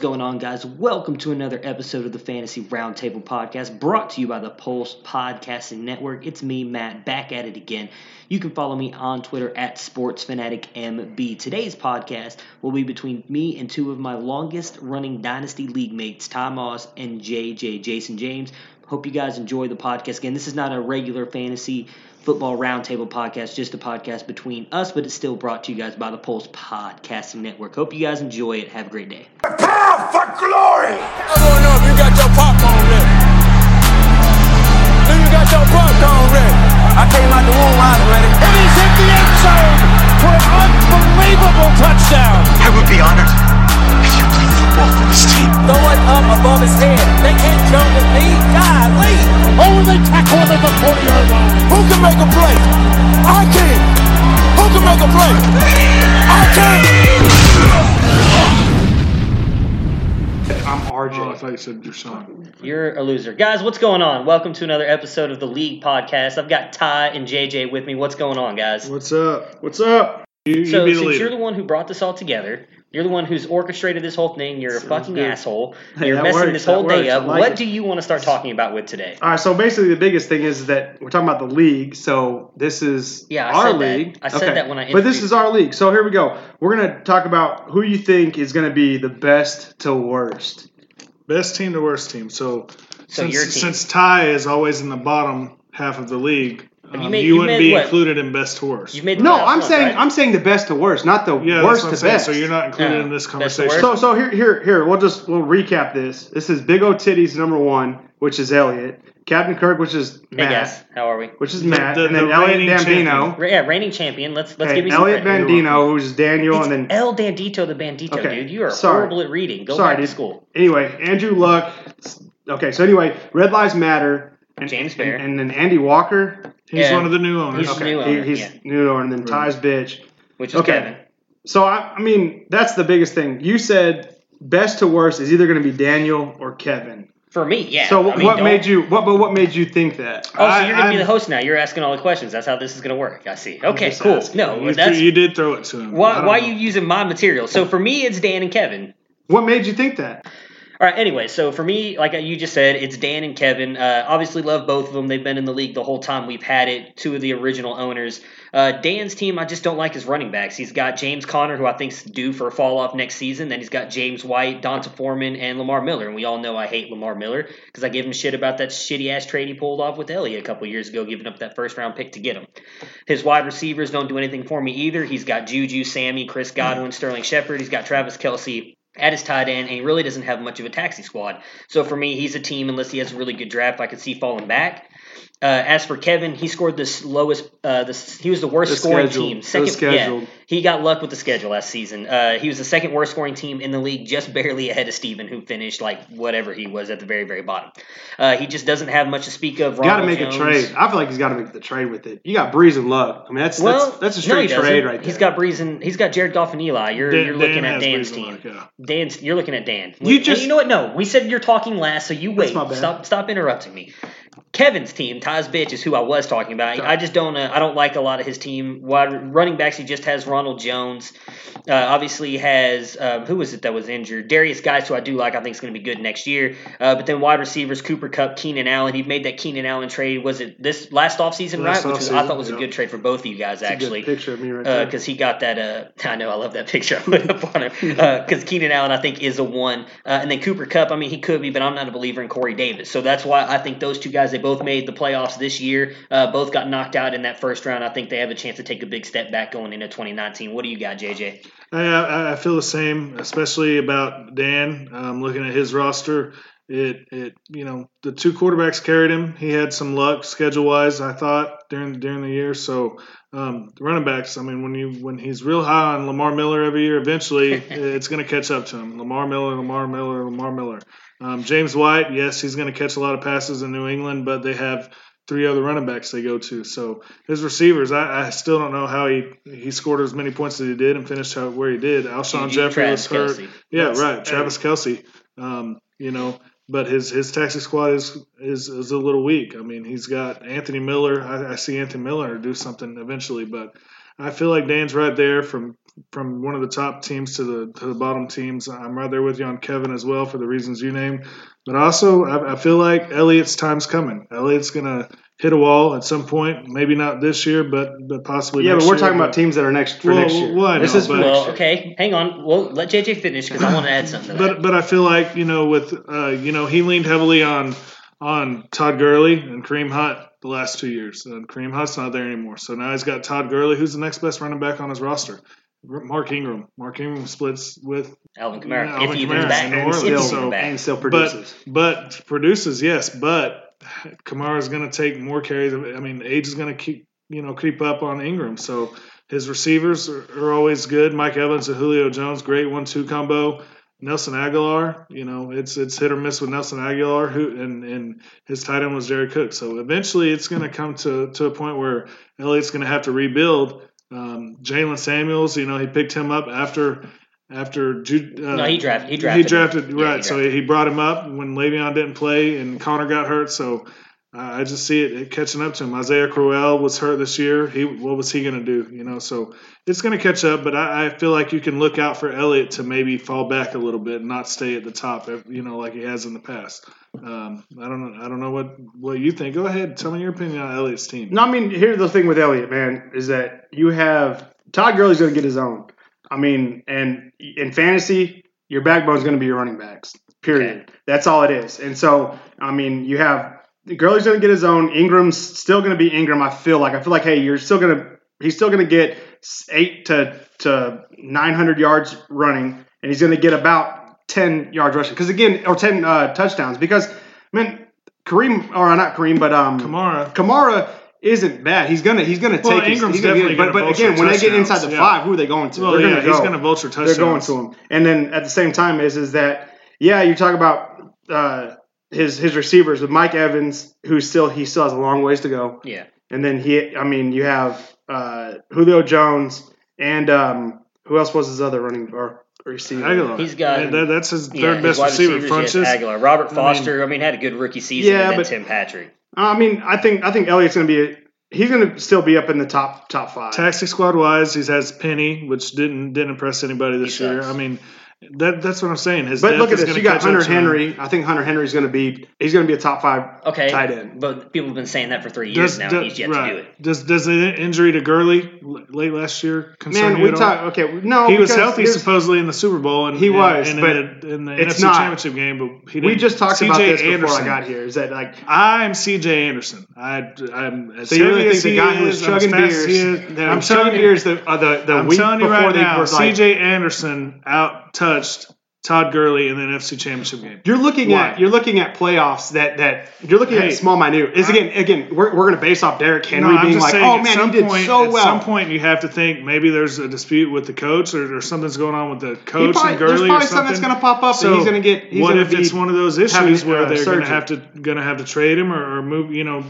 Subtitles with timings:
[0.00, 0.64] going on, guys?
[0.64, 4.96] Welcome to another episode of the Fantasy Roundtable Podcast, brought to you by the Pulse
[5.04, 6.26] Podcasting Network.
[6.26, 7.90] It's me, Matt, back at it again.
[8.26, 11.38] You can follow me on Twitter at SportsFanaticMB.
[11.38, 16.28] Today's podcast will be between me and two of my longest running Dynasty League mates,
[16.28, 18.52] Ty Moss and JJ Jason James.
[18.86, 20.18] Hope you guys enjoy the podcast.
[20.18, 21.88] Again, this is not a regular fantasy
[22.20, 25.96] football roundtable podcast, just a podcast between us, but it's still brought to you guys
[25.96, 27.74] by the Pulse Podcasting Network.
[27.74, 28.68] Hope you guys enjoy it.
[28.68, 29.26] Have a great day.
[29.42, 31.00] Prepare for glory!
[31.00, 33.08] I don't know if you got your popcorn ready.
[35.08, 36.54] Do you got your popcorn ready?
[37.00, 38.28] I came out the womb, I was ready.
[38.28, 39.80] And he's hit the end zone
[40.20, 42.44] for an unbelievable touchdown.
[42.60, 43.39] I would be honored if
[44.70, 45.50] you played football for team.
[45.66, 46.98] Throw it up above his head.
[47.22, 48.26] They can't jump with me.
[48.54, 49.16] Golly.
[49.58, 51.50] Oh, they tackle him at the 40 yard line.
[51.70, 52.54] Who can make a play?
[53.26, 53.78] I can.
[54.56, 55.32] Who can make a play?
[56.30, 56.80] I can.
[60.66, 61.18] I'm RJ.
[61.18, 62.52] Oh, I thought you said your son.
[62.62, 63.32] You're a loser.
[63.32, 64.24] Guys, what's going on?
[64.26, 66.38] Welcome to another episode of the League Podcast.
[66.38, 67.94] I've got Ty and JJ with me.
[67.96, 68.88] What's going on, guys?
[68.88, 69.62] What's up?
[69.62, 70.24] What's up?
[70.44, 71.18] You, you So, be the since leader.
[71.24, 74.34] you're the one who brought this all together, you're the one who's orchestrated this whole
[74.34, 75.24] thing, you're a fucking good.
[75.30, 77.26] asshole, Hey, you're messing works, this that whole day works, up.
[77.26, 77.58] like what it.
[77.58, 79.16] do you want to start talking about with today?
[79.22, 81.94] All right, so basically the biggest thing is that we're talking about the league.
[81.94, 83.96] So this is Yeah, I our said that.
[83.98, 84.18] league.
[84.22, 85.72] I said that when I But this is our league.
[85.74, 86.36] So here we go.
[86.58, 90.68] We're gonna talk about who you think is gonna be the best to worst.
[91.28, 92.28] Best team to worst team.
[92.30, 92.66] So,
[93.06, 93.52] So since, your team.
[93.52, 97.34] since Ty is always in the bottom half of the league, you um, made- you
[97.34, 97.84] you wouldn't made be what?
[97.84, 98.94] included in best to worst.
[98.94, 99.96] You've made No, I'm once, saying right?
[99.96, 102.14] I'm saying the best to worst, not the yeah, worst that's what I'm to saying.
[102.14, 102.24] best.
[102.26, 103.02] So you're not included Yeah.
[103.04, 103.80] in this conversation.
[103.80, 106.26] So so here here here we'll just we'll recap this.
[106.26, 109.00] This is Big O Titties number one, which is Elliot.
[109.26, 110.48] Captain Kirk, which is Matt.
[110.48, 111.26] Hey Matt, guys, how are we?
[111.38, 112.84] which is Matt, the- and then the Elliot Bandino.
[112.84, 113.36] Bambino.
[113.38, 114.34] Ra- Yeah, reigning champion.
[114.34, 115.46] Let's let's Okay, give you some Elliot credit.
[115.46, 118.50] Bandino, who's Daniel, It's and then El Dandito the Bandito, Okay, dude.
[118.50, 118.94] You are sorry.
[118.96, 119.64] horrible at reading.
[119.66, 120.10] Go Sorry, back to dude.
[120.10, 120.48] school.
[120.56, 121.72] Anyway, Andrew Luck.
[122.48, 124.36] Okay, so anyway, Red Lives Matter.
[124.58, 125.14] And, James Fair.
[125.16, 126.52] And, and then Andy Walker.
[126.70, 126.94] He's Yeah.
[126.94, 127.66] one of the new owners.
[127.66, 128.48] He's Okay, new he- owner, he's yeah.
[128.64, 129.02] new owner.
[129.02, 130.00] And then Ty's bitch.
[130.36, 130.72] Which is Okay.
[130.72, 130.96] Kevin.
[131.46, 133.40] So, I, I mean, that's the biggest thing.
[133.40, 137.08] You said best to worst is either going to be Daniel or Kevin.
[137.30, 137.88] For me, yeah.
[137.88, 140.26] So, I mean, what don't- made you, what, but what made you think that?
[140.34, 141.38] Oh, so I- you're gonna be I'm- the host now.
[141.38, 142.32] You're asking all the questions.
[142.32, 143.22] That's how this is gonna work.
[143.28, 143.60] I see.
[143.62, 144.16] Okay, cool.
[144.16, 144.36] asking.
[144.38, 145.92] No, you, that's you did throw it to him.
[145.92, 146.16] Why.
[146.16, 146.46] don't Why know.
[146.46, 147.46] you using my material?
[147.46, 148.94] So for me, it's Dan and Kevin.
[149.28, 150.26] What made you think that?
[150.80, 150.98] All right.
[150.98, 153.76] Anyway, so for me, like you just said, it's Dan and Kevin.
[153.76, 155.08] Uh, obviously, love both of them.
[155.08, 156.96] They've been in the league the whole time we've had it.
[156.96, 158.22] Two of the original owners.
[158.54, 160.56] Uh, Dan's team, I just don't like his running backs.
[160.56, 163.50] He's got James Conner, who I think's due for a fall off next season.
[163.50, 166.06] Then he's got James White, D'Onta Foreman, and Lamar Miller.
[166.06, 168.70] And we all know I hate Lamar Miller because I give him shit about that
[168.70, 171.56] shitty ass trade he pulled off with Elliott a couple years ago, giving up that
[171.56, 172.46] first round pick to get him.
[173.06, 175.04] His wide receivers don't do anything for me either.
[175.04, 177.60] He's got Juju, Sammy, Chris Godwin, Sterling Shepard.
[177.60, 180.66] He's got Travis Kelce at his tight end, and he really doesn't have much of
[180.66, 181.42] a taxi squad.
[181.68, 183.80] So for me, he's a team unless he has a really good draft.
[183.80, 184.89] I could see falling back.
[185.42, 187.48] Uh, as for Kevin, he scored the lowest.
[187.64, 189.26] Uh, the, he was the worst The scoring schedule.
[189.26, 189.42] team.
[189.42, 192.06] Second, yeah, he got luck with the schedule last season.
[192.06, 194.92] Uh, he was the second worst scoring team in the league, just barely ahead of
[194.92, 197.70] Steven, who finished like whatever he was at the very, very bottom.
[198.18, 199.78] Uh, he just doesn't have much to speak of.
[199.80, 200.74] Got to make Jones, a trade.
[200.76, 202.20] I feel like he's got to make the trade with it.
[202.22, 203.24] You got Brees and Luck.
[203.26, 204.62] I mean, that's Well, that's, that's a no, straight doesn't.
[204.62, 205.02] trade right there.
[205.06, 206.90] He's got Brees and he's got Jared Goff and Eli.
[206.90, 208.32] You're Dan- you're looking Dan at Dan's team.
[208.32, 208.66] Luck, yeah.
[208.84, 209.94] Dan's you're looking at Dan.
[210.02, 210.68] You just- you know what?
[210.68, 212.50] No, we said you're talking last, so you wait.
[212.50, 213.94] Stop stop interrupting me.
[214.52, 216.80] Kevin's team, Ty's bitch, is who I was talking about.
[216.80, 217.36] I just don't.
[217.36, 218.82] Uh, I don't like a lot of his team.
[218.82, 221.12] Wide running backs, he just has Ronald Jones.
[221.68, 224.28] Uh, obviously, has um, who was it that was injured?
[224.28, 225.34] Derrius Guice, who I do like.
[225.34, 226.56] I think is going to be good next year.
[226.80, 228.94] Uh, but then wide receivers, Cooper Kupp, Keenan Allen.
[228.94, 230.24] He made that Keenan Allen trade.
[230.24, 231.92] Was it this last offseason, Last right?
[231.92, 233.76] Which was, I thought was a good trade for both of you guys, That's a
[233.76, 234.84] good actually picture of me right there.
[234.84, 235.58] because he got that.
[235.58, 238.90] Uh, I know I love that picture I put up on him because Keenan Allen
[238.90, 240.90] I think is a one, uh, and then Cooper Kupp.
[240.90, 242.90] I mean he could be, but I'm not a believer in Corey Davis.
[242.90, 245.94] So that's why I think those two guys they both made the playoffs this year.
[246.10, 247.84] Uh, both got knocked out in that first round.
[247.84, 250.52] I think they have a chance to take a big step back going into 2019.
[250.52, 251.46] What do you got, JJ?
[251.72, 254.88] I, I feel the same, especially about Dan.
[254.92, 256.34] Um, looking at his roster,
[256.68, 259.34] it it you know the two quarterbacks carried him.
[259.36, 262.54] He had some luck schedule wise, I thought during during the year.
[262.54, 262.98] So
[263.32, 266.62] um, the running backs, I mean, when you when he's real high on Lamar Miller
[266.62, 268.98] every year, eventually it's going to catch up to him.
[268.98, 270.80] Lamar Miller, Lamar Miller, Lamar Miller.
[271.20, 274.24] Um, James White, yes, he's going to catch a lot of passes in New England,
[274.24, 274.90] but they have
[275.28, 276.64] three other running backs they go to.
[276.64, 280.60] So his receivers, I, I still don't know how he he scored as many points
[280.60, 282.06] as he did and finished how, where he did.
[282.06, 283.44] Alshon Jeffery Travis was hurt.
[283.44, 283.50] Kelce.
[283.70, 284.24] Yeah, That's- right.
[284.24, 285.04] Travis Kelce.
[285.38, 289.54] Um, you know, but his his taxi squad is, is is a little weak.
[289.54, 291.22] I mean, he's got Anthony Miller.
[291.22, 293.76] I, I see Anthony Miller do something eventually, but
[294.18, 295.76] I feel like Dan's right there from
[296.12, 298.68] from one of the top teams to the to the bottom teams.
[298.68, 301.26] I'm right there with you on Kevin as well for the reasons you named.
[301.66, 304.26] But also, I, I feel like Elliott's time's coming.
[304.32, 305.08] Elliott's gonna
[305.38, 306.68] hit a wall at some point.
[306.68, 308.64] Maybe not this year, but but possibly.
[308.64, 310.54] Yeah, next but we're year, talking about teams that are next for Well, next year.
[310.54, 311.54] well, I this know, is for but- next Well, year.
[311.54, 312.44] okay, hang on.
[312.44, 314.36] Well, let JJ finish because I want to add something.
[314.36, 314.54] To that.
[314.56, 317.74] But but I feel like you know with uh, you know he leaned heavily on
[318.20, 322.24] on Todd Gurley and Kareem Hunt the last two years, and Kareem Hunt's not there
[322.26, 322.56] anymore.
[322.56, 325.38] So now he's got Todd Gurley, who's the next best running back on his roster.
[325.88, 326.68] R- Mark Ingram.
[326.76, 329.76] Mark Ingram splits with Alvin Kamara, Yeah, if Alvin he even Kamara back, in New
[329.78, 330.64] if Orleans, he's still, even back.
[330.64, 331.54] and still but produces.
[331.66, 333.74] but produces yes, but
[334.24, 335.72] Kamara is going to take more carries.
[335.72, 338.94] I mean, age is going to keep you know creep up on Ingram, so
[339.28, 341.14] his receivers are, are always good.
[341.14, 343.62] Mike Evans and Julio Jones, great one-two combo.
[344.02, 348.22] Nelson Agholor, you know, it's it's hit or miss with Nelson Agholor, who and and
[348.46, 349.52] his tight end was Jared Cook.
[349.52, 353.02] So eventually, it's going to come to to a point where Elliott's going to have
[353.02, 353.82] to rebuild.
[354.12, 357.08] Um, Jaylen Samuels, you know, he picked him up after
[357.50, 359.10] after Ju- uh, No, he drafted.
[359.10, 359.36] He drafted.
[359.36, 359.48] he him.
[359.48, 363.06] drafted Yeah, right, he so he brought him up when Le'Veon didn't play and Conner
[363.06, 363.50] got hurt.
[363.50, 363.86] So
[364.32, 365.94] I just see it, it catching up to him.
[365.94, 367.66] Isaiah Crowell was hurt this year.
[367.66, 368.94] He what was he going to do?
[368.94, 369.54] You know, so
[369.88, 370.62] it's going to catch up.
[370.62, 373.74] But I, I feel like you can look out for Elliott to maybe fall back
[373.74, 375.28] a little bit and not stay at the top.
[375.28, 376.88] You know, like he has in the past.
[377.18, 378.24] Um, I don't know.
[378.24, 379.56] I don't know what what you think.
[379.56, 381.30] Go ahead, tell me your opinion on Elliott's team.
[381.32, 385.18] No, I mean, here's the thing with Elliott, man, is that you have Todd Gurley's
[385.18, 385.86] going to get his own.
[386.30, 390.14] I mean, and in fantasy, your backbone's going to be your running backs.
[390.42, 390.82] Period.
[390.82, 390.92] Okay.
[391.06, 391.80] That's all it is.
[391.80, 393.59] And so, I mean, you have
[393.96, 394.92] Gurley's going to get his own.
[394.92, 396.42] Ingram's still going to be Ingram.
[396.42, 396.94] I feel like.
[396.94, 398.16] I feel like, hey, you're still going to.
[398.40, 399.18] He's still going to get
[399.70, 404.96] eight to to nine hundred yards running, and he's going to get about ten yards
[404.96, 405.14] rushing.
[405.14, 406.78] Because again, or ten uh, touchdowns.
[406.78, 407.16] Because I
[407.52, 407.86] mean,
[408.24, 410.34] Kareem or not Kareem, but um, Kamara.
[410.34, 410.88] Kamara
[411.22, 411.90] isn't bad.
[411.90, 412.84] He's gonna he's gonna Well, take.
[412.88, 414.98] his- Ingram's he's gonna get, but, but again, when they get inside the yeah.
[414.98, 415.80] five, who are they going to?
[415.80, 416.38] Well, They're yeah, gonna he's go.
[416.38, 417.76] going to vulture They're going to him.
[417.90, 421.74] And then at the same time is is that yeah, you talk about uh,
[422.10, 425.48] his his receivers with Mike Evans, who still he still has a long ways to
[425.48, 425.80] go.
[425.84, 426.06] Yeah.
[426.30, 429.68] And then he, I mean, you have uh, Julio Jones
[429.98, 433.02] and um, who else was his other running or receiver?
[433.02, 433.38] Agholor.
[433.38, 435.34] He's got- Yeah, that, that's his third Yeah, best wide receiver.
[435.34, 435.82] receivers, Funchess.
[435.84, 437.02] yes, Agholor, Robert I mean- Foster.
[437.02, 439.14] I mean, had a good rookie season, Yeah, and then but- Tim Patrick.
[439.36, 441.02] I mean, I think I think Elliott's gonna be.
[441.02, 441.16] A,
[441.50, 443.52] he's gonna still be up in the top top five.
[443.54, 447.42] Taxi squad wise, he has Penny, which didn't didn't impress anybody this He year.
[447.42, 447.54] sucks.
[447.54, 447.78] I mean,
[448.22, 449.28] that that's what I'm saying.
[449.28, 449.96] His But look at this.
[449.96, 450.52] You got Hunter to him.
[450.52, 450.96] Henry.
[450.98, 452.28] I think Hunter Henry's going to be.
[452.38, 454.20] He's going to be a top five Okay, tight end.
[454.20, 456.50] but people have been saying that for three years now, and he's yet right.
[456.50, 456.82] to do it.
[456.82, 460.40] Does does the injury to Gurley late last year concern Man, you we at all?
[460.40, 460.60] talk.
[460.78, 463.96] Okay, no, He was healthy supposedly in the Super Bowl, and He was, and but
[463.96, 464.96] in the, in the it's NFC not.
[464.98, 465.58] Championship game.
[465.82, 466.20] But he We didn't.
[466.20, 467.42] just talked about this before Anderson.
[467.42, 467.82] I got here.
[467.84, 468.34] Is that like?
[468.46, 469.86] I'm CJ Anderson.
[469.96, 472.84] I, I'm as So you really think as the guy who is, was chugging beers,
[472.84, 473.34] he is.
[473.36, 477.42] that I'm chugging beers the uh, the, the week before they were like, CJ Anderson
[477.46, 478.50] out touched
[478.82, 480.60] Todd Gurley in the NFC Championship game.
[480.64, 481.32] You're looking Why?
[481.32, 484.32] at you're looking at playoffs that that you're looking Hey, at small minute.
[484.38, 487.04] Is again again we're, we're going to base off Derrick Henry No, being like, saying,
[487.04, 488.16] oh man, some he did point, so well.
[488.16, 491.36] at some point, you have to think maybe there's a dispute with the coach, or,
[491.36, 493.66] or something's going on with the coach probably- and there's Gurley, probably or something something
[493.66, 495.12] that's going to pop up, So and he's going to get.
[495.12, 496.32] He's what if it's one of those issues
[496.62, 498.96] having, where uh, they're going to have to going to have to trade him or,
[498.96, 499.62] or move, you know,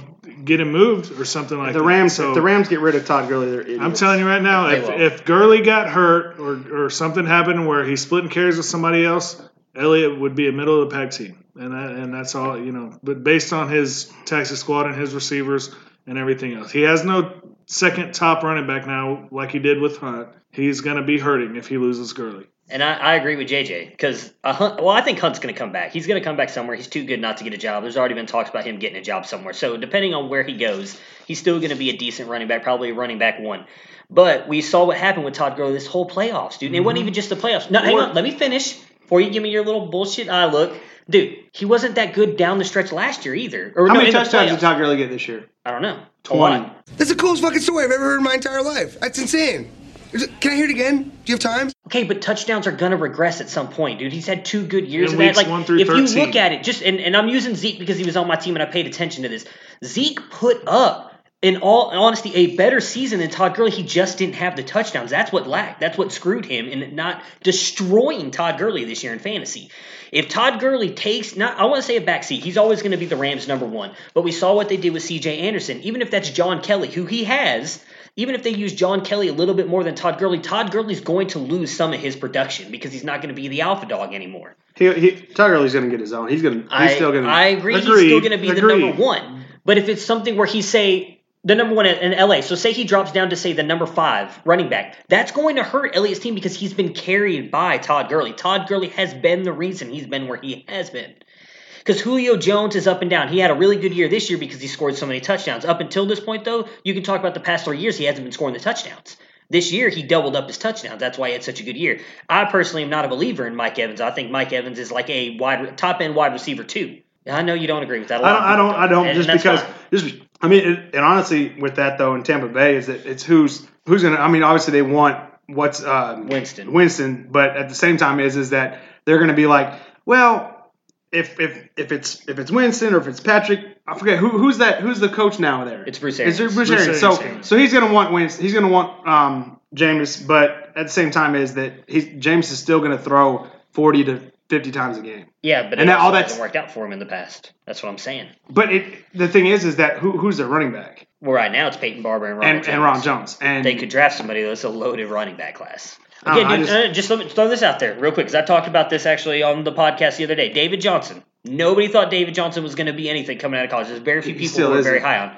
[0.44, 1.84] get him moved or something like the that.
[1.84, 2.14] Rams?
[2.14, 3.82] So if the Rams get rid of Todd Gurley, they're idiots.
[3.82, 5.00] I'm telling you right now, if, will.
[5.00, 9.40] if Gurley got hurt or, or something happened where he's splitting carries with somebody else,
[9.74, 12.72] Elliott would be a middle of the pack team, and that, and that's all you
[12.72, 12.98] know.
[13.02, 15.74] But based on his taxi squad and his receivers
[16.10, 19.96] and everything else, he has no second top running back now like he did with
[19.98, 20.28] Hunt.
[20.50, 22.46] He's going to be hurting if he loses Gurley.
[22.68, 25.70] And I, I agree with JJ because uh, well, I think Hunt's going to come
[25.70, 25.92] back.
[25.92, 26.74] He's going to come back somewhere.
[26.74, 27.84] He's too good not to get a job.
[27.84, 29.54] There's already been talks about him getting a job somewhere.
[29.54, 32.64] So depending on where he goes, he's still going to be a decent running back,
[32.64, 33.64] probably a running back one.
[34.10, 36.68] But we saw what happened with Todd Gurley this whole playoffs, dude.
[36.68, 37.02] And it wasn't mm-hmm.
[37.02, 37.70] even just the playoffs.
[37.70, 40.76] No, hang on, let me finish before you give me your little bullshit eye look,
[41.08, 41.36] dude.
[41.52, 43.72] He wasn't that good down the stretch last year either.
[43.76, 44.60] Or How no, many in the touchdowns did playoffs.
[44.60, 45.46] Todd Gurley get this year?
[45.64, 46.00] I don't know.
[46.24, 46.70] 20.
[46.96, 48.98] That's the coolest fucking story I've ever heard in my entire life.
[49.00, 49.70] That's insane.
[50.12, 51.04] Is it- Can I hear it again?
[51.04, 51.70] Do you have time?
[51.86, 54.12] Okay, but touchdowns are gonna regress at some point, dude.
[54.12, 55.36] He's had two good years In of that.
[55.36, 57.96] Like, one through if you look at it, just and, and I'm using Zeke because
[57.96, 59.44] he was on my team and I paid attention to this.
[59.84, 61.09] Zeke put up,
[61.42, 63.70] in all honesty, a better season than Todd Gurley.
[63.70, 65.10] He just didn't have the touchdowns.
[65.10, 65.80] That's what lacked.
[65.80, 69.70] That's what screwed him in not destroying Todd Gurley this year in fantasy.
[70.12, 72.98] If Todd Gurley takes, not I want to say a backseat, he's always going to
[72.98, 73.92] be the Rams' number one.
[74.12, 75.38] But we saw what they did with C.J.
[75.38, 75.80] Anderson.
[75.82, 77.82] Even if that's John Kelly, who he has,
[78.16, 81.00] even if they use John Kelly a little bit more than Todd Gurley, Todd Gurley's
[81.00, 83.86] going to lose some of his production because he's not going to be the alpha
[83.86, 84.56] dog anymore.
[84.74, 86.28] He, he, Todd Gurley's going to get his own.
[86.28, 86.54] He's going.
[86.56, 87.24] to He's I, still going.
[87.24, 87.74] I agree.
[87.76, 89.44] he's still going to be the number one.
[89.64, 92.42] But if it's something where he say the number one in LA.
[92.42, 94.96] So say he drops down to say the number five running back.
[95.08, 98.32] That's going to hurt Elliott's team because he's been carried by Todd Gurley.
[98.32, 101.14] Todd Gurley has been the reason he's been where he has been.
[101.78, 103.28] Because Julio Jones is up and down.
[103.28, 105.64] He had a really good year this year because he scored so many touchdowns.
[105.64, 107.96] Up until this point, though, you can talk about the past three years.
[107.96, 109.16] He hasn't been scoring the touchdowns.
[109.48, 111.00] This year, he doubled up his touchdowns.
[111.00, 112.00] That's why he had such a good year.
[112.28, 114.00] I personally am not a believer in Mike Evans.
[114.00, 117.00] I think Mike Evans is like a wide top end wide receiver too.
[117.28, 118.20] I know you don't agree with that.
[118.20, 118.42] A I don't.
[118.42, 118.74] I don't.
[118.74, 119.06] I don't.
[119.08, 119.62] and Just because.
[119.62, 119.74] fine.
[119.90, 120.16] Just.
[120.42, 123.66] I mean, it, and honestly, with that though, in Tampa Bay, is that it's who's
[123.86, 124.16] who's gonna.
[124.16, 126.72] I mean, obviously they want what's uh, Winston.
[126.72, 130.72] Winston, but at the same time, is is that they're gonna be like, well,
[131.12, 134.58] if if if it's if it's Winston or if it's Patrick, I forget who who's
[134.58, 134.80] that.
[134.80, 135.82] Who's the coach now there?
[135.84, 136.54] It's Bruce It's Arians.
[136.54, 137.02] Bruce Bruce Arians.
[137.02, 137.46] Arians.
[137.46, 138.42] So so he's gonna want Winston.
[138.42, 142.58] He's gonna want um Jameis, but at the same time, is that he's James is
[142.58, 145.26] still gonna throw forty to fifty times a game.
[145.42, 147.52] Yeah, but it And that- all that's- hasn't worked out for him in the past.
[147.64, 148.28] That's what I'm saying.
[148.50, 151.06] But it the thing is, is that who who's their running back?
[151.22, 152.74] Well, right now it's Peyton Barber and Ronald and, Jones.
[152.74, 153.38] and Ron Jones.
[153.40, 155.98] And They could draft somebody that's a loaded running back class.
[156.22, 158.34] Again, know, dude, just- uh, just, let me throw this out there real quick because
[158.34, 160.52] I talked about this actually on the podcast the other day.
[160.52, 161.22] David Johnson.
[161.44, 163.86] Nobody thought David Johnson was going to be anything coming out of college.
[163.88, 164.84] There's very few people who are isn't.
[164.90, 165.36] very high on.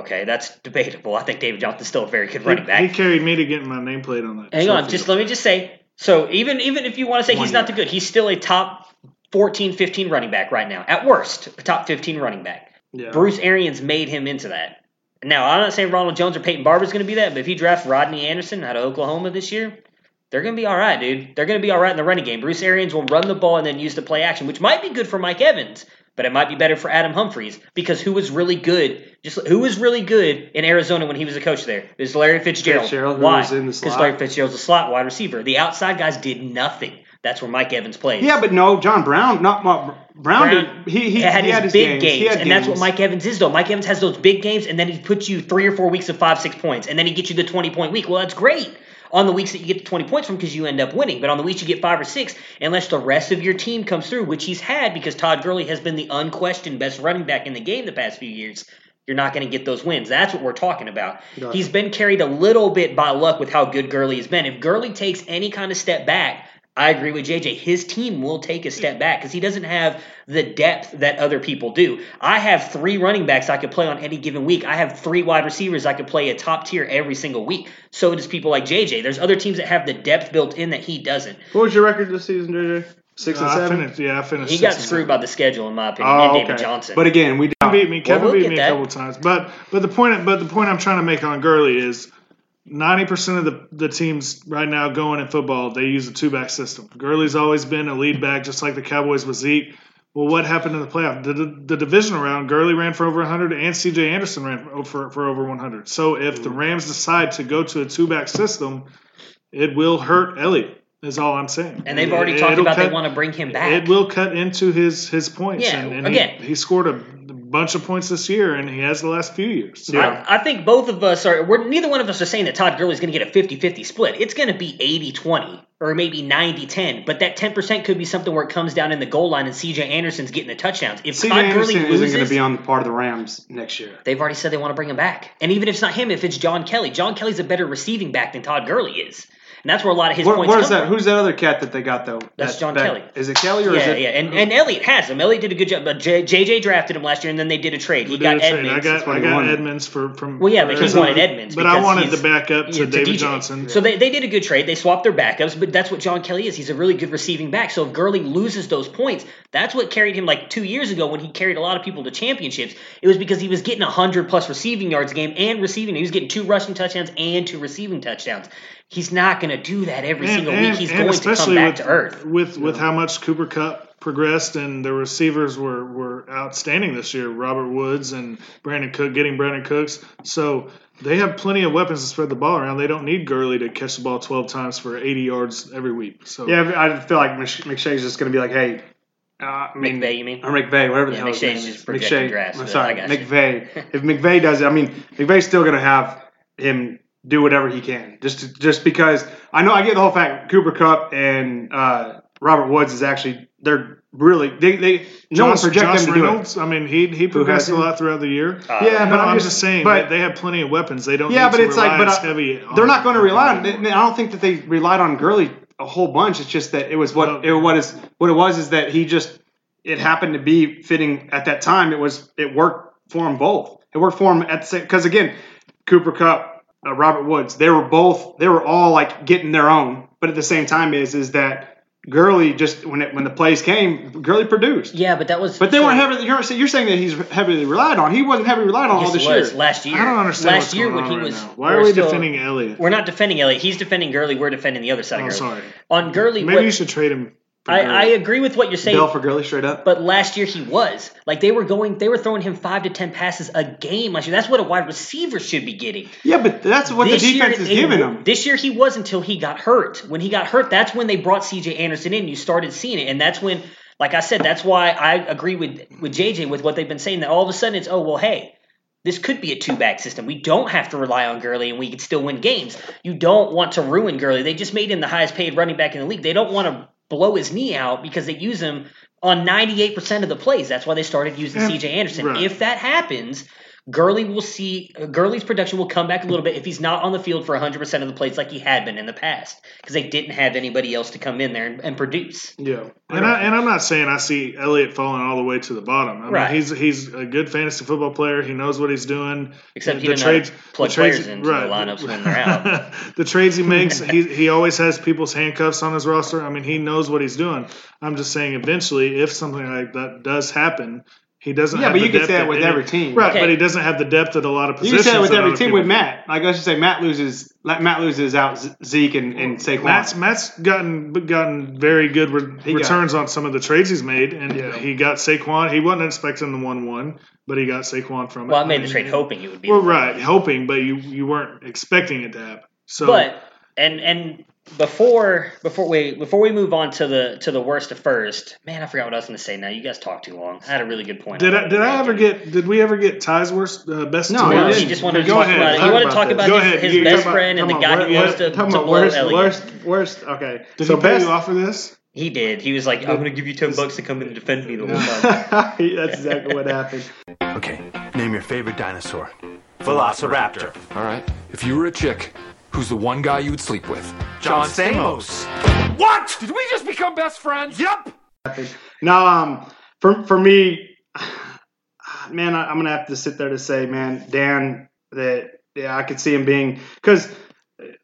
[0.00, 1.16] Okay, that's debatable.
[1.16, 2.80] I think David Johnson's still a very good running back.
[2.82, 4.54] he carried me to getting my nameplate on that.
[4.54, 5.80] Hang on, just let me just say.
[5.98, 8.28] So even even if you want to say One he's not the good, he's still
[8.28, 8.88] a top
[9.32, 10.84] 14, 15 running back right now.
[10.86, 12.72] At worst, a top 15 running back.
[12.92, 13.10] Yeah.
[13.10, 14.84] Bruce Arians made him into that.
[15.24, 17.46] Now, I'm not saying Ronald Jones or Peyton Barber's going to be that, but if
[17.46, 19.76] he drafts Rodney Anderson out of Oklahoma this year,
[20.30, 21.34] they're going to be all right, dude.
[21.34, 22.40] They're going to be all right in the running game.
[22.40, 24.90] Bruce Arians will run the ball and then use the play action, which might be
[24.90, 25.84] good for Mike Evans,
[26.18, 29.16] but it might be better for Adam Humphries because who was really good?
[29.22, 31.78] Just who was really good in Arizona when he was a coach there?
[31.78, 32.82] It was Larry Fitzgerald.
[32.82, 33.38] Fitzgerald, Why?
[33.38, 33.96] was in the Because.
[33.96, 35.44] Larry Fitzgerald's a slot wide receiver.
[35.44, 36.92] The outside guys did nothing.
[37.22, 38.24] That's where Mike Evans plays.
[38.24, 39.96] Yeah, but no, John Brown, not Brown.
[40.16, 42.24] Brown did, he he, had he his had his big games.
[42.24, 42.78] Games, and that's what.
[42.78, 43.48] Mike Evans is, though.
[43.48, 46.08] Mike Evans has those big games, and then he puts you three or four weeks
[46.08, 48.08] of five, six points, and then he gets you the twenty point week.
[48.08, 48.76] Well, that's great
[49.12, 51.20] on the weeks that you get the twenty points from because you end up winning.
[51.20, 53.84] But on the weeks you get five or six, unless the rest of your team
[53.84, 57.46] comes through, which he's had because Todd Gurley has been the unquestioned best running back
[57.46, 58.64] in the game the past few years.
[59.06, 60.10] You're not going to get those wins.
[60.10, 61.22] That's what we're talking about.
[61.40, 61.56] Gotcha.
[61.56, 64.44] He's been carried a little bit by luck with how good Gurley has been.
[64.44, 66.46] If Gurley takes any kind of step back,
[66.78, 67.56] I agree with JJ.
[67.56, 71.40] His team will take a step back because he doesn't have the depth that other
[71.40, 72.04] people do.
[72.20, 74.64] I have three running backs I could play on any given week.
[74.64, 77.68] I have three wide receivers I could play a top tier every single week.
[77.90, 79.02] So does people like JJ.
[79.02, 81.36] There's other teams that have the depth built in that he doesn't.
[81.52, 82.84] What was your record this season, JJ?
[83.16, 83.78] Six and Uh, I seven.
[83.78, 84.50] finished, yeah, I finished.
[84.52, 85.08] He six got and screwed seven.
[85.08, 86.62] by the schedule, in my opinion, Oh, and okay.
[86.62, 86.94] Johnson.
[86.94, 88.00] But again, we Kevin beat me.
[88.02, 88.68] Kevin we'll beat get me that.
[88.70, 91.40] a couple times, but but the point but the point I'm trying to make on
[91.40, 92.12] Gurley is
[92.70, 96.30] ninety percent of the the teams right now going in football they use a two
[96.30, 96.88] back system.
[96.96, 99.74] Gurley's always been a lead back, just like the Cowboys with Zeke.
[100.14, 101.22] Well, what happened in the playoff?
[101.22, 104.10] The, the, the division round, Gurley ran for over 100, and C.J.
[104.10, 105.86] Anderson ran for, for over 100.
[105.86, 108.86] So if the Rams decide to go to a two back system,
[109.52, 110.77] it will hurt Elliott.
[111.00, 111.84] Is all I'm saying.
[111.86, 113.70] and they've already It- talked it'll about they want to bring him back.
[113.70, 115.64] it will cut into his his points.
[115.64, 118.80] Yeah, and, and again- he, he scored a bunch of points this year, and he
[118.80, 119.86] has the last few years.
[119.86, 120.24] So Yeah.
[120.28, 122.54] I, I think both of us are, we're, neither one of us are saying that
[122.56, 124.20] Todd Gurley's going to get a 50 50 split.
[124.20, 128.04] It's going to be 80 20 or maybe 90 10, but that 10% could be
[128.04, 131.00] something where it comes down in the goal line and CJ Anderson's getting the touchdowns.
[131.04, 131.28] If C.J.
[131.28, 133.92] Todd Gurley Anderson isn't going to be on the part of the Rams next year.
[134.04, 135.30] they've already said they want to bring him back.
[135.40, 138.10] And even if it's not him, if it's John Kelly, John Kelly's a better receiving
[138.10, 139.26] back than Todd Gurley is.
[139.62, 140.80] And that's where a lot of his What, points what come that?
[140.82, 140.88] from.
[140.88, 142.20] Who's that other cat that they got though?
[142.36, 143.02] That's That- John that- Kelly.
[143.16, 143.98] Is it Kelly or is it?
[144.00, 145.20] yeah, and, and Elliott has him.
[145.20, 147.58] Elliott did a good job, but J, JJ drafted him last year, and then they
[147.58, 148.06] did a trade.
[148.06, 148.66] He we got did a trade.
[148.66, 148.86] Edmonds.
[148.86, 149.48] I got I got.
[149.48, 150.38] Edmonds for from.
[150.38, 152.78] Well, yeah, but he for- wanted Edmonds But I because wanted he's- the backup to
[152.78, 153.18] Yeah, David DJ.
[153.18, 153.68] Johnson.
[153.68, 154.66] So they, they did a good trade.
[154.66, 156.54] They swapped their backups, but that's what John Kelly is.
[156.56, 157.70] He's a really good receiving back.
[157.72, 161.20] So if Gurley loses those points, that's what carried him like two years ago when
[161.20, 162.74] he carried a lot of people to championships.
[163.02, 165.94] It was because he was getting 100 plus receiving yards a game and receiving.
[165.96, 168.46] He was getting two rushing touchdowns and two receiving touchdowns.
[168.90, 170.74] He's not going to do that every single week.
[170.76, 172.24] He's going to come back with, to earth.
[172.24, 177.28] With with how much Cooper Kupp progressed and the receivers were, were outstanding this year.
[177.28, 180.02] Robert Woods and Brandin Cook getting Brandin Cooks.
[180.22, 180.70] So
[181.02, 182.78] they have plenty of weapons to spread the ball around.
[182.78, 186.26] They don't need Gurley to catch the ball 12 times for 80 yards every week.
[186.26, 188.82] So Yeah, I feel like Mc- McShay's just going to be like, hey,
[189.40, 190.44] uh, I mean, McVay, you mean?
[190.44, 191.84] or McVay, whatever the Yeah, hell his McShay's name is.
[191.84, 192.30] McShay.
[192.30, 193.10] grass, I'm sorry, I got.
[193.10, 193.68] McVay.
[193.94, 196.24] if McVay does it, I mean, McVay's still going to have
[196.56, 200.12] him do whatever he can, just to, just because I know I get the whole
[200.12, 205.58] fact Cooper Kupp and uh, Robert Woods is actually they're really they they no one
[205.58, 206.28] project Josh them to do it.
[206.28, 208.60] Reynolds, I mean, he he progressed a lot throughout the year.
[208.68, 211.04] Uh, Yeah, No, but I'm, I'm just, saying but they have plenty of weapons.
[211.04, 211.32] They don't.
[211.32, 213.66] Yeah, need but to it's like, but I- heavy they're not going to rely on.
[213.66, 213.92] anymore.
[213.92, 216.40] I don't think that they relied on Gurley a whole bunch.
[216.40, 219.04] It's just that it was what it, what is what it was is that he
[219.04, 219.38] just
[219.84, 221.92] it happened to be fitting at that time.
[221.92, 223.76] It was it worked for them both.
[223.92, 225.34] It worked for him at the same because again,
[225.86, 230.08] Cooper Kupp, uh, Robert Woods, they were both they were all like getting their own,
[230.20, 231.74] but at the same time is is that
[232.08, 234.94] Gurley just when it when the plays came, Gurley produced.
[234.94, 236.24] Yeah, but that was But they so- weren't heavily.
[236.26, 238.14] You're, you're saying that he's heavily relied on.
[238.14, 239.58] He wasn't heavily relied on Yes, all this he was year.
[239.58, 239.98] last year.
[240.00, 241.34] I don't understand Last what's year going when on he right was.
[241.42, 241.52] now.
[241.56, 242.78] Why we're are we still- defending Elliott?
[242.78, 243.60] We're not defending Elliott.
[243.60, 244.36] He's defending Gurley.
[244.36, 245.38] We're defending the other side Oh, of Gurley.
[245.38, 245.62] sorry.
[245.90, 247.32] On Gurley, Maybe what- you should trade him.
[247.66, 248.96] I, I agree with what you're saying.
[248.96, 249.84] Bill for Gurley straight up.
[249.84, 252.90] But last year he was like they were going, they were throwing him five to
[252.90, 254.34] ten passes a game last year.
[254.34, 256.08] That's what a wide receiver should be getting.
[256.24, 258.24] Yeah, but that's what This the defense year, is giving him.
[258.24, 259.98] This year he was until he got hurt.
[260.08, 261.76] When he got hurt, that's when they brought C.J.
[261.76, 262.28] Anderson in.
[262.28, 263.62] You started seeing it, and that's when,
[264.00, 267.20] like I said, that's why I agree with with JJ with what they've been saying.
[267.20, 268.54] That all of a sudden it's oh well, hey,
[269.04, 270.24] this could be a two back system.
[270.24, 272.78] We don't have to rely on Gurley, and we can still win games.
[273.02, 274.42] You don't want to ruin Gurley.
[274.42, 276.22] They just made him the highest paid running back in the league.
[276.22, 278.86] They don't want to blow his knee out because they use him
[279.22, 280.68] on 98% of the plays.
[280.68, 281.90] That's why they started using Yeah, C.J.
[281.90, 282.26] Anderson.
[282.26, 282.42] right.
[282.42, 283.44] If that happens,
[283.90, 287.02] Gurley will see uh, Gurley's production will come back a little bit if he's not
[287.04, 289.60] on the field for 100% of the plays like he had been in the past
[289.80, 292.54] because they didn't have anybody else to come in there and, and produce.
[292.58, 295.72] Yeah, And, I, and I'm not saying I see Elliott falling all the way to
[295.74, 296.18] the bottom.
[296.20, 296.54] I mean, Right.
[296.54, 298.42] he's he's a good fantasy football player.
[298.42, 299.54] He knows what he's doing.
[299.74, 302.06] Except he The didn't know how to trades- plug the trades- players into the lineups
[302.06, 302.92] when they're out.
[303.16, 306.42] the trades he makes, he he always has people's handcuffs on his roster.
[306.42, 307.66] I mean, he knows what he's doing.
[308.02, 311.04] I'm just saying, eventually, if something like that does happen,
[311.48, 311.80] he doesn't.
[311.80, 313.14] Yeah, have but the you can say that with any- every team.
[313.14, 313.30] right?
[313.30, 313.40] Okay.
[313.40, 314.92] But he doesn't have the depth at a lot of positions.
[314.92, 315.88] you can say that with every team people with do.
[315.88, 316.28] Matt.
[316.28, 317.52] Like I should say Matt loses.
[317.64, 319.84] like, Matt loses out Zeke and, and Saquon.
[319.84, 324.34] Matt's Matt's gotten gotten very good re- returns on some of the trades he's made,
[324.34, 324.76] and Yeah.
[324.76, 325.72] he got Saquon.
[325.72, 328.52] He wasn't expecting the one one, but he got Saquon from it.
[328.52, 329.70] Well, I made the trade hoping it would be.
[329.70, 332.64] Well, the right, hoping, but you you weren't expecting it to happen.
[332.86, 333.42] So, But
[333.76, 334.44] and and
[334.76, 338.82] before before we before we move on to the to the worst of first, man,
[338.82, 339.56] I forgot what I was going to say.
[339.56, 340.60] Now you guys talked too long.
[340.66, 341.40] I had a really good point.
[341.40, 342.50] did I did I ever get?
[342.50, 344.30] Did we ever get Ty's worst uh, best?
[344.30, 344.78] No, two he No, worst?
[344.78, 344.88] he didn't.
[344.90, 345.74] just wanted to Go talk ahead, about it.
[345.74, 346.34] He talk wanted to talk this.
[346.34, 346.78] about Go his, ahead.
[346.84, 348.60] his You- best come on, friend and the guy on, who wants to, worst, to
[348.60, 349.34] come blow worst, Elliott.
[349.34, 350.22] worst, worst.
[350.24, 351.24] Okay, Did so he pay best.
[351.26, 351.96] you off for this?
[352.12, 352.60] He did.
[352.62, 354.66] He was like, "I'm going to give you ten bucks to come in and defend
[354.66, 357.08] me the whole time." That's exactly what happened.
[357.42, 357.80] Okay,
[358.16, 359.30] name your favorite dinosaur.
[359.80, 360.74] Velociraptor.
[360.96, 361.22] All right.
[361.52, 362.32] If you were a chick,
[362.78, 364.14] who's the one guy you would sleep with?
[364.40, 365.44] John Stamos.
[365.98, 366.36] What?
[366.38, 367.80] Did we just become best friends?
[367.80, 368.12] Yep.
[369.02, 369.68] No, um,
[370.00, 370.88] for for me,
[372.30, 376.04] man, I, I'm gonna have to sit there to say, man, Dan, that yeah, I
[376.04, 377.28] could see him being because,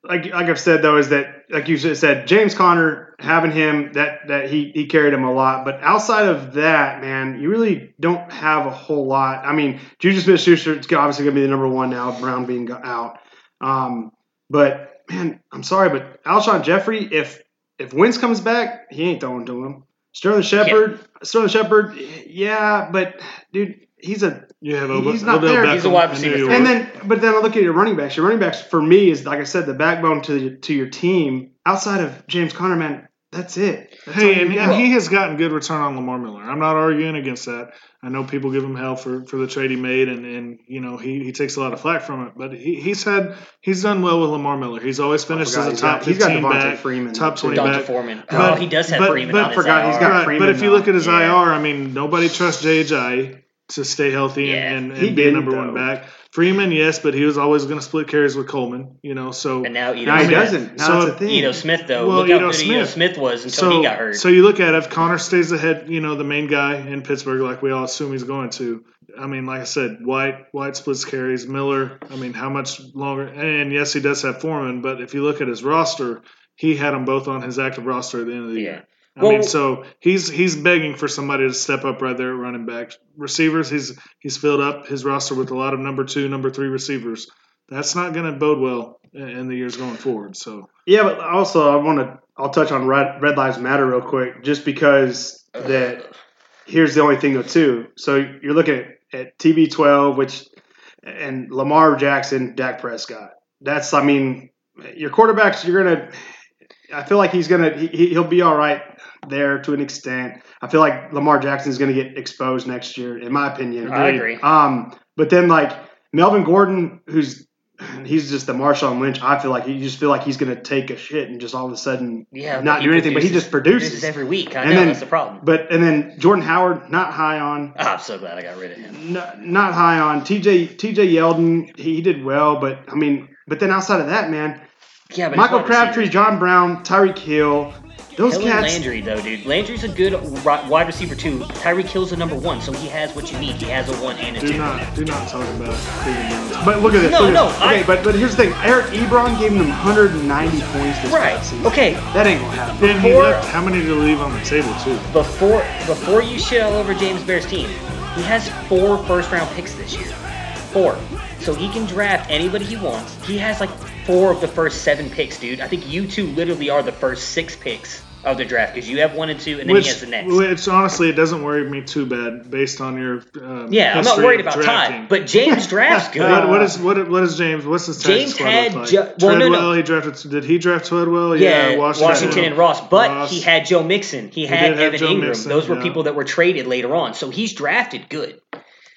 [0.03, 4.27] like like I've said though, is that like you said, James Conner having him that
[4.27, 8.33] that he he carried him a lot, but outside of that, man, you really don't
[8.33, 9.47] have a whole lot.
[9.47, 13.21] I mean, Juju Smith-Schuster is obviously gonna be the number one now, Brown being out,
[13.61, 14.11] um,
[14.51, 17.43] but man, I'm sorry, but Alshon Jeffery, if
[17.79, 19.85] if Wentz comes back, he ain't throwing to him.
[20.13, 23.21] Sterling Shepard, Sterling Shepard, yeah, but
[23.53, 25.65] dude, he's a You have He's Odell not there.
[25.65, 25.75] Beckham.
[25.75, 28.17] He's a wide receiver and then but then I look at your running backs.
[28.17, 31.51] Your running backs for me is like I said, the backbone to to your team.
[31.67, 33.95] Outside of James Conner, man, that's it.
[34.07, 36.43] That's Hey, and, and he has gotten good return on Lamar Miller.
[36.43, 37.73] I'm not arguing against that.
[38.03, 40.81] I know people give him hell for, for the trade he made, and, and you
[40.81, 42.35] know he, he takes a lot of flack from it.
[42.37, 44.81] But he, he's had he's done well with Lamar Miller.
[44.81, 47.15] He's always finished forgot as a he's top got- he's got 15 Devonta back, Freeman,
[47.15, 47.85] top 20 D'Onta back.
[47.85, 48.23] Foreman.
[48.31, 50.01] But- oh, he does have but- Freeman but on his forgot he's IR.
[50.01, 51.45] got Freeman but if you look at his Yeah.
[51.45, 54.73] IR, I mean, nobody trusts JJ to stay healthy Yeah.
[54.73, 56.05] and, and, He and be a didn't, number one back.
[56.33, 58.97] Freeman, yes, but he was always going to split carries with Coleman.
[59.03, 60.31] You know, so And now Ito now he Smith.
[60.39, 60.79] doesn't.
[60.79, 61.35] Now So- that's the thing.
[61.37, 62.07] Ito Smith though.
[62.09, 62.91] Well, Look how Ito good Ito Smith.
[62.91, 64.17] Smith was until so, he got hurt.
[64.17, 67.03] So you look at it, if Conner stays ahead, you know, the main guy in
[67.03, 68.85] Pittsburgh, like we all assume he's going to.
[69.19, 71.99] I mean, like I said, White, White splits carries, Miller.
[72.11, 73.23] I mean, how much longer?
[73.29, 76.23] And yes, he does have Foreman, but if you look at his roster,
[76.57, 78.61] he had them both on his active roster at the end of the Yeah.
[78.61, 78.85] year.
[79.17, 82.39] I Well- mean, so he's he's begging for somebody to step up right there at
[82.39, 82.93] running back.
[83.17, 86.69] Receivers, he's he's filled up his roster with a lot of number two, number three
[86.69, 87.31] receivers.
[87.69, 90.37] That's not going to bode well in- the years going forward.
[90.37, 92.19] So Yeah, but also I want to.
[92.37, 96.05] I'll touch on Red, Red Lives Matter real quick, just because that.
[96.67, 97.87] Here's the only thing though too.
[97.97, 100.45] So you're looking at, at TB12, which
[101.05, 103.31] and Lamar Jackson, Dak Prescott.
[103.61, 104.49] That's I mean,
[104.97, 105.65] your quarterbacks.
[105.65, 106.11] You're gonna.
[106.93, 107.71] I feel like he's gonna.
[107.77, 108.83] He, he'll be all right
[109.29, 110.43] there to an extent.
[110.61, 113.93] I feel like Lamar Jackson is gonna get exposed next year, in my opinion.
[113.93, 114.37] I agree.
[114.43, 115.73] Um, but then like
[116.13, 117.47] Melvin Gordon, who's
[118.05, 119.21] he's just the Marshawn Lynch.
[119.21, 121.67] I feel like you just feel like he's gonna take a shit and just all
[121.67, 124.05] of a sudden yeah, not do anything, but he produces- just produces.
[124.05, 124.55] every week.
[124.57, 125.41] I And know then- that's the problem.
[125.45, 128.71] But and then Jordan Howard, not high on, Oh, I'm so glad I got rid
[128.73, 129.13] of him.
[129.13, 130.21] not, not high on.
[130.23, 134.31] TJ TJ Yeldon, he, he did well, but I mean, but then outside of that,
[134.31, 134.61] man,
[135.15, 136.09] Yeah, but Michael Crabtree.
[136.09, 137.73] John Brown, Tyreek Hill,
[138.17, 138.73] Those Helen cats.
[138.73, 139.47] Landry, though, dude.
[139.47, 140.13] Landry's a good
[140.69, 141.39] wide receiver, too.
[141.41, 143.57] Tyreek Hill's a number one, so he has what you need.
[143.57, 144.59] He has a one and a Do two.
[144.59, 146.65] not do not talk about Cleveland Browns.
[146.65, 147.13] But look at this.
[147.13, 147.61] No, no, this.
[147.61, 148.53] I- Okay, but but here's the thing.
[148.65, 151.43] Eric Ebron gave them 190 points this Right.
[151.45, 151.67] season.
[151.67, 151.95] Okay.
[152.13, 152.89] That ain't gonna happen.
[152.91, 154.99] And he Before- left, how many did he leave on the table too?
[155.13, 157.69] Before before you shit all over James Bear's team,
[158.17, 160.07] he has four first round picks this year.
[160.73, 160.97] Four.
[161.41, 163.17] So he can draft anybody he wants.
[163.27, 163.71] He has like
[164.05, 165.61] four of the first seven picks, dude.
[165.61, 169.01] I think you two literally are the first six picks of the draft because you
[169.01, 170.33] have one and two, and then Which, he has the next.
[170.33, 173.23] which honestly, it doesn't worry me too bad based on your.
[173.43, 175.03] Um, yeah, I'm not worried about drafting.
[175.03, 176.31] Ty, but James drafts good.
[176.31, 177.67] What, what is what, what is James?
[177.67, 178.89] What's his James had like?
[178.89, 179.51] ju- well, no, Treadwell.
[179.51, 179.73] no.
[179.73, 180.31] He drafted.
[180.31, 181.37] Did he draft Treadwell?
[181.37, 183.31] Yeah, Washington, Washington, and Ross, but Ross.
[183.31, 184.29] he had Joe Mixon.
[184.31, 185.29] He had have Evan Joe Ingram.
[185.31, 185.83] Mixon, Those were yeah.
[185.83, 187.13] people that were traded later on.
[187.13, 188.41] So he's drafted good.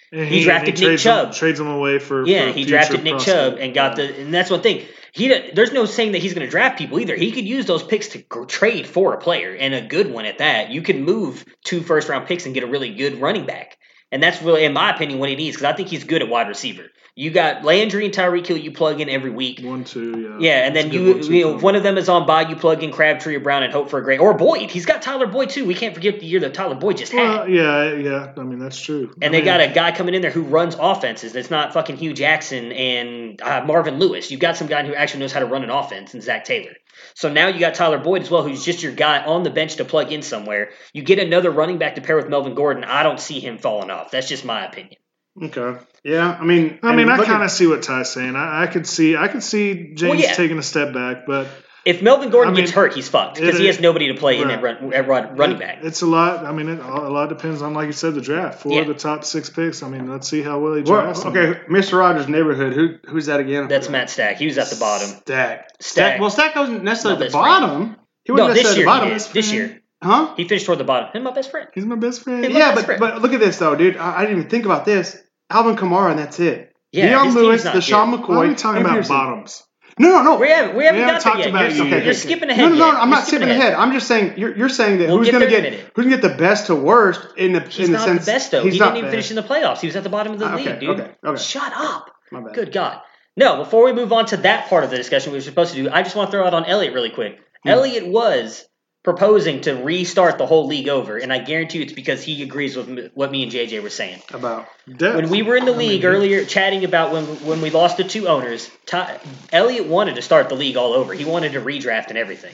[0.10, 1.28] And he drafted Nick trades Chubb.
[1.28, 3.38] Him, trades him away for Yeah, for he drafted Nick prospect.
[3.38, 4.86] Chubb and got the, and that's one thing.
[5.18, 7.16] He there's no saying that he's going to draft people either.
[7.16, 10.38] He could use those picks to trade for a player and a good one at
[10.38, 10.70] that.
[10.70, 13.80] You can move two first round picks and get a really good running back,
[14.12, 16.30] and that's really, in my opinion, what he needs because I think he's good at
[16.30, 16.86] wide receiver.
[17.16, 18.58] You got Landry and Tyreek Hill.
[18.58, 19.62] You plug in every week.
[19.64, 20.38] One, two, yeah.
[20.40, 22.56] Yeah, and then you, one, too, you know, one of them is on by, you
[22.56, 24.70] plug in Crabtree or Brown and hope for a great or Boyd.
[24.70, 25.66] He's got Tyler Boyd too.
[25.66, 27.24] We can't forget the year that Tyler Boyd just had.
[27.24, 28.34] Well, yeah, yeah.
[28.38, 29.16] I mean, that's true.
[29.20, 31.34] And I they got a guy coming in there who runs offenses.
[31.34, 34.30] That's not fucking Hue Jackson and uh, Marvin Lewis.
[34.30, 36.76] You've got some guy who actually knows how to run an offense, and Zac Taylor.
[37.18, 39.78] So now you got Tyler Boyd as well, who's just your guy on the bench
[39.78, 40.70] to plug in somewhere.
[40.94, 42.84] You get another running back to pair with Melvin Gordon.
[42.84, 44.12] I don't see him falling off.
[44.12, 44.98] That's just my opinion.
[45.42, 45.80] Okay.
[46.04, 46.38] Yeah.
[46.40, 46.78] I mean.
[46.84, 48.36] I mean, I kind of see what Ty's saying.
[48.36, 50.34] I, I could see, I could see James yeah.
[50.34, 51.48] taking a step back, but
[51.88, 54.42] If Melvin Gordon I mean, gets hurt, he's fucked because he has nobody to play
[54.42, 54.58] in right.
[54.58, 55.80] at, run, at run, running back.
[55.84, 56.46] It's a lot.
[56.46, 58.60] I mean, it, a lot depends on, like you said, the draft.
[58.62, 58.82] Four Yeah.
[58.82, 59.82] of the top six picks.
[59.84, 61.24] I mean, let's see how well he Well, drafts.
[61.24, 61.36] them.
[61.36, 61.98] okay, Mr.
[61.98, 62.74] Rogers' neighborhood.
[62.74, 63.68] Who who's that again?
[63.70, 64.38] That's Matt Stack.
[64.38, 65.08] He was at the bottom.
[65.08, 65.70] Stack.
[65.80, 66.20] Stack.
[66.20, 67.46] Well, Stack wasn't necessarily at the best friend.
[67.62, 67.96] bottom.
[68.26, 68.90] He wasn't this necessarily year.
[68.90, 69.16] at the bottom.
[69.16, 69.28] is.
[69.30, 69.82] This year.
[70.04, 70.34] Huh?
[70.36, 71.10] He finished toward the bottom.
[71.14, 71.70] Him, my best friend.
[71.74, 72.42] He's my best friend.
[72.42, 73.00] My Yeah, best but friend.
[73.00, 73.98] but look at this though, dude.
[73.98, 75.18] I, I didn't even think about this.
[75.50, 76.76] Alvin Kamara, and that's it.
[76.92, 78.14] Yeah, Dion Lewis, team's not Deshaun.
[78.16, 78.30] McCoy.
[78.30, 79.16] Why are we talking about Pearson.
[79.16, 79.64] bottoms?
[80.00, 80.36] No, no, no.
[80.38, 81.50] We haven't, we haven't We haven't talked yet.
[81.50, 82.16] about You're, you you're yet.
[82.16, 82.72] skipping No, ahead.
[82.72, 82.86] no, no.
[82.88, 82.96] yet.
[82.96, 83.74] I'm You're not skipping ahead.
[83.74, 85.80] I'm just saying you're, you're saying that We'll who's going to there in a get
[85.96, 88.26] who's going to get the best to worst in the He's in the not sense
[88.26, 88.64] the best though.
[88.64, 89.80] He's he not didn't even finish in the playoffs.
[89.80, 90.90] He was at the bottom of the Ah, okay, league, dude.
[91.00, 91.42] okay, okay.
[91.42, 92.12] Shut up.
[92.32, 92.54] My bad.
[92.54, 93.02] Good God.
[93.36, 95.82] No, before we move on to that part of the discussion we were supposed to
[95.84, 97.40] do, I just want to throw out on Elliot really quick.
[97.64, 97.70] Hmm.
[97.70, 98.66] Elliott was
[99.08, 102.76] proposing to restart the whole league over, and I guarantee you it's because he agrees
[102.76, 104.22] with what me and JJ were saying.
[104.34, 105.16] About Depth.
[105.16, 107.96] When we were in the I mean, league earlier, chatting about when when we lost
[107.96, 109.22] the two owners, Ty,
[109.54, 111.14] Elliott wanted to start the league all over.
[111.14, 112.54] He wanted to redraft and everything.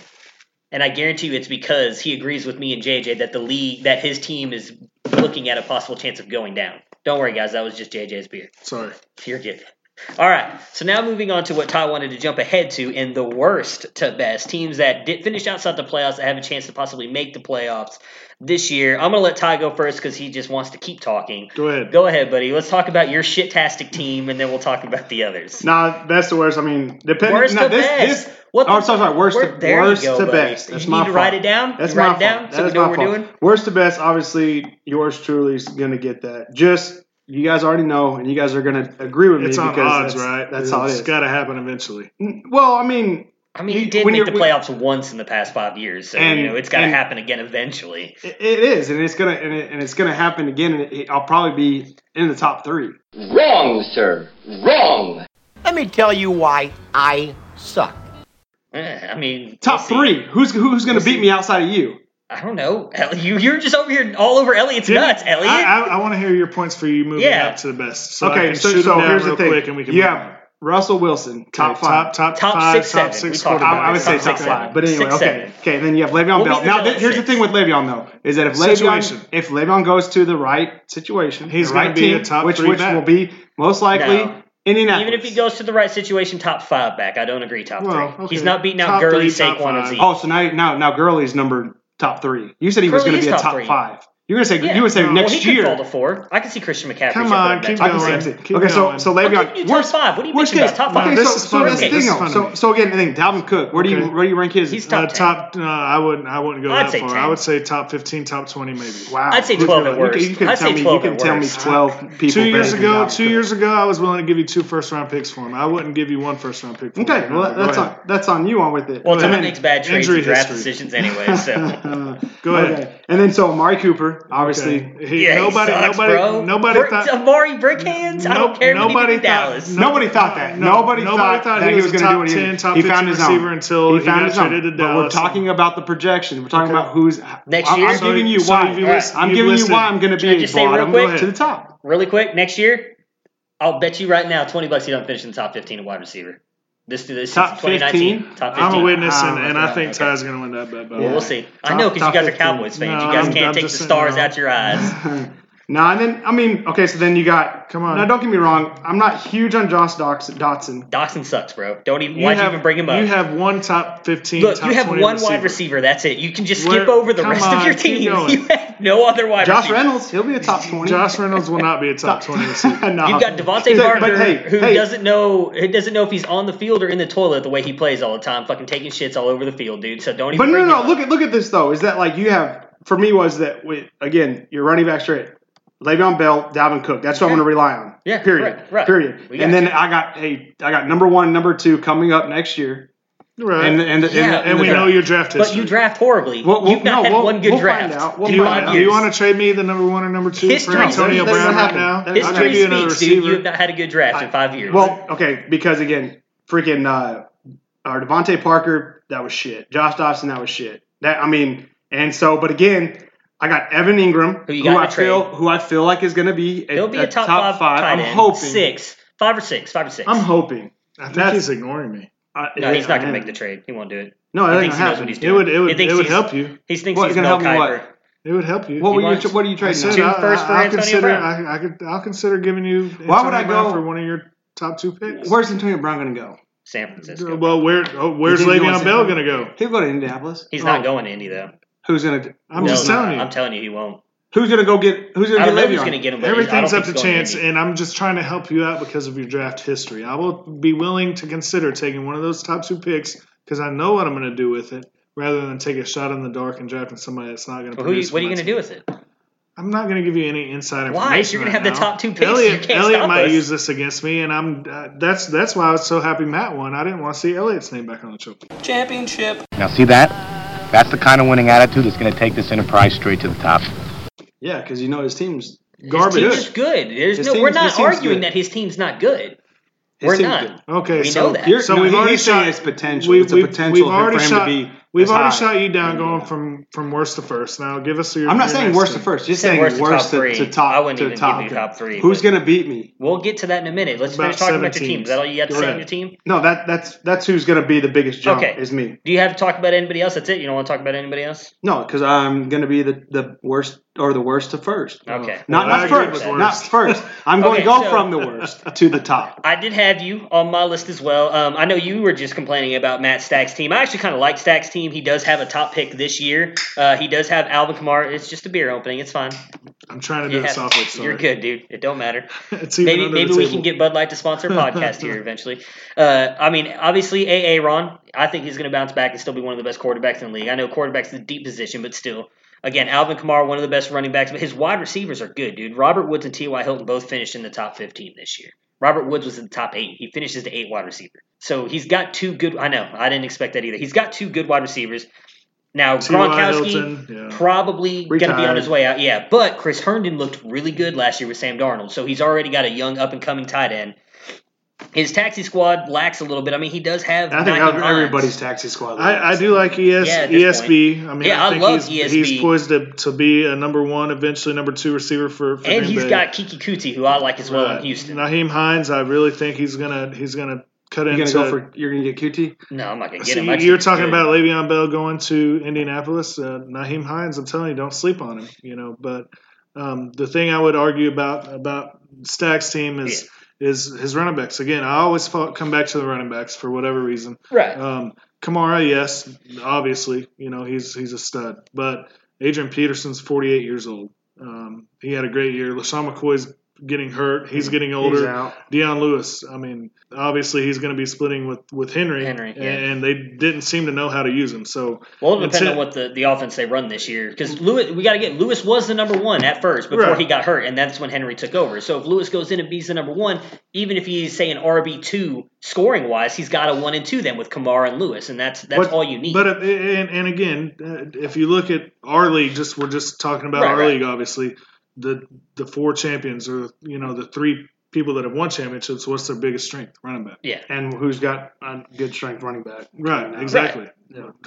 [0.71, 3.85] And I guarantee you it's because he agrees with me and JJ that the league
[3.85, 4.77] that his team is
[5.11, 6.79] looking at a possible chance of going down.
[7.03, 7.53] Don't worry, guys.
[7.53, 8.51] That was just JJ's beer.
[8.61, 8.93] Sorry.
[9.25, 9.65] You're good.
[10.17, 10.59] All right.
[10.73, 13.93] So now moving on to what Ty wanted to jump ahead to in the worst
[13.95, 17.07] to best teams that did finish outside the playoffs that have a chance to possibly
[17.07, 17.99] make the playoffs
[18.41, 18.95] this year.
[18.95, 21.49] I'm gonna let Ty go first because he just wants to keep talking.
[21.55, 21.91] Go ahead.
[21.91, 22.51] Go ahead, buddy.
[22.51, 25.63] Let's talk about your shit-tastic team, and then we'll talk about the others.
[25.63, 26.57] Nah, best to worst.
[26.57, 27.37] I mean, depending.
[27.37, 28.25] Worst to this, best.
[28.27, 29.17] This, What oh, the- sorry, sorry.
[29.17, 30.37] Worst to there worst go, to buddy.
[30.37, 30.67] best.
[30.69, 31.15] That's You my need to fault.
[31.15, 31.75] write it down?
[31.79, 32.53] That's You write my it down fault.
[32.53, 33.15] so That we know what we're fault.
[33.17, 33.29] doing?
[33.41, 33.99] Worst to best.
[33.99, 36.53] Obviously, yours truly is gonna get that.
[36.53, 39.77] Just you guys already know, and you guys are gonna agree with me It's on
[39.79, 40.49] odds, that's, right?
[40.51, 41.01] That's how it It's is.
[41.01, 42.11] got to happen eventually.
[42.49, 45.17] Well, I mean, I mean, he You- did make you're- the when- playoffs once in
[45.19, 48.15] the past five years, so And- you know it's got to happen again eventually.
[48.23, 50.73] it, it is, and it's gonna and, it, and it's gonna happen again.
[50.73, 52.89] And it, I'll probably be in the top three.
[53.15, 54.27] Wrong, sir.
[54.65, 55.25] Wrong.
[55.63, 57.95] Let me tell you why I suck.
[58.73, 59.95] Eh, I mean, Top we'll see.
[59.95, 60.25] three.
[60.31, 61.21] Who's who's gonna We'll beat see.
[61.21, 61.97] me outside of you?
[62.37, 62.91] I don't know.
[63.15, 65.49] You you're just over here all over Elliot's Didn't- nuts, Elliot.
[65.51, 67.47] I, I, I want to hear your points for you moving Yeah.
[67.49, 68.13] up to the best.
[68.13, 69.51] So okay, so, so down here's real the thing.
[69.51, 72.13] quick and we can you move Russell Wilson, top Okay, five.
[72.13, 73.29] top top, Top five, six, top seven.
[73.31, 73.87] We six talked I, about quarterbacks.
[73.87, 74.73] I would say Top top six, five, seven.
[74.73, 75.51] but anyway, Six, okay, seven.
[75.59, 75.79] okay.
[75.79, 76.63] Then you have Le'Veon We'll Bell.
[76.65, 79.17] Now, th- till here's the thing with Le'Veon though is that if Situation.
[79.17, 82.45] Le'Veon if Le'Veon goes to the right situation, He's the gonna be team, a top
[82.45, 82.95] which three which back.
[82.95, 84.41] will be most likely No.
[84.65, 85.01] Indianapolis.
[85.07, 87.17] Even if he goes to the right situation, top five back.
[87.17, 87.65] I don't agree.
[87.65, 88.23] Top Well, three.
[88.25, 88.33] okay.
[88.35, 89.89] He's not beating out Top Gurley, three, top Saquon, or five.
[89.89, 89.99] Zeke.
[90.01, 92.53] Oh, so now now now Gurley's number top three.
[92.59, 94.07] You said he was going to be a top top five.
[94.29, 94.75] You're going to say Yeah.
[94.77, 95.07] you would say No.
[95.07, 95.65] well, next he could year.
[95.65, 96.29] fall to four.
[96.31, 97.11] I can see Christian McCaffrey.
[97.11, 98.01] Come on, keep next I going.
[98.03, 98.31] I can see.
[98.41, 98.99] Keep okay, so going.
[98.99, 100.15] so I'm Le'Veon giving top worst five.
[100.15, 100.67] What are you worst about?
[100.69, 101.07] case- Top five.
[101.07, 101.65] Okay, This so, is so fun.
[101.65, 102.27] This is though.
[102.29, 103.73] So so again, I think Dalvin Cook.
[103.73, 104.07] Where do you Okay.
[104.13, 104.71] where do you rank his?
[104.71, 105.17] He's Uh, top 10.
[105.17, 106.25] top, no, I wouldn't.
[106.29, 107.09] I wouldn't go I'd that say far.
[107.09, 107.17] 10.
[107.17, 108.93] I would say top fifteen, top twenty, maybe.
[109.11, 110.17] Wow, I'd say 12 at worst.
[110.29, 110.79] You can tell me.
[110.79, 112.29] You can tell me twelve people.
[112.29, 115.09] Two years ago, two years ago, I was willing to give you two first round
[115.09, 115.53] picks for him.
[115.53, 116.97] I wouldn't give you one first round pick.
[116.97, 119.03] Okay, well that's on that's on you on with it.
[119.03, 121.35] Well, Tom makes bad trades and draft decisions anyway.
[121.35, 123.01] So Go ahead.
[123.09, 124.85] And then so Amari Cooper, obviously.
[124.95, 125.05] Okay.
[125.07, 126.45] He- Yeah, he nobody, sucks, nobody, bro.
[126.45, 127.09] nobody Brick- thought.
[127.09, 128.25] Amari Brickhands.
[128.29, 128.73] I don't care.
[128.73, 129.23] Nobody Nobody thought.
[129.23, 129.69] Dallas.
[129.69, 130.57] no- Nobody thought that.
[130.57, 132.59] no, nobody, thought, that he was, a going to do top what he 10, did.
[132.59, 133.53] top He 15 found his receiver own.
[133.53, 134.47] until he, found got his own.
[134.49, 136.41] traded to But we're talking about the projection.
[136.43, 136.79] We're talking Okay.
[136.79, 137.87] about who's Next I'm, year?
[137.89, 138.71] I'm giving you So why.
[138.71, 138.95] you've Right.
[138.95, 140.71] listed- I'm giving listed- you why I'm going to be I a just say real
[140.71, 141.19] bottom quick?
[141.19, 141.79] to the top.
[141.83, 142.97] Really quick, next year,
[143.59, 145.85] I'll bet you right now, twenty bucks, you don't finish in the top fifteen of
[145.85, 146.41] wide receiver.
[146.85, 147.79] This this Top 15?
[148.35, 148.63] top fifteen.
[148.65, 149.99] I'm a witness, Ah, and, and I think okay.
[149.99, 150.89] Ty's going to win that bet.
[150.89, 151.11] by Well, way.
[151.13, 151.45] we'll see.
[151.63, 153.01] I know because you top guys are Cowboys fans.
[153.01, 154.21] No, you guys I'm- can't I'm take the just saying, stars no.
[154.21, 155.27] out your eyes.
[155.69, 157.69] No, and then I mean, okay, so then you got.
[157.69, 157.95] Come on.
[157.97, 158.77] Now, don't get me wrong.
[158.83, 160.35] I'm not huge on Josh Doctson.
[160.37, 160.89] Doctson.
[160.89, 161.79] Dawson sucks, bro.
[161.85, 162.17] Don't even.
[162.17, 162.99] You Why'd you have- even bring him up?
[162.99, 164.41] You have one top 15.
[164.43, 165.31] Look, top you have 20 one receiver.
[165.31, 165.81] wide receiver.
[165.81, 166.17] That's it.
[166.17, 168.01] You can just Where- skip over the come rest of your team.
[168.03, 169.73] You have no other wide Josh receiver.
[169.75, 170.89] Reynolds, he'll be a top 20.
[170.89, 172.91] Josh Reynolds will not be a top 20 receiver.
[172.93, 173.07] no.
[173.07, 176.11] You've got DeVante So, Parker, but hey, who hey, doesn't know who doesn't know if
[176.11, 178.45] he's on the field or in the toilet the way he plays all the time,
[178.45, 180.01] fucking taking shits all over the field, dude.
[180.01, 180.37] So don't even.
[180.39, 180.93] But no, bring no, him no.
[180.93, 181.71] Look at look at this though.
[181.71, 185.29] Is that like you have for me was that with again your running back straight,
[185.83, 187.01] Le'Veon Bell, Dalvin Cook.
[187.01, 187.95] That's what I'm going to rely on.
[188.05, 188.43] Yeah, Period.
[188.57, 188.85] right, right.
[188.85, 189.29] Period.
[189.29, 189.69] We got And then you.
[189.71, 192.89] I got hey, I got number one, number two coming up next year.
[193.37, 193.65] Right.
[193.65, 195.51] And and, Yeah, and, and we the- know your draft history.
[195.55, 196.43] But you draft horribly.
[196.43, 197.93] Well, well, You've not no, had we'll- one good we'll draft.
[197.95, 198.17] find.
[198.19, 198.73] We'll do you, find five out.
[198.73, 201.25] do you want to trade me the number one or number two History for Antonio
[201.25, 201.77] doesn't Brown right happen.
[201.77, 202.03] now?
[202.13, 203.09] That I'll give you another speaks, dude.
[203.09, 203.33] You receiver.
[203.35, 204.73] have not had a good draft in five years.
[204.73, 207.25] Well, okay, because again, freaking uh,
[207.83, 209.71] our DeVante Parker, that was shit.
[209.71, 210.83] Josh Dawson, that was shit.
[211.01, 212.99] That I mean, and so, but again,
[213.43, 215.05] I got Evan Engram, Who you got I trade.
[215.07, 217.59] feel, who I feel like is going to be a, he'll be a, top, five,
[217.59, 218.15] tight I'm end.
[218.17, 218.39] hoping.
[218.39, 220.07] six, five or six, five or six.
[220.07, 220.71] I'm hoping.
[220.97, 222.11] I think That's- he's ignoring me.
[222.35, 223.63] Uh, no, he's not going to make the trade.
[223.67, 224.17] He won't do it.
[224.33, 225.41] No, he think he knows what he's doing.
[225.41, 225.45] It doing.
[225.45, 226.57] would, it he would, it thinks would he's- help you.
[226.67, 227.89] He thinks What, he's gonna Mel help me what?
[228.25, 228.79] It would help you.
[228.81, 229.81] What, were you, wants- what are you I trading?
[229.81, 230.03] said Two?
[230.05, 231.01] I, first for I, I'll Antonio consider.
[231.01, 231.45] Brown.
[231.45, 231.83] I, I could.
[231.85, 232.87] I'll consider giving you.
[233.05, 235.29] Why would I Brown go- for one of your top two picks?
[235.29, 236.37] Where's Antonio Brown going to go?
[236.63, 237.35] San Francisco.
[237.35, 237.83] Well, where?
[237.97, 239.51] Oh, where's You think he Le'Veon Bell going to go?
[239.57, 240.47] He'll go to Indianapolis.
[240.49, 240.67] He's Oh.
[240.67, 241.51] not going to Indy though.
[241.87, 242.35] Who's going to?
[242.49, 243.19] I'm No, just no, telling you.
[243.19, 244.01] I'm telling you, he won't.
[244.33, 245.11] Who's going to go get?
[245.15, 246.25] Who's going I to don't get know who's going to get him.
[246.25, 247.47] Everything's up to think he's going chance, Indy.
[247.49, 250.03] and I'm just trying to help you out because of your draft history.
[250.03, 253.15] I will be willing to consider taking one of those top two picks
[253.45, 256.11] because I know what I'm going to do with it, rather than take a shot
[256.11, 258.21] in the dark and drafting somebody that's not going to Well, who you, what are
[258.21, 258.89] you going my to do with it?
[259.55, 261.11] I'm not going to give you any inside information.
[261.11, 261.17] Why?
[261.17, 263.31] You're gonna right have the top two picks, Elliot, you can't Elliot stop might us.
[263.33, 266.57] use this against me, and I'm uh, that's that's why I was so happy Matt
[266.57, 266.73] won.
[266.73, 268.47] I didn't want to see Elliot's name back on the trophy.
[268.63, 269.45] Championship.
[269.59, 270.32] Now, see that?
[270.73, 273.39] That's the kind of winning attitude that's going to take this enterprise straight to the
[273.43, 273.61] top.
[274.41, 276.15] Yeah, because you know his team's His garbage.
[276.23, 276.89] team is good.
[276.89, 277.33] There's His no.
[277.33, 278.23] team's- we're not arguing good.
[278.23, 279.37] that his team's not good.
[279.99, 280.41] His we're not.
[280.65, 280.75] good.
[280.77, 281.63] Okay, We so know that.
[281.63, 283.11] So no, we've he- already he's saying shot it's potential.
[283.11, 285.29] We, It's a potential for him shot, to be We've already high.
[285.31, 287.59] shot you down going from from worst to first.
[287.59, 288.29] Now give us your.
[288.29, 289.25] I'm not your saying next worst to first.
[289.25, 290.75] Just Said saying worst worst, to top to, to top.
[290.75, 291.41] I wouldn't to even top.
[291.41, 292.93] give you top three, Who's going to beat me?
[292.99, 293.99] We'll get to that in a minute.
[293.99, 295.03] Let's About finish talking about seven your team.
[295.03, 296.17] Is that all you got to say on your team?
[296.27, 298.43] No, that that's that's who's going to be the biggest jump.
[298.43, 298.55] Okay.
[298.55, 298.99] Is me.
[299.03, 300.13] Do you have to talk about anybody else?
[300.13, 300.39] That's it.
[300.39, 301.55] You don't want to talk about anybody else?
[301.63, 305.07] No, because I'm going to be the, the worst or the worst to first.
[305.07, 305.41] Okay.
[305.47, 306.25] Not Well, I not first.
[306.25, 307.03] Not first.
[307.27, 309.41] I'm going Okay, to go so- from the worst to the top.
[309.45, 311.31] I did have you on my list as well.
[311.31, 313.71] Um, I know you were just complaining about Matt Stack's team.
[313.71, 314.91] I actually kind of like Stack's team.
[314.91, 316.55] He does have a top pick this year.
[316.75, 318.11] Uh, he does have Alvin Kamara.
[318.11, 318.97] It's just a beer opening.
[318.99, 319.31] It's fine.
[319.89, 320.85] I'm trying to do You it have- softly.
[320.85, 321.07] Sorry.
[321.09, 321.67] You're good, dude.
[321.69, 322.27] It don't matter.
[322.51, 323.51] It's even maybe maybe we table.
[323.51, 325.63] can get Bud Light to sponsor a podcast here eventually.
[325.97, 327.99] Uh, I mean, obviously, AA Ron.
[328.15, 330.21] I think he's going to bounce back and still be one of the best quarterbacks
[330.21, 330.47] in the league.
[330.47, 332.29] I know quarterback's is the deep position, but still.
[332.63, 335.55] Again, Alvin Kamara, one of the best running backs, but his wide receivers are good,
[335.57, 335.75] dude.
[335.75, 336.63] Robert Woods and T.Y.
[336.63, 338.51] Hilton both finished in the top 15 this year.
[338.79, 339.95] Robert Woods was in the top eight.
[339.97, 341.19] He finished as the eight wide receiver.
[341.39, 342.57] So he's got two good.
[342.57, 342.89] I know.
[342.93, 343.77] I didn't expect that either.
[343.77, 345.05] He's got two good wide receivers.
[345.73, 345.97] Now.
[345.97, 347.27] Gronkowski Hilton, yeah.
[347.31, 348.99] probably going to be on his way out.
[348.99, 352.49] Yeah, but Chris Herndon looked really good last year with Sam Darnold, so he's already
[352.49, 353.95] got a young up and coming tight end.
[354.93, 356.53] His taxi squad lacks a little bit.
[356.53, 357.31] I mean, he does have.
[357.31, 357.83] I think Nyheim Hines.
[357.85, 358.99] everybody's taxi squad.
[358.99, 361.07] I, I do like ES, Yeah, at this ESB.
[361.07, 362.25] I mean, Yeah, I I love he's, ESB.
[362.25, 365.57] he's poised to, to be a number one, eventually number two receiver for.
[365.57, 366.09] for and Green he's Bay.
[366.09, 367.77] got Keke Coutee, who I like as well Right.
[367.79, 368.17] in Houston.
[368.17, 371.33] Nyheim Hines, I really think he's gonna he's gonna cut You're into.
[371.33, 371.71] gonna go for.
[371.75, 372.55] You're gonna get QT.
[372.71, 373.49] No, I'm not going to get See, him.
[373.49, 374.09] I just you're talking good.
[374.09, 376.37] about Le'Veon Bell going to Indianapolis.
[376.37, 378.49] Uh, Nyheim Hines, I'm telling you, don't sleep on him.
[378.61, 379.27] You know, but
[379.75, 383.29] um, the thing I would argue about about Stack's team is
[383.63, 384.59] is his running backs.
[384.59, 387.37] Again, I always come back to the running backs for whatever reason.
[387.51, 387.77] right.
[387.77, 389.29] Um, Kamara, yes,
[389.61, 391.69] obviously, you know he's he's a stud.
[391.73, 394.11] But Adrian Peterson's 48 years old.
[394.39, 395.71] Um, he had a great year.
[395.71, 396.53] LeSean McCoy's
[396.85, 397.49] getting hurt.
[397.49, 398.27] He's getting He's older.
[398.27, 398.53] out.
[398.71, 399.43] Dion Lewis.
[399.49, 402.25] I mean, obviously he's going to be splitting with with Henry.
[402.25, 402.63] Henry, yeah.
[402.63, 404.65] and they didn't seem to know how to use him.
[404.65, 407.29] So Well, it'll depend on what the, the offense they run this year.
[407.29, 410.19] Because Lewis, we got to get Lewis was the number one at first before Right.
[410.19, 411.79] he got hurt, and that's when Henry took over.
[411.81, 413.39] So if Lewis goes in and beats the number one,
[413.73, 417.21] even if he's say an RB two scoring wise, he's got a one and two
[417.21, 419.33] then with Kamara and Lewis, and that's that's But- all you need.
[419.33, 423.19] But if, and, and again, uh, if you look at our league, just we're just
[423.21, 423.93] talking about Right, our right.
[423.93, 424.03] league.
[424.03, 424.55] Obviously,
[424.97, 429.05] the the four champions or you know the three people that have won championships.
[429.07, 429.93] What's their biggest strength?
[430.03, 430.39] Running back.
[430.43, 430.61] yeah.
[430.67, 432.87] And who's got a good strength running back?
[432.97, 433.31] Right.
[433.31, 433.39] now.
[433.39, 433.83] Exactly.
[433.83, 433.91] Yeah.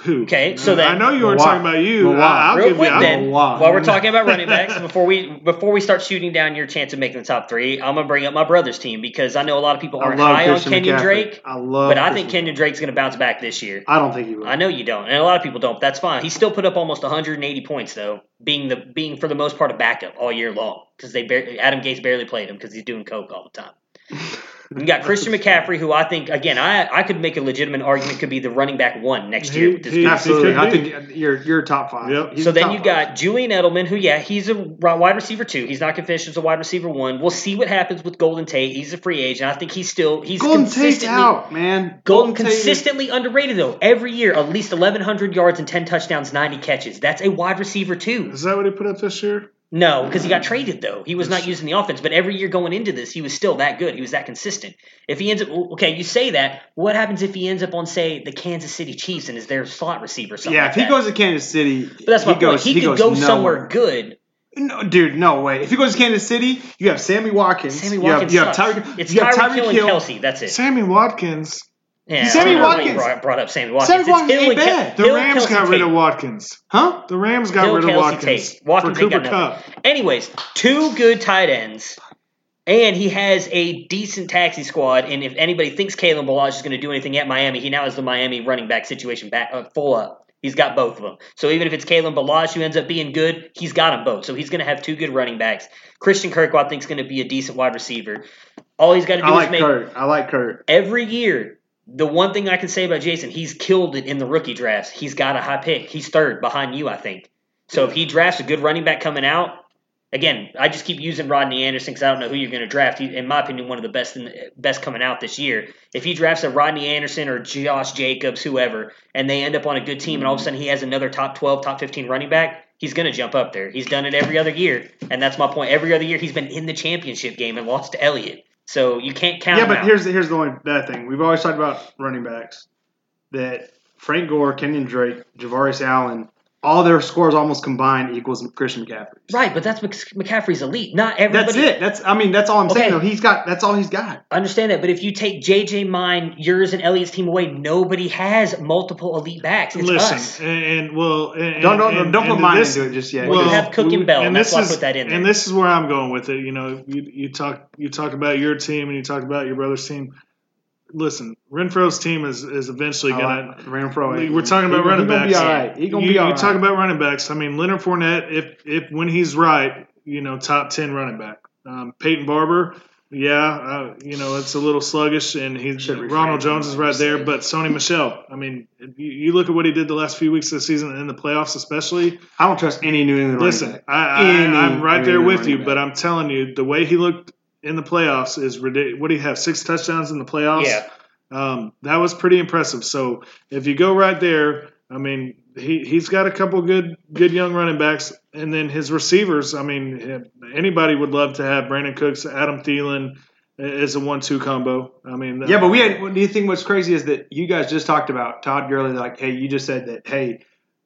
[0.03, 0.23] Who?
[0.23, 1.43] Okay, mm, so then- I know you were Milwaukee.
[1.43, 2.03] talking about you.
[2.03, 2.21] Milwaukee.
[2.23, 2.99] I, will Real give quick you.
[3.01, 6.67] Then, while we're talking about running backs, before we before we start shooting down your
[6.67, 9.43] chance of making the top three, I'm gonna bring up my brother's team because I
[9.43, 11.01] know a lot of people aren't high Christian on Kenyan McCaffrey.
[11.01, 11.89] Drake, I love.
[11.89, 13.83] but I think Christian- Kenyan Drake's gonna bounce back this year.
[13.87, 14.47] I don't think he will.
[14.47, 15.73] I know you don't, and a lot of people don't.
[15.73, 16.23] But that's fine.
[16.23, 19.71] He still put up almost 180 points though, being the being for the most part
[19.71, 22.83] a backup all year long because they bar- Adam Gase barely played him because he's
[22.83, 23.73] doing coke all the time.
[24.69, 28.19] We got Christian McCaffrey, who I think again I I could make a legitimate argument
[28.19, 30.55] could be the running back one next He- year with this he- Absolutely.
[30.55, 32.09] I think you're you're top five.
[32.11, 32.33] Yep.
[32.35, 32.85] He's So then top you five.
[32.85, 35.65] got Julian Edelman, who yeah, he's a wide receiver two.
[35.65, 37.19] He's not confidential as a wide receiver one.
[37.21, 38.75] We'll see what happens with Golden Tate.
[38.75, 39.49] He's a free agent.
[39.49, 42.01] I think he's still he's Golden Tate's consistently out, man.
[42.03, 43.77] Golden Tate is- consistently underrated though.
[43.81, 46.99] Every year, at least 1,100 yards and 10 touchdowns, 90 catches.
[46.99, 48.31] That's a wide receiver too.
[48.33, 49.51] Is that what he put up this year?
[49.69, 50.45] No, because he got mm.
[50.45, 51.03] traded though.
[51.05, 53.55] He was not using the offense, but every year going into this, he was still
[53.55, 53.95] that good.
[53.95, 54.75] He was that consistent.
[55.07, 56.61] If he ends up, okay, you say that.
[56.75, 59.65] What happens if he ends up on say the Kansas City Chiefs and is their
[59.65, 60.37] slot receiver?
[60.37, 60.89] Something Yeah, like if he that?
[60.89, 62.75] goes to Kansas City, But that's my he goes, point.
[62.75, 64.17] He, could goes go somewhere good.
[64.55, 65.63] No, dude, no way.
[65.63, 67.79] If he goes to Kansas City, you have Sammy Watkins.
[67.79, 68.75] Sammy you Watkins have, you have.
[68.75, 68.99] Tyreek.
[68.99, 69.77] it's you Tyreek Hill and.
[69.79, 70.21] Kelce.
[70.21, 70.49] That's it.
[70.49, 71.61] Sammy Watkins.
[72.07, 73.87] Yeah, Sammy I don't know why you Watkins- brought, brought up Sammy Watkins.
[73.87, 74.97] Sammy It's Watkins ain't bad.
[74.97, 76.57] The Hill, Rams got rid of Watkins.
[76.67, 77.03] Huh?
[77.07, 78.61] The Rams got Hill, rid of Kelce, Watkins Tate.
[78.65, 79.63] Watkins ain't Cooper got Kupp.
[79.83, 81.99] Anyways, two good tight ends,
[82.65, 85.05] and he has a decent taxi squad.
[85.05, 87.83] And if anybody thinks Kalen Ballage is going to do anything at Miami, he now
[87.83, 90.23] has the Miami running back situation back uh, full up.
[90.41, 91.17] He's got both of them.
[91.35, 94.23] So even if it's Kalen Ballage who ends up being good, he's got them both.
[94.25, 95.67] So he's going to have two good running backs.
[95.99, 98.23] Christian Kirk, I think, is going to be a decent wide receiver.
[98.77, 99.93] All he's got to do I is like make Kurt.
[99.95, 100.63] I like Kurt.
[100.67, 101.56] every year.
[101.87, 104.89] The one thing I can say about Jason, he's killed it in the rookie drafts.
[104.89, 105.89] He's got a high pick.
[105.89, 107.29] He's third behind you, I think.
[107.69, 109.65] So if he drafts a good running back coming out,
[110.11, 112.67] again, I just keep using Rodney Anderson because I don't know who you're going to
[112.67, 112.99] draft.
[112.99, 115.69] He, in my opinion, one of the best the, best coming out this year.
[115.93, 119.77] If he drafts a Rodney Anderson or Josh Jacobs, whoever, and they end up on
[119.77, 122.07] a good team, and all of a sudden he has another top 12, top 15
[122.07, 123.69] running back, he's going to jump up there.
[123.69, 125.71] He's done it every other year, and that's my point.
[125.71, 128.45] Every other year he's been in the championship game and lost to Elliott.
[128.67, 129.59] So you can't count.
[129.59, 129.85] Yeah, but out.
[129.85, 131.07] here's the, here's the only bad thing.
[131.07, 132.67] We've always talked about running backs.
[133.31, 136.29] That Frank Gore, Kenyan Drake, Javorius Allen,
[136.67, 139.19] all their scores almost combined equals Christian McCaffrey.
[139.31, 140.93] Right, but that's McCaffrey's elite.
[140.93, 141.53] Not everybody.
[141.53, 141.79] That's it.
[141.79, 142.91] That's I mean that's all I'm saying.
[142.91, 144.25] Though he's got that's all he's got.
[144.29, 148.09] I understand that, but if you take JJ mine, yours and Elliott's team away, nobody
[148.09, 149.77] has multiple elite backs.
[149.77, 150.39] It's Listen, us.
[150.41, 153.13] and, and well, and, Don't don't and, don't and put mine this, into it just
[153.13, 153.29] yet.
[153.29, 155.07] Well, you have Cook and Bell, and that's this why I is, put that in
[155.07, 155.15] there.
[155.15, 156.43] And this is where I'm going with it.
[156.43, 159.55] You know, you, you talk you talk about your team and you talk about your
[159.55, 160.15] brother's team.
[160.93, 163.55] Listen, Renfro's team is is eventually I gonna.
[163.63, 164.31] Renfro.
[164.31, 165.33] We're talking about He- running he gonna backs.
[165.33, 165.77] Be all right.
[165.77, 166.39] He gonna you, be all you right.
[166.39, 167.29] talk about running backs.
[167.29, 171.39] I mean, Leonard Fournette, if if when he's right, you know, top ten running back.
[171.65, 172.75] Um, Peyton Barber,
[173.09, 177.17] yeah, uh, you know, it's a little sluggish, and he's Ronald Jones is right there.
[177.17, 177.23] say.
[177.25, 180.31] But Sony Michel, I mean, you, you look at what he did the last few
[180.31, 182.19] weeks of the season in the playoffs, especially.
[182.39, 183.41] I don't trust any New England.
[183.41, 183.89] Listen, running back.
[183.93, 185.65] I, I, Any I'm right New there England with you, back.
[185.65, 187.33] but I'm telling you, the way he looked
[187.67, 188.99] in the playoffs is ridiculous.
[188.99, 189.37] What do you have?
[189.37, 190.65] Six touchdowns in the playoffs.
[190.65, 190.87] Yeah.
[191.29, 192.83] Um, that was pretty impressive.
[192.83, 197.31] So if you go right there, I mean, he he's got a couple good good
[197.31, 199.53] young running backs, and then his receivers.
[199.53, 203.17] I mean, anybody would love to have Brandin Cooks, Adam Thielen
[203.59, 204.93] is a one-two combo.
[205.03, 206.01] I mean, Yeah, but we had.
[206.01, 206.47] What do you think?
[206.47, 208.93] What's crazy is that you guys just talked about Todd Gurley.
[208.93, 210.07] Like, hey, you just said that.
[210.07, 210.45] Hey,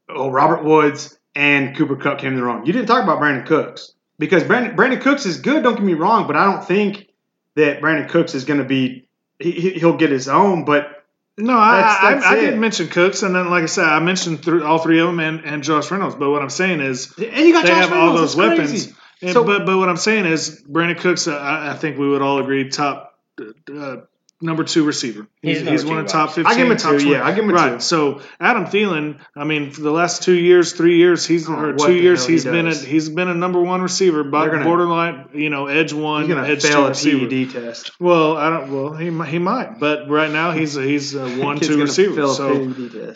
[0.10, 2.66] oh, Robert Woods and Cooper Kupp came to the wrong.
[2.66, 5.64] You didn't talk about Brandin Cooks because Brandon Brandin Cooks is good.
[5.64, 7.10] Don't get me wrong, but I don't think
[7.56, 9.08] that Brandin Cooks is going to be.
[9.40, 11.04] He, he'll get his own, but
[11.38, 14.00] No, I, That's- that's I, I didn't mention Cooks, and then like I said, I
[14.00, 16.16] mentioned th- all three of them and, and Josh Reynolds.
[16.16, 18.94] But what I'm saying is and you got they Josh have all those that's weapons.
[19.24, 21.28] And, So- but but what I'm saying is Brandin Cooks.
[21.28, 23.98] Uh, I, I think we would all agree top uh,
[24.42, 25.28] number two receiver.
[25.42, 26.46] He's He's, he's two one of top fifteen.
[26.52, 27.12] I give him a top two, 20.
[27.12, 27.74] yeah, I give him a right.
[27.74, 27.80] two.
[27.80, 29.20] So Adam Thielen.
[29.36, 32.34] I mean, for the last two years, three years, he's or two years hell he
[32.34, 35.94] he's been a, he's been a number one receiver, but gonna- borderline, you know, edge
[35.94, 37.28] one, He's edge two fail a receiver.
[37.28, 37.92] PED test.
[38.00, 38.72] Well, I don't.
[38.74, 42.28] Well, he he might, but right now he's a, he's a one two receiver.
[42.28, 42.54] So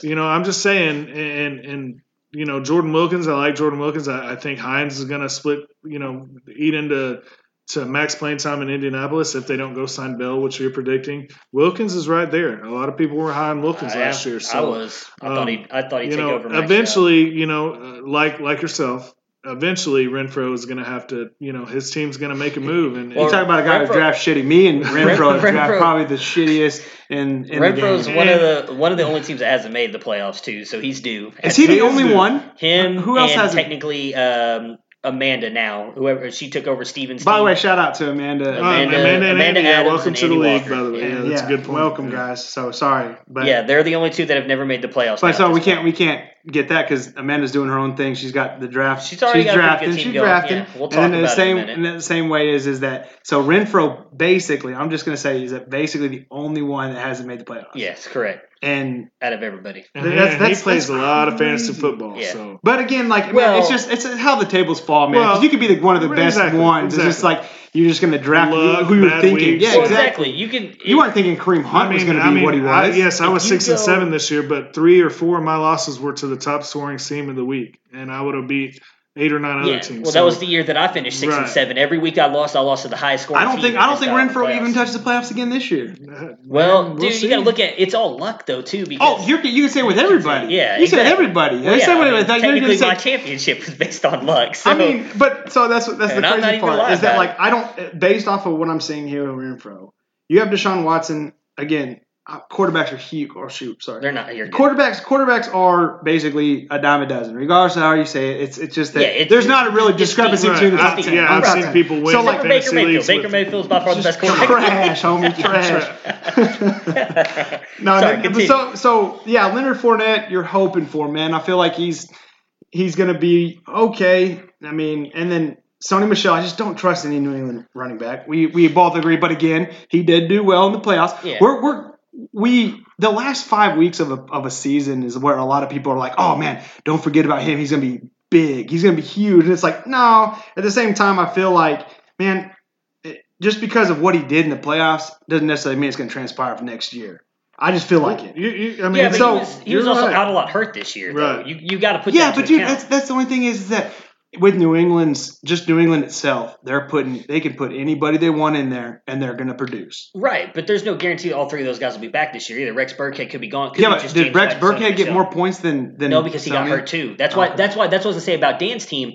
[0.04, 3.28] you know, I'm just saying, and and you know, Jordan Wilkins.
[3.28, 4.08] I like Jordan Wilkins.
[4.08, 5.60] I, I think Hines is going to split.
[5.84, 7.22] You know, eat into
[7.70, 11.30] to max playing time in Indianapolis if they don't go sign Bell, which you're predicting.
[11.52, 12.64] Wilkins is right there.
[12.64, 14.40] A lot of people were high on Wilkins I, last year.
[14.40, 15.06] So I was.
[15.22, 15.66] I thought he.
[15.72, 16.50] I thought he'd you take know, over.
[16.50, 19.12] Mike's eventually, you know, uh, like like yourself,
[19.44, 22.60] eventually Renfro is going to have to, you know, his team's going to make a
[22.60, 22.98] move.
[22.98, 24.44] And You talk about a guy who Renfro- drafts shitty.
[24.46, 28.18] Me and Renfro have Renfro- draft probably the shittiest in, in Renfro's the game.
[28.18, 30.80] one of the one of the only teams that hasn't made the playoffs too, so
[30.80, 31.32] he's due.
[31.44, 32.16] Is he the only due.
[32.16, 32.52] one?
[32.58, 33.60] Him Who else and hasn't?
[33.60, 38.10] technically um, Amanda now, whoever she took over Steven's By the way, shout out to
[38.10, 38.50] Amanda.
[38.50, 40.76] Uh, Amanda- Amanda, and Amanda Andy, yeah, welcome and to the league, Walker.
[40.76, 41.00] by the way.
[41.00, 41.08] Yeah.
[41.08, 41.76] Yeah, that's a good point.
[41.80, 42.46] Welcome, guys.
[42.46, 45.22] So sorry, but yeah, they're the only two that have never made the playoffs.
[45.22, 45.86] But so we this can't point.
[45.86, 48.16] we can't get that because Amanda's doing her own thing.
[48.16, 49.08] She's got the draft.
[49.08, 49.96] She's already got a pretty drafting.
[49.96, 50.26] She's going.
[50.26, 50.58] drafting.
[50.58, 52.30] Yeah, we'll and talk then the about it in a same and then the same
[52.30, 56.26] way is is that so Renfro basically I'm just gonna say is that basically the
[56.32, 57.76] only one that hasn't made the playoffs.
[57.76, 58.48] Yes, correct.
[58.62, 59.86] And Out of everybody.
[59.94, 62.18] And That's- he- that's- he plays that's a lot of fantasy football.
[62.18, 62.32] Yeah.
[62.32, 65.22] So but again, like man, it's just it's how the tables fall, man.
[65.22, 66.94] 'Cause Well, you could be the, one of the best exactly, ones.
[66.96, 67.44] It's just like
[67.76, 69.34] you're just gonna draft who- who you're thinking.
[69.54, 69.64] weeks.
[69.64, 70.30] Yeah, Well, exactly.
[70.30, 70.32] exactly.
[70.32, 70.78] You can.
[70.86, 72.88] You weren't thinking Kareem Hunt I was going to be I mean, what he I-
[72.88, 72.98] was.
[72.98, 75.44] yes, I If was you six and seven this year, but three or four of
[75.44, 78.48] my losses were to the top scoring team of the week, and I would have
[78.48, 78.80] beat
[79.18, 79.80] eight or nine other Yeah.
[79.80, 80.02] teams.
[80.04, 81.78] Well, So- that was the year that I finished six and seven.
[81.78, 83.42] Every week I lost, I lost to the highest scoring.
[83.42, 85.96] I don't think I don't think the Renfro even touches the playoffs again this year.
[86.46, 88.84] Well, We'll dude, you got to look at it's all luck though too.
[88.84, 90.54] Oh, because Oh, you're, you can say with everybody.
[90.54, 91.12] yeah, you said exactly.
[91.26, 91.56] everybody.
[91.62, 94.56] Well, yeah, said I mean, technically, say- my championship was based on luck.
[94.56, 94.70] So.
[94.70, 97.50] I mean, but so that's that's the And I'm crazy part is that like I
[97.50, 99.90] don't based off of what I'm seeing here with Renfro.
[100.30, 102.02] You have Deshaun Watson again.
[102.28, 103.30] Uh, quarterbacks are huge.
[103.36, 104.02] Or shoot, sorry.
[104.02, 104.48] they're not here.
[104.50, 108.42] Quarterbacks, quarterbacks are basically a dime a dozen, regardless of how you say it.
[108.42, 110.90] It's it's just that Yeah, it's- there's not a really discrepancy the- between the Right,
[110.90, 111.14] top I- ten.
[111.14, 111.74] yeah, I've seen 10.
[111.74, 113.06] people win So like Baker Mayfield.
[113.06, 114.48] Baker with- Mayfield's by far the best quarterback.
[114.48, 115.86] trash, homie, trash.
[117.80, 121.34] No, Sorry, no, so so yeah, Leonard Fournette, you're hoping for, man.
[121.34, 122.10] I feel like he's
[122.72, 124.42] he's gonna be okay.
[124.64, 128.28] I mean, and then Sony Michel, I just don't trust any New England running back.
[128.28, 131.24] We we both agree, but again, he did do well in the playoffs.
[131.24, 131.38] Yeah.
[131.40, 131.92] We're we're
[132.34, 135.70] we the last five weeks of a of a season is where a lot of
[135.70, 137.58] people are like, oh man, don't forget about him.
[137.60, 138.70] He's gonna be big.
[138.70, 139.44] He's gonna be huge.
[139.46, 140.38] And it's like, no.
[140.56, 141.86] At the same time, I feel like,
[142.20, 142.52] man,
[143.04, 146.10] it- just because of what he did in the playoffs doesn't necessarily mean it's gonna
[146.10, 147.22] transpire for next year.
[147.58, 148.36] I just feel like it.
[148.36, 150.14] You, you, I mean, Yeah, but so he was, he was also right.
[150.14, 151.14] out a lot hurt this year.
[151.14, 151.38] Though.
[151.38, 151.48] Right.
[151.48, 152.80] You you got to put Yeah, that to but dude, account.
[152.80, 153.94] that's that's the only thing is that
[154.40, 158.56] with New England's just New England itself, they're putting they can put anybody they want
[158.56, 160.12] in there and they're going to produce.
[160.16, 162.60] Right, but there's no guarantee all three of those guys will be back this year
[162.60, 162.74] either.
[162.74, 163.74] Rex Burkhead could be gone.
[163.74, 166.44] Could yeah, but just did James Rex Burkhead get more points than than No, because
[166.44, 167.16] he got hurt too.
[167.18, 167.48] That's why.
[167.48, 167.58] Okay.
[167.58, 167.88] That's why.
[167.88, 169.14] That's what I was gonna say about Dan's team.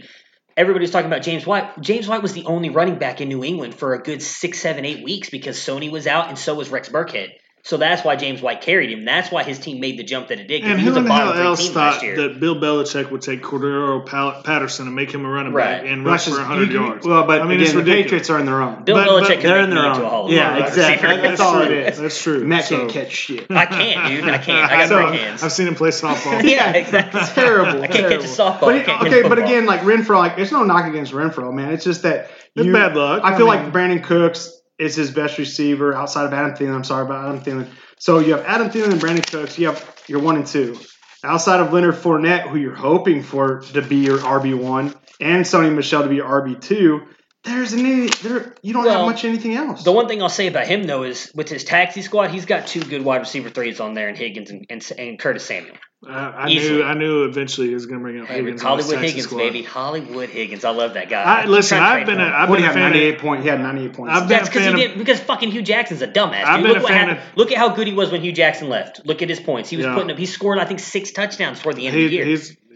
[0.56, 1.80] Everybody's talking about James White.
[1.80, 4.84] James White was the only running back in New England for a good six, seven,
[4.84, 7.30] eight weeks because Sony was out and so was Rex Burkhead.
[7.62, 9.04] So that's why James White carried him.
[9.04, 10.62] That's why his team made the jump that it did.
[10.62, 13.20] 'cause And he who was a in the hell else thought that Bill Belichick would
[13.20, 14.06] take Cordarrelle
[14.44, 15.90] Patterson and make him a running back Right.
[15.90, 17.06] and rush for 100 you- you- yards?
[17.06, 18.02] Well, but I mean, again, it's the ridiculous.
[18.04, 18.82] Patriots are in their own.
[18.84, 20.10] Bill but- Belichick but could they're make in me their into a own.
[20.10, 21.08] Hall of Yeah, Fame exactly.
[21.08, 21.22] receiver.
[21.28, 21.76] That's all it true.
[21.78, 21.98] is.
[22.00, 22.44] That's true.
[22.44, 23.46] Matt So- can't catch shit.
[23.50, 24.24] I can't, dude.
[24.30, 24.72] I can't.
[24.72, 25.42] I got So, great hands.
[25.44, 26.42] I've seen him play softball.
[26.48, 27.20] yeah, exactly.
[27.20, 27.82] It's terrible.
[27.82, 28.16] I can't terrible.
[28.22, 28.60] catch a softball.
[28.60, 31.12] But I it- can't catch okay, but again, like Renfro, like it's no knock against
[31.12, 31.72] Renfro, man.
[31.72, 33.20] It's just that It's you, bad luck.
[33.22, 34.50] I feel like Brandin Cooks
[34.80, 36.74] is his best receiver outside of Adam Thielen.
[36.74, 37.68] I'm sorry about Adam Thielen.
[37.98, 39.58] So you have Adam Thielen and Brandin Cooks.
[39.58, 40.78] You have your one and two.
[41.22, 45.72] Outside of Leonard Fournette, who you're hoping for to be your RB one, and Sony
[45.74, 47.02] Michel to be your RB two,
[47.44, 49.82] there's any there you don't Well, have much anything else.
[49.82, 52.66] The one thing I'll say about him though is with his taxi squad, he's got
[52.66, 55.76] two good wide receiver threes on there, and Higgins and, and, and Curtis Samuel.
[56.06, 56.78] Uh, I Easily.
[56.78, 58.48] knew I knew eventually he was going to bring up Higgins.
[58.48, 59.38] on his Hollywood Texas Higgins, squad.
[59.38, 60.64] baby, Hollywood Higgins.
[60.64, 61.22] I love that guy.
[61.22, 62.34] I, listen, I've been a, for him.
[62.34, 62.74] I've been do you a have?
[62.74, 62.82] fan.
[62.92, 63.42] 98 Of, point.
[63.42, 64.14] He had 98 points.
[64.14, 64.98] I've been That's a because fan he of- didn't.
[64.98, 66.44] Because fucking Hue Jackson's a dumbass.
[66.44, 66.66] I've Dude.
[66.72, 67.18] been Look a fan happened.
[67.32, 69.04] of- Look at how good he was when Hue Jackson left.
[69.04, 69.68] Look at his points.
[69.68, 69.94] He was Yeah.
[69.94, 70.16] putting up.
[70.18, 72.24] He scored I think six touchdowns toward the end he, of the year.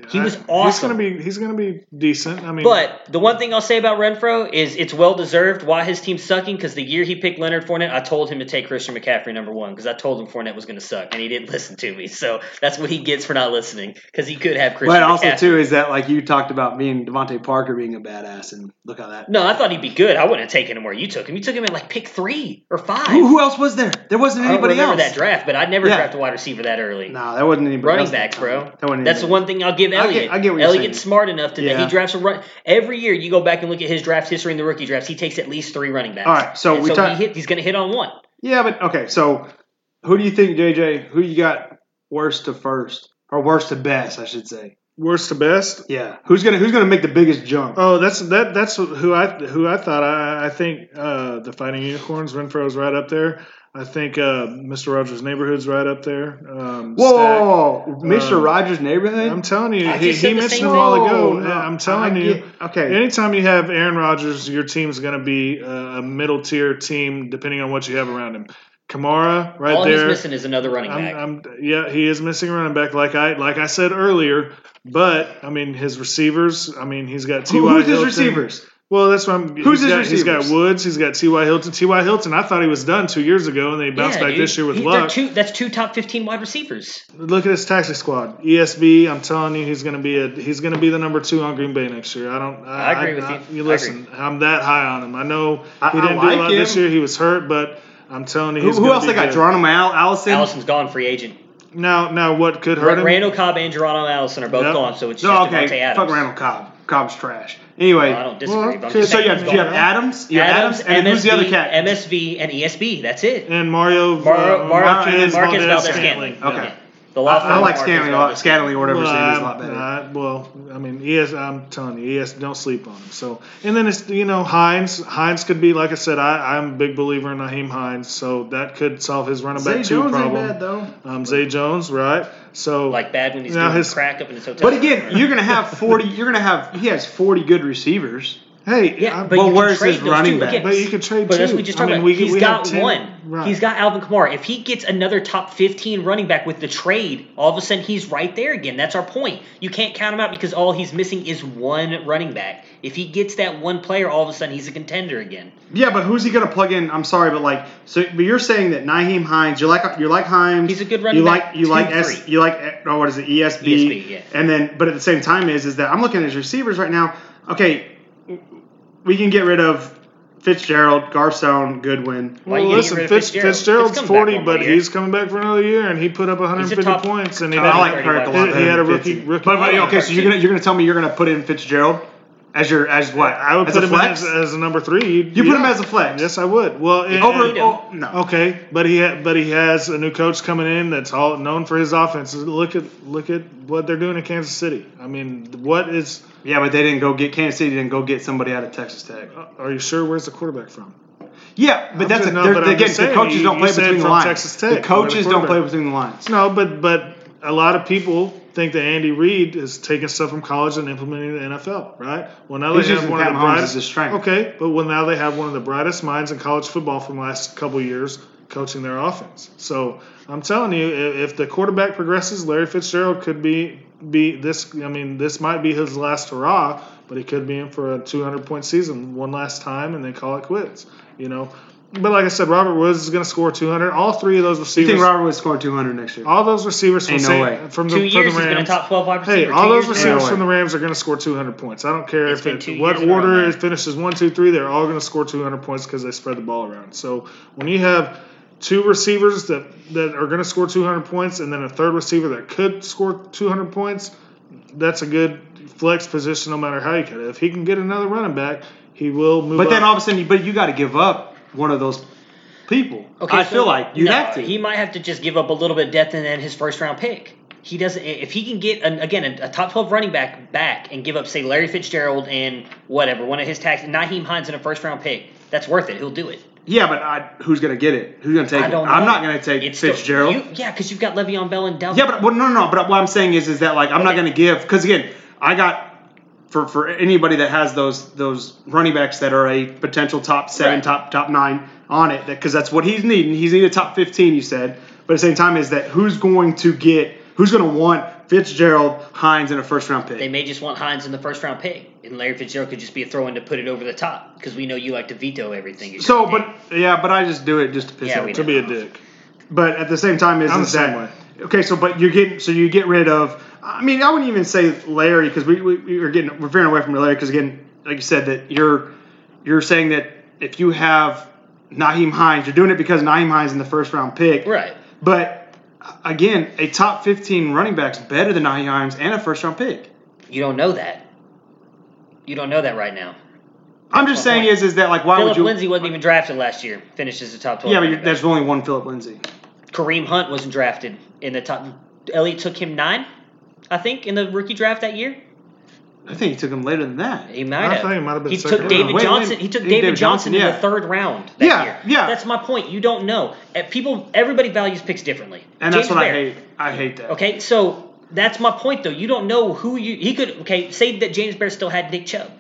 [0.05, 0.65] He's He was awesome.
[0.71, 2.43] He's going to be he's going to be decent.
[2.43, 5.85] I mean, But the one thing I'll say about Renfro is it's well deserved why
[5.85, 8.69] his team's sucking because the year he picked Leonard Fournette, I told him to take
[8.69, 11.29] Christian McCaffrey number one because I told him Fournette was going to suck and he
[11.29, 12.07] didn't listen to me.
[12.07, 15.27] So that's what he gets for not listening because he could have Christian But also
[15.27, 15.39] McCaffrey.
[15.39, 18.99] too is that like you talked about being DeVante Parker being a badass, and look
[18.99, 19.29] how that.
[19.29, 20.17] No, I thought he'd be good.
[20.17, 21.37] I wouldn't have taken him where you took him.
[21.37, 23.07] You took him at like pick three or five.
[23.09, 23.93] Who, who else was there?
[24.09, 25.11] There wasn't I don't anybody remember else.
[25.13, 25.97] that draft, but I'd never Yeah.
[25.97, 27.09] draft a wide receiver that early.
[27.09, 27.87] No, that wasn't anybody.
[27.87, 28.11] Running else.
[28.11, 28.65] backs, bro.
[28.65, 31.01] That wasn't That's the one thing I'll give I get- I get what you're Elliott's
[31.01, 31.85] smart enough to that Yeah.
[31.85, 33.13] he drafts a run every year.
[33.13, 35.09] You go back and look at his draft history in the rookie drafts.
[35.09, 36.27] He takes at least three running backs.
[36.27, 38.11] All right, so And we so talk- he hit, he's going to hit on one.
[38.43, 39.07] Yeah, but okay.
[39.09, 39.49] So,
[40.05, 40.99] who do you think, JJ?
[41.09, 41.77] Who you got
[42.11, 44.77] worst to first, or worst to best, I should say?
[44.97, 45.87] worst to best.
[45.89, 46.19] Yeah.
[46.27, 47.75] Who's gonna Who's gonna make the biggest jump?
[47.79, 48.55] Oh, that's that.
[48.55, 50.05] That's who I who I thought.
[50.05, 52.33] I, I think uh, the Fighting Unicorns.
[52.33, 53.45] Renfro's right up there.
[53.77, 54.95] I think uh, Mr.
[54.95, 56.39] Rogers' Neighborhood's right up there.
[56.49, 57.41] Um, Whoa, Stack.
[57.41, 58.33] whoa, whoa, Mr.
[58.35, 59.33] Um, Rogers' neighborhood.
[59.33, 61.33] I'm telling you, I he, just said he mentioned same a while ago.
[61.33, 62.95] Oh, no, I'm telling I you, get- okay.
[62.95, 67.31] Anytime you have Aaron Rodgers, your team's going to be a, a middle tier team,
[67.31, 68.47] depending on what you have around him.
[68.89, 69.99] Kamara, right All there.
[69.99, 71.15] he's missing is another running back.
[71.17, 74.53] I'm, I'm, yeah, he is missing a running back, like I like I said earlier.
[74.85, 76.77] But I mean, his receivers.
[76.77, 77.61] I mean, he's got T.Y.
[77.61, 78.65] Who- who's his receivers?
[78.91, 79.57] Well, that's what I'm.
[79.57, 80.53] Who's he's his got, He's got?
[80.55, 80.85] Woods.
[80.85, 81.45] He's got T.Y.
[81.47, 81.73] Hilton.
[81.73, 82.03] T.Y.
[82.05, 82.35] Hilton.
[82.35, 84.43] I thought he was done two years ago, and then he bounced Yeah, back dude.
[84.43, 85.09] this year with He- luck.
[85.09, 87.03] Two, that's two top 15 wide receivers.
[87.17, 88.43] Look at his taxi squad.
[88.43, 89.09] ESB.
[89.11, 91.43] I'm telling you, he's going to be a he's going to be the number two
[91.43, 92.31] on Green Bay next year.
[92.31, 92.67] I don't.
[92.67, 93.57] I, I agree with you.
[93.57, 94.07] You listen.
[94.13, 95.15] I'm that high on him.
[95.17, 96.59] I know he I didn't do like a lot him.
[96.59, 96.91] this year.
[96.91, 97.81] He was hurt, but
[98.11, 99.27] I'm telling you, Who, he's who gonna else be they got?
[99.29, 99.33] good.
[99.35, 100.33] Geronimo Al- Allison.
[100.35, 101.39] Allison's gone free agent.
[101.75, 103.05] Now, now, what could hurt Ra- him?
[103.05, 104.75] Randall Cobb and Geronimo Allison are both Yep.
[104.75, 105.81] gone, so it's just No, Davante okay.
[105.81, 106.07] Adams.
[106.07, 106.71] Fuck Randall Cobb.
[106.87, 107.59] Cobb's trash.
[107.79, 109.73] Anyway, I don't disagree, Well, okay, just so you have, you have.
[109.73, 110.31] Adams.
[110.31, 111.73] You have Adams, Adams, and then who's the other cat?
[111.85, 113.03] MSV, and ESB.
[113.03, 113.49] That's it.
[113.49, 116.37] and Mario, Mar- uh, Mar- Marquez, Marquez Valdes Valdes Scantling.
[116.37, 116.63] Scantling.
[116.65, 116.75] Okay.
[117.15, 117.21] Yeah.
[117.21, 119.39] The law I, firm I like Marquez Scanlon, Valdes Scanlon or whatever Well, name is
[119.39, 119.75] a I- lot better.
[119.75, 121.33] I- well, I mean, ES.
[121.33, 122.33] I'm telling you, ES.
[122.33, 123.11] Don't sleep on him.
[123.13, 125.01] So, and then it's you know Hines.
[125.01, 126.19] Hines could be like I said.
[126.19, 129.77] I, I'm a big believer in Nyheim Hines, so that could solve his running Zay
[129.77, 130.87] back two Jones ain't bad though.
[131.05, 132.27] Um, Zay Jones, right?
[132.53, 134.69] So Like bad when he's Now doing his- crack up in his hotel.
[134.69, 136.09] But again, you're gonna have forty.
[136.09, 136.75] You're gonna have.
[136.81, 138.39] He has forty good receivers.
[138.67, 140.63] Hey, yeah, I- but well, where's his running back?
[140.63, 141.57] But you could trade But that's two.
[141.57, 142.05] what we just I talked mean, about.
[142.07, 143.09] we- He's we got have 10 one.
[143.27, 143.47] right.
[143.47, 144.33] He's got Alvin Kamara.
[144.35, 147.85] If he gets another top 15 running back with the trade, all of a sudden
[147.85, 148.79] he's right there again.
[148.79, 149.43] That's our point.
[149.61, 152.65] You can't count him out because all he's missing is one running back.
[152.83, 155.53] If he gets that one player, all of a sudden he's a contender again.
[155.75, 156.91] Yeah, but who's he gonna plug in?
[156.91, 160.25] I'm sorry, but like, so but you're saying that Nyheim Hines, you like you like
[160.25, 160.71] Hines.
[160.71, 161.35] He's a good running back.
[161.35, 162.33] you back, like you two, like S, three.
[162.33, 163.63] you like oh, what is it ESB?
[163.67, 164.21] ESB, yeah.
[164.33, 166.79] And then, but at the same time, is is that I'm looking at his receivers
[166.79, 167.15] right now.
[167.49, 167.89] Okay,
[169.05, 169.91] we can get rid of
[170.41, 172.39] Fitzgerald, Garcon, Goodwin.
[172.45, 173.55] you Well, listen, Fitz, Fitzgerald?
[173.57, 174.73] Fitzgerald's Fitz comes back 40, but year.
[174.75, 177.67] he's coming back for another year, and he put up 150 points, and he top
[177.67, 178.59] didn't- I like 30 Kirk a lot receiver.
[178.61, 180.85] He had a rookie- rookie But, but okay, so you're gonna you're gonna tell me
[180.85, 182.01] you're gonna put in Fitzgerald
[182.55, 183.33] as your as what?
[183.33, 184.23] I would as put a him flex.
[184.23, 185.23] as, as a number three.
[185.23, 186.23] you put him as a flex.
[186.23, 186.81] Yes, I would.
[186.81, 188.09] Well, and- Over and- oh, no.
[188.27, 191.67] Okay, but he ha- but he has a new coach coming in that's all known
[191.67, 192.33] for his offense.
[192.35, 194.87] Look at look at what they're doing in Kansas City.
[195.01, 196.23] I mean, what is?
[196.45, 197.71] Yeah, but they didn't go get Kansas City.
[197.71, 199.31] Didn't go get somebody out of Texas Tech.
[199.37, 200.05] Uh, are you sure?
[200.05, 200.95] Where's the quarterback from?
[201.57, 203.99] Yeah, but I'm that's just- a, no, but again, the coaches you- don't play between
[203.99, 204.25] the lines.
[204.25, 206.29] Texas Tech, the coaches don't play between the lines.
[206.29, 210.41] No, but but a lot of people think that Andy Reid is taking stuff from
[210.41, 212.29] college and implementing the NFL, right?
[212.49, 213.99] Well, now He's they have one Pat of the Mahomes brightest.
[214.21, 217.17] Okay, but well now they have one of the brightest minds in college football from
[217.17, 219.51] the last couple years coaching their offense.
[219.57, 223.81] So I'm telling you, if, if the quarterback progresses, Larry Fitzgerald could be
[224.11, 224.75] be this.
[224.75, 227.99] I mean, this might be his last hurrah, but he could be in for a
[227.99, 230.87] 200 point season one last time and then call it quits.
[231.19, 231.53] You know.
[232.01, 233.93] But like I said, Robert Woods is going to score 200.
[233.93, 234.91] All three of those You receivers.
[234.95, 236.27] think Robert Woods score 200 next year?
[236.27, 237.69] All those receivers from Ain't no Saint- way.
[237.71, 238.69] from the, Two from years the he's been a Rams.
[238.69, 239.37] top 12 wide receiver.
[239.37, 240.29] Hey, all those years in a receivers row.
[240.31, 241.85] from the Rams are going to score 200 points.
[241.85, 244.13] I don't care It's if it, what years in a row, order it finishes one,
[244.13, 244.51] two, three.
[244.51, 246.95] They're all going to score 200 points because they spread the ball around.
[246.95, 248.19] So when you have
[248.61, 252.29] two receivers that that are going to score 200 points and then a third receiver
[252.31, 254.11] that could score 200 points,
[254.75, 255.41] that's a good
[255.77, 257.29] flex position no matter how you cut it.
[257.29, 258.63] If he can get another running back,
[258.95, 259.59] he will move.
[259.59, 259.89] But then up.
[259.91, 262.05] all of a sudden, you- but you got to give up one of those
[262.69, 263.05] people.
[263.21, 264.41] Okay, I so feel like you no, have to.
[264.41, 266.55] He might have to just give up a little bit of depth and then his
[266.55, 267.37] first round pick.
[267.63, 268.03] He doesn't.
[268.03, 271.17] If he can get an, again a, a top twelve running back back and give
[271.17, 274.85] up say Larry Fitzgerald and whatever one of his tax Nyheim Hines in a first
[274.85, 275.97] round pick, that's worth it.
[275.97, 276.41] He'll do it.
[276.67, 278.19] yeah, but I, who's going to get it?
[278.21, 278.71] Who's going to take I it?
[278.71, 278.87] don't.
[278.87, 280.35] I'm not going to take It's still- Fitzgerald.
[280.35, 281.97] you- yeah, because you've got Le'Veon Bell and Dalvin.
[281.97, 282.71] Yeah, but well, no, no, no.
[282.71, 285.11] But what I'm saying is, is that like I'm not going to give because again,
[285.41, 285.94] I got
[286.55, 290.75] for for anybody that has those those running backs that are a potential top seven,
[290.77, 290.85] Right.
[290.85, 293.35] top top nine on it because that's what he's needing.
[293.35, 294.35] He's needed top 15.
[294.35, 294.79] You said,
[295.09, 298.05] but at the same time, is that who's going to get who's going to want
[298.29, 300.19] Fitzgerald, Hines, in a first round pick?
[300.19, 302.95] They may just want Hines in the first round pick, and Larry Fitzgerald could just
[302.95, 305.09] be a throw in to put it over the top because we know you like
[305.09, 306.01] to veto everything.
[306.01, 308.33] so, but yeah, but I just do it just to piss Yeah, off.
[308.33, 309.01] to be a dick.
[309.51, 311.11] But at the same time, is, I'm is the same that
[311.47, 311.63] okay?
[311.63, 313.43] So, but you're getting so you get rid of.
[313.65, 316.69] I mean, I wouldn't even say Larry because we, we we are getting we're veering
[316.69, 318.93] away from Larry because again, like you said, that you're
[319.43, 321.31] you're saying that if you have
[321.73, 324.77] Nyheim Hines, you're doing it because Nyheim Hines in the first round pick, right.
[325.03, 325.55] But
[326.05, 329.91] again, a top 15 running back's better than Nyheim Hines and a first round pick.
[330.29, 331.07] You don't know that.
[332.27, 333.17] You don't know that right now.
[333.91, 334.53] I'm just saying point.
[334.53, 335.45] is is that like why Phillip would you?
[335.45, 336.83] Lindsay wasn't even drafted last year.
[336.97, 337.73] Finished as a top twelve.
[337.73, 339.21] yeah, but there's only one Phillip Lindsay.
[339.69, 341.67] Kareem Hunt wasn't drafted in the top.
[342.13, 343.07] Elliott took him nine,
[343.71, 345.17] I think, in the rookie draft that year.
[346.07, 347.31] I think he took him later than that.
[347.31, 347.83] He might I have.
[347.83, 348.71] thought he might have been He second took round.
[348.71, 349.39] David Wait, wait, Johnson.
[349.39, 351.29] He took David, David Johnson, Johnson, in the third round.
[351.39, 351.81] That Yeah, year.
[351.87, 352.07] yeah.
[352.07, 352.69] That's my point.
[352.69, 353.35] You don't know.
[353.57, 355.43] Uh, People, everybody values picks differently.
[355.61, 356.37] And that's what Bear, I hate.
[356.59, 357.11] I hate that.
[357.13, 358.91] Okay, so that's my point though.
[358.91, 362.05] You don't know who you he could okay, say that James Bear still had Nick
[362.05, 362.31] Chubb.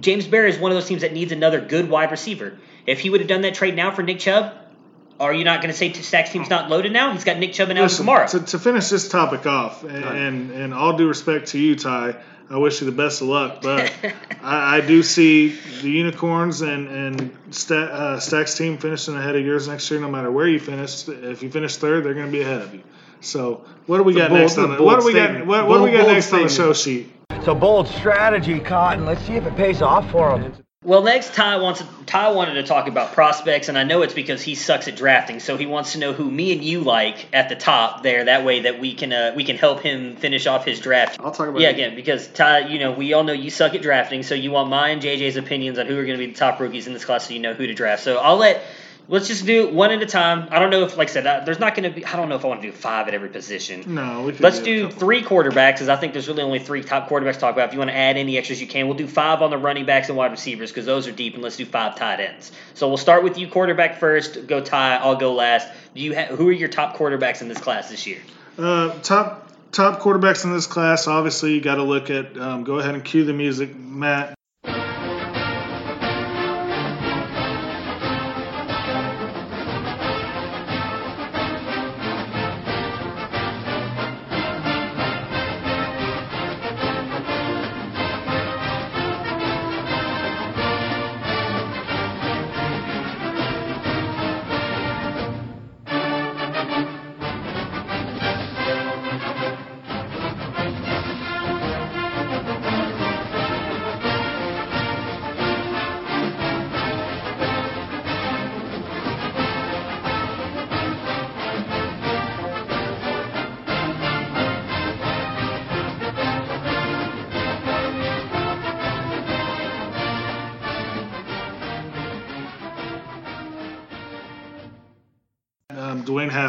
[0.00, 2.58] James Bear is one of those teams that needs another good wide receiver.
[2.84, 4.54] If he would have done that trade now for Nick Chubb,
[5.22, 7.12] are you not going to say Stack's team's not loaded now?
[7.12, 8.30] He's got Nick Chubb and Alvin Listen, Kamara.
[8.30, 12.16] to, to finish this topic off, and, and and all due respect to you, Ty,
[12.50, 13.92] I wish you the best of luck, but
[14.42, 19.44] I, I do see the Unicorns and and Sta uh, Stack's team finishing ahead of
[19.46, 20.00] yours next year.
[20.00, 22.74] No matter where you finish, if you finish third, they're going to be ahead of
[22.74, 22.82] you.
[23.20, 25.04] So what do we It's a got bold- next on a the what do bold
[25.04, 25.46] we got statement.
[25.46, 26.76] what, what do we Bold- got bold next on the statement.
[26.76, 27.12] show sheet?
[27.30, 29.06] It's a bold strategy, Cotton.
[29.06, 30.52] Let's see if it pays off for him.
[30.84, 34.42] Well, next Ty wants Ty wanted to talk about prospects, and I know it's because
[34.42, 35.38] he sucks at drafting.
[35.38, 38.24] So he wants to know who me and you like at the top there.
[38.24, 41.20] That way, that we can uh, we can help him finish off his draft.
[41.20, 41.74] I'll talk about Yeah, it.
[41.74, 44.70] again, because Ty, you know, we all know you suck at drafting, so you want
[44.70, 47.28] mine, JJ's opinions on who are going to be the top rookies in this class,
[47.28, 48.02] so you know who to draft.
[48.02, 48.60] So I'll let.
[49.08, 50.48] Let's just do one at a time.
[50.50, 52.06] I don't know if, like I said, uh, there's not going to be.
[52.06, 53.94] I don't know if I want to do five at every position.
[53.94, 57.08] No, we Let's a do three quarterbacks, because I think there's really only three top
[57.08, 57.68] quarterbacks to talk about.
[57.68, 58.86] If you want to add any extras, you can.
[58.86, 61.42] We'll do five on the running backs and wide receivers, because those are deep, and
[61.42, 62.52] let's do five tight ends.
[62.74, 64.46] So we'll start with you, quarterback first.
[64.46, 64.96] Go Ty.
[64.96, 65.68] I'll go last.
[65.94, 68.20] Do you ha- who are your top quarterbacks in this class this year?
[68.56, 71.06] Uh, top top quarterbacks in this class.
[71.08, 72.38] Obviously, you got to look at.
[72.38, 74.34] Um, go ahead and cue the music, Matt.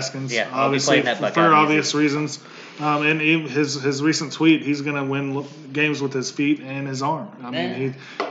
[0.04, 0.34] Haskins.
[0.34, 1.58] Yeah, obviously that for, Buckeye for music.
[1.58, 2.40] obvious reasons.
[2.80, 6.60] Um, and he, his his recent tweet, he's going to win games with his feet
[6.60, 7.30] and his arm.
[7.44, 7.76] I mean, Yeah.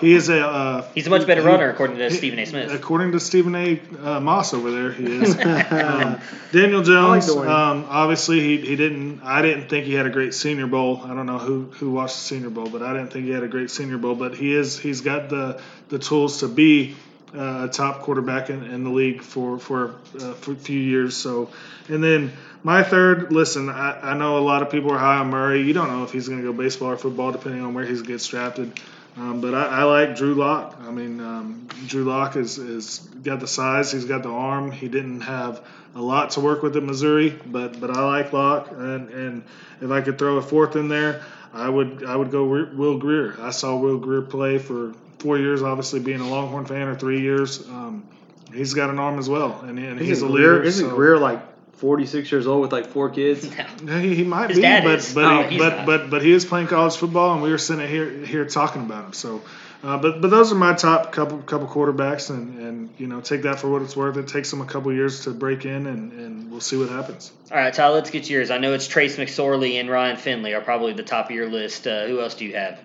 [0.00, 2.40] he he is a uh, He's a much better he- runner, according to he- Stephen
[2.40, 2.46] A.
[2.46, 2.72] Smith.
[2.72, 3.80] According to Stephen A.
[4.02, 5.36] Uh, Moss over there, he is.
[5.70, 6.18] um,
[6.50, 7.48] Daniel Jones, Dwayne.
[7.48, 9.20] um, obviously he, he didn't.
[9.22, 11.00] I didn't think he had a great Senior Bowl.
[11.04, 13.44] I don't know who, who watched the Senior Bowl, but I didn't think he had
[13.44, 14.16] a great Senior Bowl.
[14.16, 14.76] But he is.
[14.76, 16.96] He's got the the tools to be
[17.34, 21.16] uh, a top quarterback in, in the league for for, uh, a few years.
[21.16, 21.50] So,
[21.88, 23.32] and then my third.
[23.32, 25.62] Listen, I, I know a lot of people are high on Murray.
[25.62, 28.00] You don't know if he's going to go baseball or football, depending on where he
[28.02, 28.78] gets drafted.
[29.16, 30.78] Um, but I, I like Drew Lock.
[30.80, 33.92] I mean, um, Drew Lock is is got the size.
[33.92, 34.70] He's got the arm.
[34.70, 35.64] He didn't have
[35.94, 38.70] a lot to work with at Missouri, but but I like Lock.
[38.70, 39.44] And and
[39.80, 41.22] if I could throw a fourth in there,
[41.52, 43.36] I would I would go Wi- Will Grier.
[43.40, 47.20] I saw Will Grier play for four years, obviously being a Longhorn fan, or three
[47.20, 47.66] years.
[47.68, 48.04] Um,
[48.52, 50.62] he's got an arm as well, and, and he's Isn't a Grier, leader.
[50.64, 51.40] isn't so- Grier like
[51.76, 53.48] 46 years old with like four kids?
[53.84, 55.14] Yeah, he, he might His be, but is.
[55.14, 57.58] but Oh, he, he's but, but but he is playing college football, and we were
[57.58, 59.12] sitting here here talking about him.
[59.12, 59.42] So,
[59.82, 63.42] uh, but but those are my top couple couple quarterbacks, and and you know take
[63.42, 64.16] that for what it's worth.
[64.16, 67.32] It takes them a couple years to break in, and and we'll see what happens.
[67.50, 68.52] All right, Tyler, let's get yours.
[68.52, 71.86] I know it's Trace McSorley and Ryan Finley are probably the top of your list.
[71.88, 72.80] Uh, who else do you have?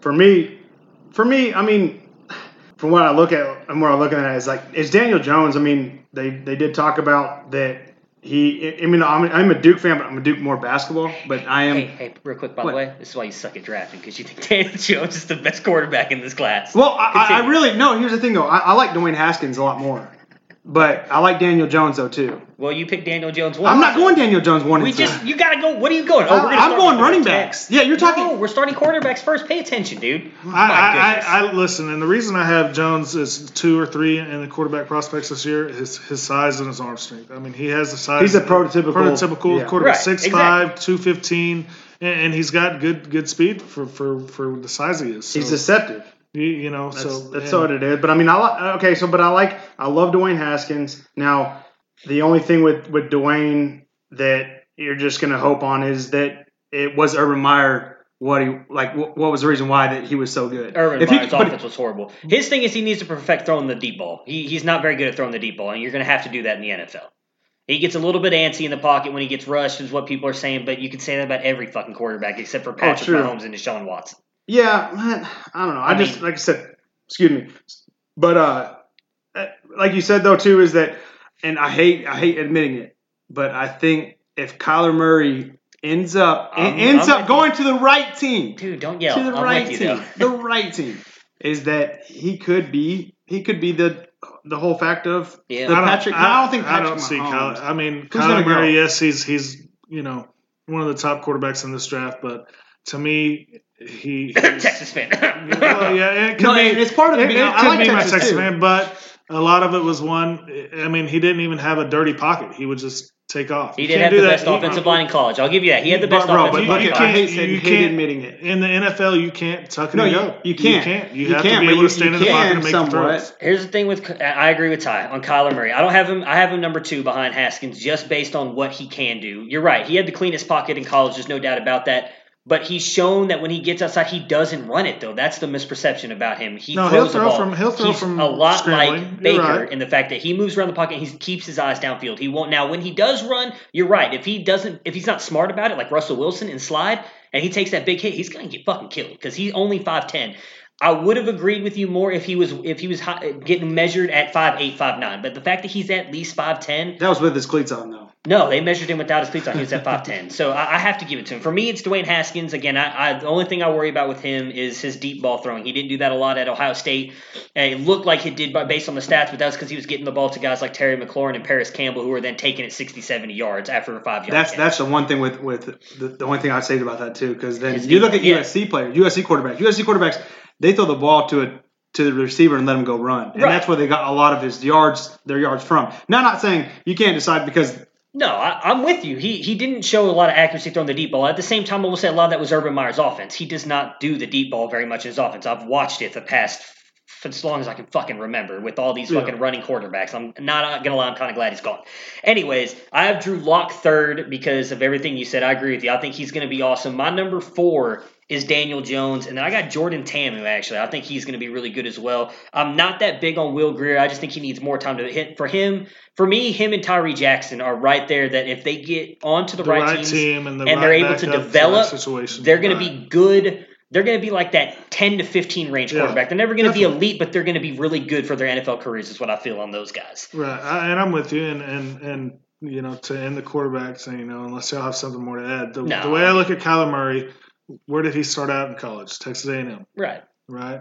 [0.00, 0.58] For me,
[1.10, 2.02] for me, I mean,
[2.76, 5.56] from what I look at and what I'm looking at is like it's Daniel Jones.
[5.56, 7.82] I mean, they they did talk about that.
[8.22, 11.10] He, I mean, I'm, I'm a Duke fan, but I'm a Duke more basketball.
[11.26, 11.76] But I am.
[11.76, 12.72] Hey, hey, real quick, by What?
[12.72, 15.24] the way, this is why you suck at drafting because you think Daniel Jones is
[15.26, 16.74] the best quarterback in this class.
[16.74, 17.98] Well, I, I, I really no.
[17.98, 18.46] Here's the thing, though.
[18.46, 20.06] I, I like Dwayne Haskins a lot more,
[20.72, 22.40] but I like Daniel Jones though too.
[22.56, 23.72] Well, you picked Daniel Jones one.
[23.72, 24.82] I'm not going Daniel Jones one.
[24.82, 25.04] We and two.
[25.06, 25.78] just you gotta go.
[25.78, 26.26] What are you going?
[26.28, 27.70] Oh, we're gonna I'm going running the backs.
[27.70, 29.46] Yeah, you're talking- No, we're starting quarterbacks first.
[29.46, 30.30] Pay attention, dude.
[30.46, 31.38] I, I.
[31.38, 34.46] I, I listen, and the reason I have Jones is two or three in the
[34.48, 37.30] quarterback prospects this year his his size and his arm strength.
[37.30, 38.22] I mean, he has the size.
[38.22, 39.64] He's a prototypical- prototypical yeah.
[39.64, 40.40] quarterback, Right, six exactly.
[40.68, 41.66] five, two fifteen,
[42.00, 45.26] and, and he's got good good speed for for, for the size he is.
[45.26, 46.04] So, He's deceptive.
[46.32, 48.00] You, you know, That's, so that's and- what it is.
[48.00, 48.94] But I mean, I like okay.
[48.94, 51.06] So, but I like I love Dwayne Haskins.
[51.16, 51.64] Now,
[52.06, 56.96] the only thing with with Dwayne that you're just gonna hope on is that it
[56.96, 57.96] was Urban Meyer.
[58.18, 58.94] What he like?
[58.94, 60.76] What, what was the reason why that he was so good?
[60.76, 62.12] Urban If he- Meyer's but- offense was horrible.
[62.22, 64.22] His thing is he needs to perfect throwing the deep ball.
[64.26, 66.24] He, he's not very good at throwing the deep ball, and you're going to have
[66.24, 67.06] to do that in the NFL.
[67.66, 70.06] He gets a little bit antsy in the pocket when he gets rushed, is what
[70.06, 70.66] people are saying.
[70.66, 73.22] But you can say that about every fucking quarterback except for oh, Patrick true.
[73.22, 74.18] Mahomes and Deshaun Watson.
[74.46, 74.90] Yeah,
[75.54, 75.80] I don't know.
[75.80, 76.74] I, I just mean- like I said,
[77.06, 77.48] excuse me,
[78.16, 78.74] but uh,
[79.34, 80.98] uh, like you said though too is that,
[81.42, 82.96] and I hate I hate admitting it,
[83.28, 87.62] but I think if Kyler Murray ends up I'm- ends I'm up with going to
[87.64, 89.16] the right team, Dude, don't yell.
[89.16, 90.98] to the I'm right with you, team, the right team,
[91.40, 94.08] is that he could be he could be the
[94.44, 95.68] the whole fact of Yeah.
[95.68, 96.14] the I Patrick.
[96.14, 97.56] I, I, don't think I don't see Mahomes.
[97.56, 97.62] Kyler.
[97.62, 98.72] I mean, Who's Kyler Murray.
[98.74, 98.80] go?
[98.82, 100.26] Yes, he's he's you know
[100.66, 102.50] one of the top quarterbacks in this draft, but
[102.86, 104.32] to me, he.
[104.32, 105.10] he's- Texas fan.
[105.60, 106.60] well, yeah, it could No, be.
[106.70, 108.30] and it's part of the it, being- it I could like be my Texas, Texas
[108.30, 108.36] too.
[108.36, 108.96] fan, but
[109.28, 110.68] a lot of it was one.
[110.76, 112.54] I mean, he didn't even have a dirty pocket.
[112.54, 113.76] He would just take off.
[113.76, 114.30] He You did can't have do the that.
[114.38, 115.38] best You- offensive line in college.
[115.38, 115.84] I'll give you that.
[115.84, 117.14] He had the best But, bro, offensive but line look in at- college.
[117.30, 118.40] Hate you hate can't- admitting it.
[118.40, 120.34] In the NFL, you can't tuck and No, you- go.
[120.42, 120.74] you can't.
[120.86, 121.12] You can't.
[121.14, 122.70] You, You have can't, to be able to stand in the pocket and make the
[122.72, 122.90] somewhat.
[122.90, 123.32] throws.
[123.40, 125.70] Here's the thing with I agree with Ty on Kyler Murray.
[125.72, 126.24] I don't have him.
[126.26, 129.46] I have him number two behind Haskins just based on what he can do.
[129.48, 129.86] You're right.
[129.86, 131.14] He had the cleanest pocket in college.
[131.14, 132.10] There's no doubt about that.
[132.46, 135.12] But he's shown that when he gets outside, he doesn't run it though.
[135.12, 136.56] That's the misperception about him.
[136.56, 137.36] He No, throws he'll the throw ball.
[137.38, 139.02] from- he'll throw he's from a lot scrambling.
[139.10, 139.70] like Baker right.
[139.70, 140.98] in the fact that he moves around the pocket.
[140.98, 142.18] He keeps his eyes downfield.
[142.18, 142.50] He won't.
[142.50, 144.14] Now, when he does run, you're right.
[144.14, 147.42] If he doesn't, if he's not smart about it, like Russell Wilson and slide, and
[147.42, 150.34] he takes that big hit, he's gonna get fucking killed because he's only five ten.
[150.80, 153.00] I would have agreed with you more if he was if he was
[153.44, 155.20] getting measured at five eight five nine.
[155.22, 157.90] But the fact that he's at least five ten, That was with his cleats on
[157.90, 158.08] though.
[158.26, 159.54] no, they measured him without his cleats on.
[159.54, 160.30] He was at five ten.
[160.30, 161.40] So I, I have to give it to him.
[161.40, 162.54] For me, it's Dwayne Haskins.
[162.54, 165.38] Again, I, I the only thing I worry about with him is his deep ball
[165.38, 165.66] throwing.
[165.66, 167.12] He didn't do that a lot at Ohio State.
[167.54, 169.68] And it looked like he did by based on the stats, but that was because
[169.68, 172.22] he was getting the ball to guys like Terry McLaurin and Parris Campbell, who were
[172.22, 174.32] then taking it 60, 70 yards after a five yard.
[174.32, 174.58] That's catch.
[174.58, 175.66] that's the one thing with with
[175.98, 178.22] the, the only thing I'd say about that too, because then His you look at
[178.22, 180.22] defense, USC players, USC quarterbacks, USC quarterbacks,
[180.60, 181.60] they throw the ball to a
[181.94, 183.50] to the receiver and let him go run, and Right.
[183.50, 185.92] that's where they got a lot of his yards, their yards from.
[186.08, 187.76] Now, I'm not saying you can't decide because
[188.14, 189.16] No, I, I'm with you.
[189.16, 191.26] He he didn't show a lot of accuracy throwing the deep ball.
[191.26, 193.34] At the same time, I will say a lot of that was Urban Meyer's offense.
[193.34, 195.46] He does not do the deep ball very much in his offense.
[195.46, 196.62] I've watched it the past
[197.06, 199.20] for as long as I can fucking remember with all these Yeah.
[199.20, 200.14] fucking running quarterbacks.
[200.14, 201.80] I'm not gonna lie, I'm kind of glad he's gone.
[202.24, 205.42] Anyways, I have Drew Lock third because of everything you said.
[205.42, 205.90] I agree with you.
[205.90, 206.94] I think he's gonna be awesome.
[206.96, 210.44] My number four is Daniel Jones, and then I got Jordan Ta'amu.
[210.46, 212.32] Actually, I think he's going to be really good as well.
[212.52, 213.98] I'm not that big on Will Grier.
[213.98, 215.36] I just think he needs more time to hit.
[215.36, 218.28] For him, for me, him and Tyree Jackson are right there.
[218.28, 221.16] That if they get onto the, The right, right teams team and the they're able
[221.16, 222.44] to develop, situation.
[222.44, 222.84] they're going Right.
[222.86, 223.66] to be good.
[223.90, 226.28] They're going to be like that 10 to 15 range Yeah, quarterback.
[226.28, 228.46] They're never going to be elite, but they're going to be really good for their
[228.46, 229.10] NFL careers.
[229.10, 230.28] Is what I feel on those guys.
[230.32, 234.06] Right, I, and I'm with you, and and and you know, to end the quarterbacks,
[234.06, 236.02] and you know, unless y'all have something more to add, the, No.
[236.04, 237.32] the way I look at Kyler Murray,
[237.86, 239.18] where did he start out in college?
[239.18, 240.22] Texas A&M, Right.
[240.48, 240.80] right?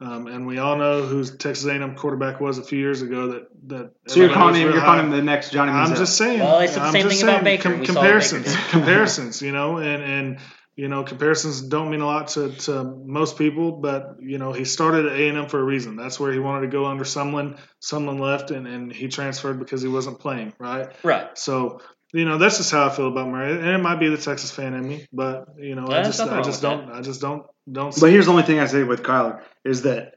[0.00, 3.28] Um, and we all know who Texas A&M quarterback was a few years ago.
[3.28, 6.40] That that so you're calling him you're calling him the next Johnny I'm just saying.
[6.40, 7.68] Well, they said the I'm same just thing about Baker.
[7.70, 9.40] We saw Baker comparisons, comparisons.
[9.40, 10.38] You know, and and
[10.76, 14.64] you know, comparisons don't mean a lot to, to most people, but you know, he
[14.64, 15.94] started at A and M for a reason.
[15.94, 17.56] That's where he wanted to go under Sumlin.
[17.80, 20.88] Sumlin left, and, and he transferred because he wasn't playing, right?
[21.04, 21.38] Right.
[21.38, 21.80] So,
[22.14, 24.50] you know, that's just how I feel about Murray, and it might be the Texas
[24.50, 27.44] fan in me, but you know, Yeah, I just I just don't I just don't
[27.70, 27.94] don't.
[28.00, 30.14] But here's the only thing I say with Kyler is that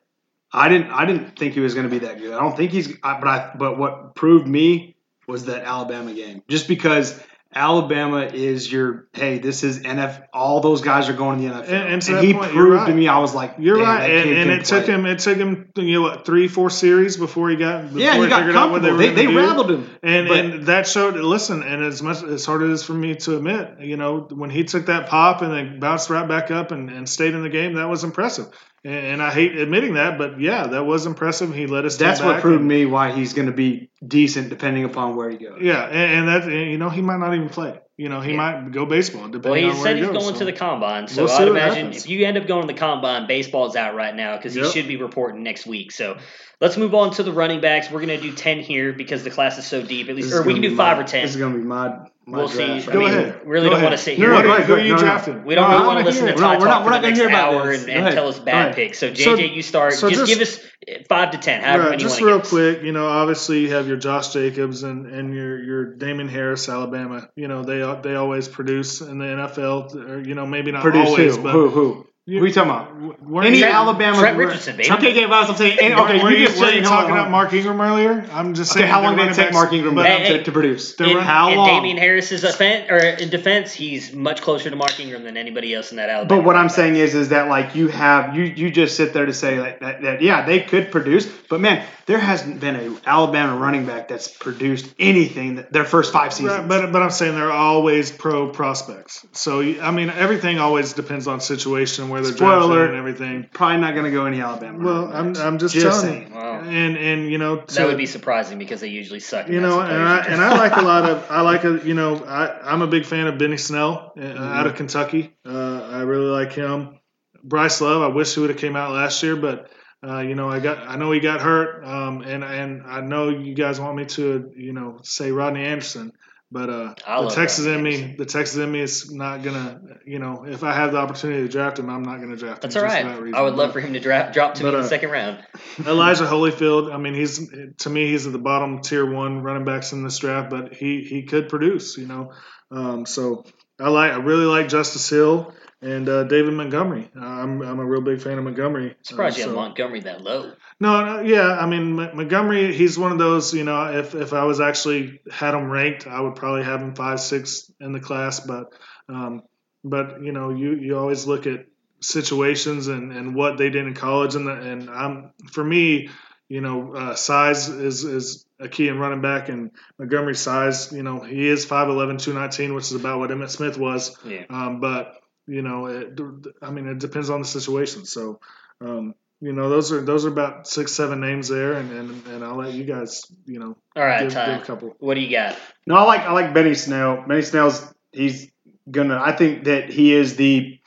[0.53, 2.33] I didn't I didn't think he was going to be that good.
[2.33, 4.95] I don't think he's I- but I but what proved me
[5.27, 6.43] was that Alabama game.
[6.47, 7.19] Just because
[7.57, 10.23] Alabama is your hey, this is NF.
[10.31, 12.85] All those guys are going to the NFL, And- and to that he point, proved
[12.85, 15.69] to me I was like, You're right, and, and it took him it took him
[15.75, 18.71] you know what three four series before he got before Yeah, he got figured out
[18.71, 19.09] what they comfortable.
[19.09, 19.37] were They, they do.
[19.37, 21.15] rattled him, And but- and that showed.
[21.15, 24.27] Listen, and as much as hard as it is for me to admit, you know,
[24.31, 27.41] when he took that pop and then bounced right back up and, and stayed in
[27.41, 28.45] the game, that was impressive.
[28.83, 31.53] And, and I hate admitting that, but yeah, that was impressive.
[31.53, 31.97] He let us.
[31.97, 35.37] that's what proved and- me why he's going to be decent depending upon where he
[35.37, 35.59] goes.
[35.61, 37.79] Yeah, and, and that and, you know he might not even play.
[37.97, 40.21] You know he might go baseball Well, depending he on where said he he's goes.
[40.23, 40.39] going so.
[40.39, 43.25] to the combine, so We'll I'd imagine if you end up going to the combine,
[43.27, 44.65] baseball's out right now because Yep.
[44.65, 45.91] he should be reporting next week.
[45.91, 46.17] So
[46.61, 47.89] let's move on to the running backs.
[47.89, 50.09] We're going to do ten here because the class is so deep.
[50.09, 51.23] At least, This or we can do five my- or ten.
[51.23, 51.97] This is going to be my.
[52.29, 52.57] My We'll see.
[52.65, 52.89] draft.
[52.89, 53.41] I Go mean, ahead.
[53.45, 53.99] Really Go don't want to ahead.
[53.99, 54.27] sit here.
[54.27, 54.59] no, What go ahead.
[54.59, 55.01] you- Who are you no, no.
[55.01, 55.45] drafting?
[55.45, 56.35] We don't No, really I want to wanna listen to it.
[56.37, 57.89] Ty No, we're not- talk we're not for the gonna next hear about hour and,
[57.89, 58.75] and tell us bad ahead.
[58.75, 58.99] picks.
[58.99, 59.93] So So- JJ, you start.
[59.93, 61.61] so just, just- give us five to ten.
[61.63, 64.33] However Right, many just want real to quick, you know, obviously you have your Josh
[64.33, 67.29] Jacobs and, and your your Damien Harris, Alabama.
[67.37, 71.07] You know, they they always produce in the NFL, or you know, maybe not Produce
[71.07, 71.43] always, who?
[71.43, 71.69] but Who?
[71.69, 72.07] Who?
[72.27, 73.21] Who are you talking about?
[73.23, 74.17] weren't Any you, Alabama?
[74.19, 74.91] Trent Richardson, baby.
[74.91, 75.77] Okay, okay, but I'm saying.
[75.79, 77.31] any- weren't- Okay, were you you, just were said you talking hold about.
[77.31, 78.25] Mark Ingram earlier?
[78.33, 78.91] I'm just Okay, saying.
[78.91, 80.43] how long did it take Mark Ingram but- to, Hey, hey.
[80.43, 80.93] to produce?
[80.95, 81.67] In, run- How in long?
[81.69, 85.91] Damien Harris's offense or in defense, he's much closer to Mark Ingram than anybody else
[85.91, 86.41] in that Alabama.
[86.41, 86.75] But what I'm back.
[86.75, 89.79] saying is, is that like you have you you just sit there to say like
[89.79, 94.09] that, that yeah they could produce, but man, there hasn't been a Alabama running back
[94.09, 96.59] that's produced anything that, their first five seasons.
[96.59, 99.25] Right, but but I'm saying they're always pro prospects.
[99.31, 103.49] So I mean, everything always depends on situation where where they're Spoiler drafted and everything.
[103.53, 104.83] Probably not going to go any Alabama.
[104.83, 106.27] Well, I'm I'm just, Just telling saying.
[106.29, 106.61] you, Wow.
[106.61, 109.47] and and you know to, That would be surprising because they usually suck.
[109.49, 112.15] you know, and I and I like a lot of I like a you know
[112.23, 114.43] I I'm a big fan of Benny Snell uh, Mm-hmm.
[114.43, 115.33] out of Kentucky.
[115.45, 116.99] Uh, I really like him.
[117.43, 119.69] Bryce Love, I wish he would have came out last year, but
[120.05, 123.29] uh, you know I got I know he got hurt, um, and and I know
[123.29, 126.11] you guys want me to you know say Rodney Anderson.
[126.49, 126.93] But uh,
[127.23, 130.73] the Texas in me, the Texas in me is not gonna, you know, if I
[130.73, 132.83] have the opportunity to draft him, I'm not gonna draft That's him.
[132.83, 133.03] all just right.
[133.05, 133.37] for that reason.
[133.37, 135.09] I would love for him to draft, drop to me But, in the uh, second
[135.09, 135.43] round.
[135.85, 139.91] Elijah Holyfield, I mean, he's to me he's at the bottom tier one running backs
[139.91, 142.31] in this draft, but he he could produce, you know.
[142.71, 143.43] Um, so
[143.77, 147.09] I like I really like Justice Hill and uh, David Montgomery.
[147.15, 148.95] Uh, I'm I'm a real big fan of Montgomery.
[149.03, 150.53] Surprised Uh, you have Montgomery that low.
[150.79, 154.33] no, no, yeah, I mean Mon- Montgomery, he's one of those, you know, if if
[154.33, 157.99] I was actually had him ranked, I would probably have him five six in the
[157.99, 158.73] class, but
[159.09, 159.43] um,
[159.83, 161.65] but you know, you you always look at
[162.01, 166.09] situations and, and what they did in college, and the, and I'm for me,
[166.49, 171.03] you know, uh, size is is a key in running back, and Montgomery's size, you
[171.03, 174.45] know, he is 5'11", 219, which is about what Emmitt Smith was, Yeah.
[174.49, 175.13] um, but
[175.47, 176.19] you know, it,
[176.61, 178.39] I mean, it depends on the situation, so.
[178.79, 182.43] Um, you know, those are those are about six, seven names there, and, and, and
[182.43, 184.95] I'll let you guys, you know, All right, give, give a couple.
[184.99, 185.55] What do you got?
[185.85, 187.23] No, I like I like Benny Snell.
[187.27, 188.49] Benny Snell's he's
[188.89, 189.21] gonna.
[189.23, 190.79] I think that he is the.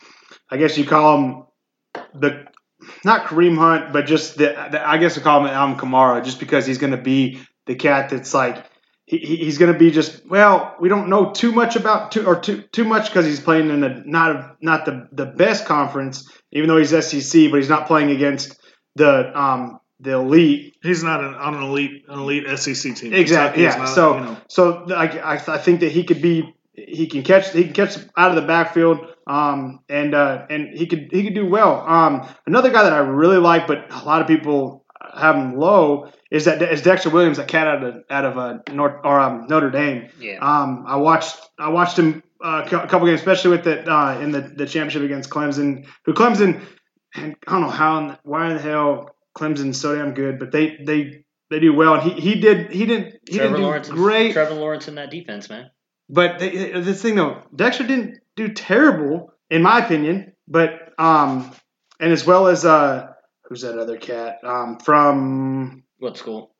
[0.50, 1.44] I guess you call him
[2.14, 2.46] the
[3.04, 4.46] not Kareem Hunt, but just the.
[4.70, 8.10] the I guess I call him Alvin Kamara, just because he's gonna be the cat
[8.10, 8.64] that's like.
[9.10, 10.76] He, he- he's going to be just well.
[10.80, 13.82] We don't know too much about too or too too much because he's playing in
[13.82, 18.10] a not not the the best conference, even though he's SEC, but he's not playing
[18.12, 18.56] against
[18.94, 23.12] the um the elite He's not an, on an elite an elite SEC team.
[23.12, 23.64] Exactly.
[23.64, 23.76] Yeah.
[23.78, 27.22] not, so you know, so I, I, I think that he could be he can
[27.24, 31.24] catch he can catch out of the backfield um and uh and he could he
[31.24, 31.84] could do well.
[31.86, 34.84] Um another guy that I really like but a lot of people
[35.16, 38.58] have him low is that is Dexter Williams, a cat out of out of uh,
[38.72, 40.08] North or um, Notre Dame.
[40.20, 40.38] Yeah.
[40.40, 44.30] Um, I watched I watched him uh, a couple games, especially with the uh, in
[44.32, 45.86] the, the championship against Clemson.
[46.04, 46.62] Who Clemson?
[47.14, 50.52] And I don't know how the- why in the hell Clemson's so damn good, but
[50.52, 51.94] they they they do well.
[51.94, 53.88] And he, he did he didn't he Trevor didn't do Lawrence.
[53.88, 54.32] great.
[54.32, 55.70] Trevor Lawrence in that defense, man.
[56.08, 60.32] But they, this thing though, Dexter didn't do terrible in my opinion.
[60.48, 61.50] But um,
[62.00, 63.09] and as well as uh,
[63.50, 66.54] who's that other cat um from What school?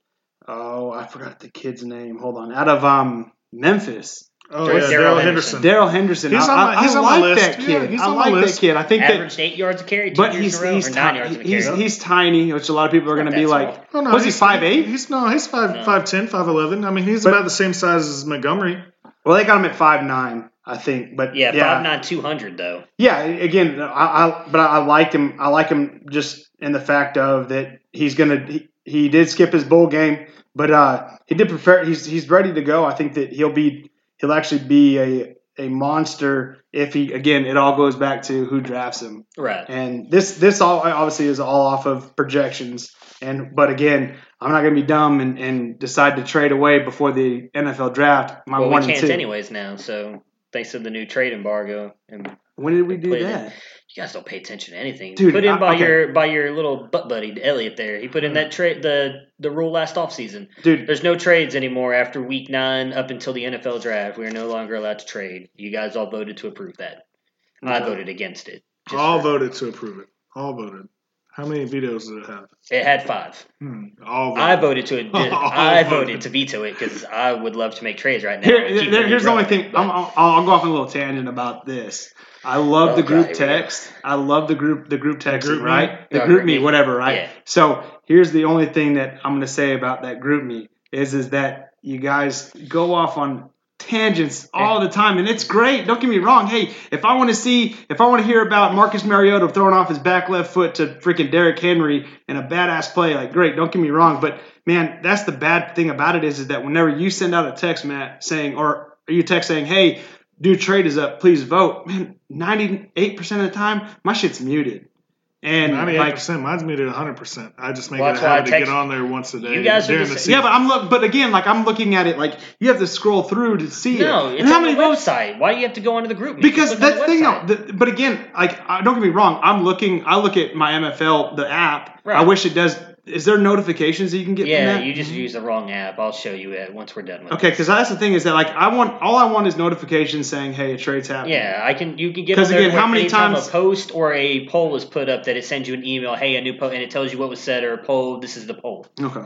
[0.47, 2.19] oh I forgot the kid's name.
[2.19, 4.29] Hold on, out of um Memphis.
[4.51, 5.63] oh yeah, Darrell Henderson.
[5.63, 6.33] Darrell Henderson.
[6.33, 7.43] He's I, on my- I- he's I on my like list.
[7.59, 7.91] that Yeah, kid.
[7.91, 8.61] he's I on my like that list.
[8.61, 8.77] kid.
[8.77, 10.75] I think that Averaged eight yards a carry, two but years he's in a row,
[10.75, 11.77] he's, or nine ti- yards of a he's, carry.
[11.79, 13.87] he's tiny, which a lot of people are going to be That's like.
[13.95, 14.87] Oh, no, was he he's- five eight?
[14.87, 15.85] He's no, he's five No.
[15.85, 16.85] five ten, five eleven.
[16.85, 18.83] I mean, he's But- about the same size as Montgomery.
[19.25, 21.17] Well, they got him at five nine, I think.
[21.17, 22.85] But yeah, yeah, five nine two hundred though.
[22.99, 23.21] yeah.
[23.21, 25.37] Again, I, I but I like him.
[25.41, 28.47] I like him just in the fact of that he's gonna.
[28.47, 31.85] He, he did skip his bowl game, but uh, he did prefer.
[31.85, 32.85] He's he's ready to go.
[32.85, 33.91] I think that he'll be.
[34.19, 37.13] He'll actually be a a monster if he.
[37.13, 39.27] Again, it all goes back to who drafts him.
[39.37, 39.65] Right.
[39.69, 42.95] And this this all obviously is all off of projections.
[43.23, 46.81] And but again, I'm not going to be dumb and, and decide to trade away
[46.81, 48.47] before the NFL draft.
[48.47, 49.77] My well, one and can't anyways now.
[49.77, 53.49] So thanks to the new trade embargo, and When did we do that?
[53.49, 53.53] it.
[53.95, 55.15] You guys don't pay attention to anything.
[55.17, 55.85] Dude, put in I- by okay.
[55.85, 57.99] your by your little butt buddy Elliot there.
[57.99, 58.51] He put in that uh.
[58.51, 60.49] trade the the rule last offseason.
[60.63, 64.17] Dude, There's no trades anymore after week nine up until the NFL draft.
[64.19, 65.49] We are no longer allowed to trade.
[65.57, 67.07] You guys all voted to approve that.
[67.63, 68.63] I voted against it.
[68.93, 70.07] All for- voted to approve it.
[70.37, 70.89] All voted.
[71.33, 72.47] How many vetoes did it have?
[72.71, 73.47] It had five.
[73.61, 74.43] Hmm, all voted.
[74.45, 75.11] I voted to it.
[75.15, 76.21] I voted.
[76.23, 78.47] to veto it because I would love to make trades right now.
[78.47, 79.67] Here, there- here's the only thing.
[79.75, 82.13] I'm, I'll, I'll go off on a little tangent about this.
[82.45, 83.47] I love Oh, the group here we go.
[83.47, 83.93] text.
[84.03, 85.67] I love the group the group text, group me?
[85.67, 86.11] right?
[86.11, 86.59] The Oh, group me.
[86.59, 87.17] whatever, right?
[87.17, 87.29] Yeah.
[87.45, 91.13] So here's the only thing that I'm going to say about that group me is
[91.15, 93.51] is that you guys go off on
[93.81, 95.87] tangents all the time, and it's great.
[95.87, 96.47] Don't get me wrong.
[96.47, 99.75] Hey, if I want to see, if I want to hear about Marcus Mariota throwing
[99.75, 103.57] off his back left foot to freaking Derrick Henry in a badass play, like great.
[103.57, 106.65] Don't get me wrong, but man, that's the bad thing about it is, is that
[106.65, 110.03] whenever you send out a text, Matt, saying or you text saying, hey,
[110.41, 111.87] dude, trade is up, please vote.
[111.87, 114.90] Man, 98% of the time, my shit's muted.
[115.43, 116.43] And Ninety-eight like, percent.
[116.43, 117.55] Mine's muted hundred percent.
[117.57, 119.33] I just make Well, it a that's why I habit to get on there once
[119.33, 119.55] a day.
[119.55, 120.33] You guys are during the the season.
[120.33, 122.87] yeah, but I'm look, but again, like I'm looking at it like you have to
[122.87, 124.33] scroll through to see no, it.
[124.35, 125.39] it's and how on many the website.
[125.39, 126.37] Why do you have to go onto the group?
[126.37, 126.43] me?
[126.43, 127.47] Because Just look on that's the thing, website.
[127.47, 127.55] though.
[127.69, 130.05] The, but again, like don't get me wrong, I'm looking.
[130.05, 132.03] I look at my MFL, the app.
[132.07, 132.79] I wish it does.
[133.11, 134.45] Is there notifications that you can get?
[134.45, 134.85] from Yeah, that?
[134.85, 135.99] you just use the wrong app.
[135.99, 138.35] I'll show you it once we're done with Okay, because that's the thing is that
[138.35, 141.75] like I want all I want is notifications saying, "Hey, a trade's happening." Yeah, I
[141.75, 141.99] can.
[141.99, 144.75] You can get 'Cause on there again, how many times- a post or a poll
[144.77, 146.91] is put up that it sends you an email, hey, a new poll, and it
[146.91, 148.19] tells you what was said or a poll.
[148.19, 148.87] This is the poll.
[149.01, 149.21] Okay,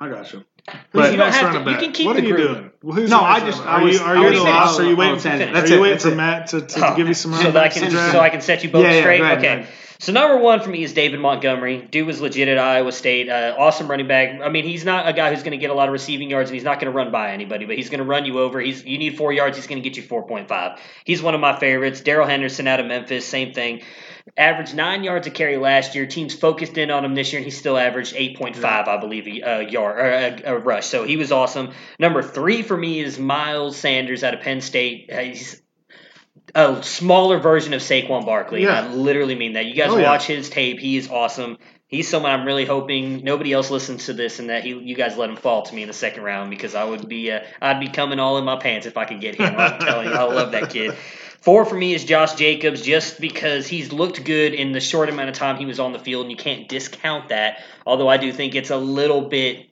[0.00, 0.44] I got you.
[0.92, 2.48] But- you don't have to- you can keep what the are you group.
[2.54, 2.70] doing?
[2.82, 3.84] Well, who's No, I just- running I back?
[3.84, 4.78] was- Are you, are you was at the saying- loss?
[4.80, 5.14] Are you oh, waiting?
[5.14, 6.16] oh, for, that's are it, you waiting that's for it.
[6.16, 8.64] Matt to, to, Oh, give you some so that I can so I can set
[8.64, 9.18] you both Yeah, yeah, straight.
[9.20, 9.66] go okay.
[10.00, 11.82] So number one for me is David Montgomery.
[11.82, 13.28] Dude was legit at Iowa State.
[13.28, 14.40] Uh, awesome running back.
[14.40, 16.50] I mean, he's not a guy who's going to get a lot of receiving yards,
[16.50, 18.60] and he's not going to run by anybody, but he's going to run you over.
[18.60, 20.78] He's you need four yards, he's going to get you four point five.
[21.04, 22.00] He's one of my favorites.
[22.00, 23.82] Darrell Henderson out of Memphis, same thing.
[24.36, 26.06] Averaged nine yards a carry last year.
[26.06, 28.98] Teams focused in on him this year, and he still averaged eight point five, I
[28.98, 30.86] believe, a yard or a, a rush.
[30.86, 31.72] So he was awesome.
[31.98, 35.12] Number three for me is Miles Sanders out of Penn State.
[35.12, 35.60] He's
[36.54, 38.62] a smaller version of Saquon Barkley.
[38.62, 38.80] Yeah.
[38.82, 39.66] I literally mean that.
[39.66, 40.10] You guys Oh, yeah.
[40.10, 40.78] watch his tape.
[40.78, 41.58] He is awesome.
[41.86, 45.16] He's someone I'm really hoping nobody else listens to this and that he, you guys
[45.16, 47.80] let him fall to me in the second round because I would be uh, I'd
[47.80, 49.54] be coming all in my pants if I could get him.
[49.56, 50.94] I'm telling you, I love that kid.
[51.40, 55.30] Four for me is Josh Jacobs just because he's looked good in the short amount
[55.30, 57.62] of time he was on the field and you can't discount that.
[57.86, 59.66] Although I do think it's a little bit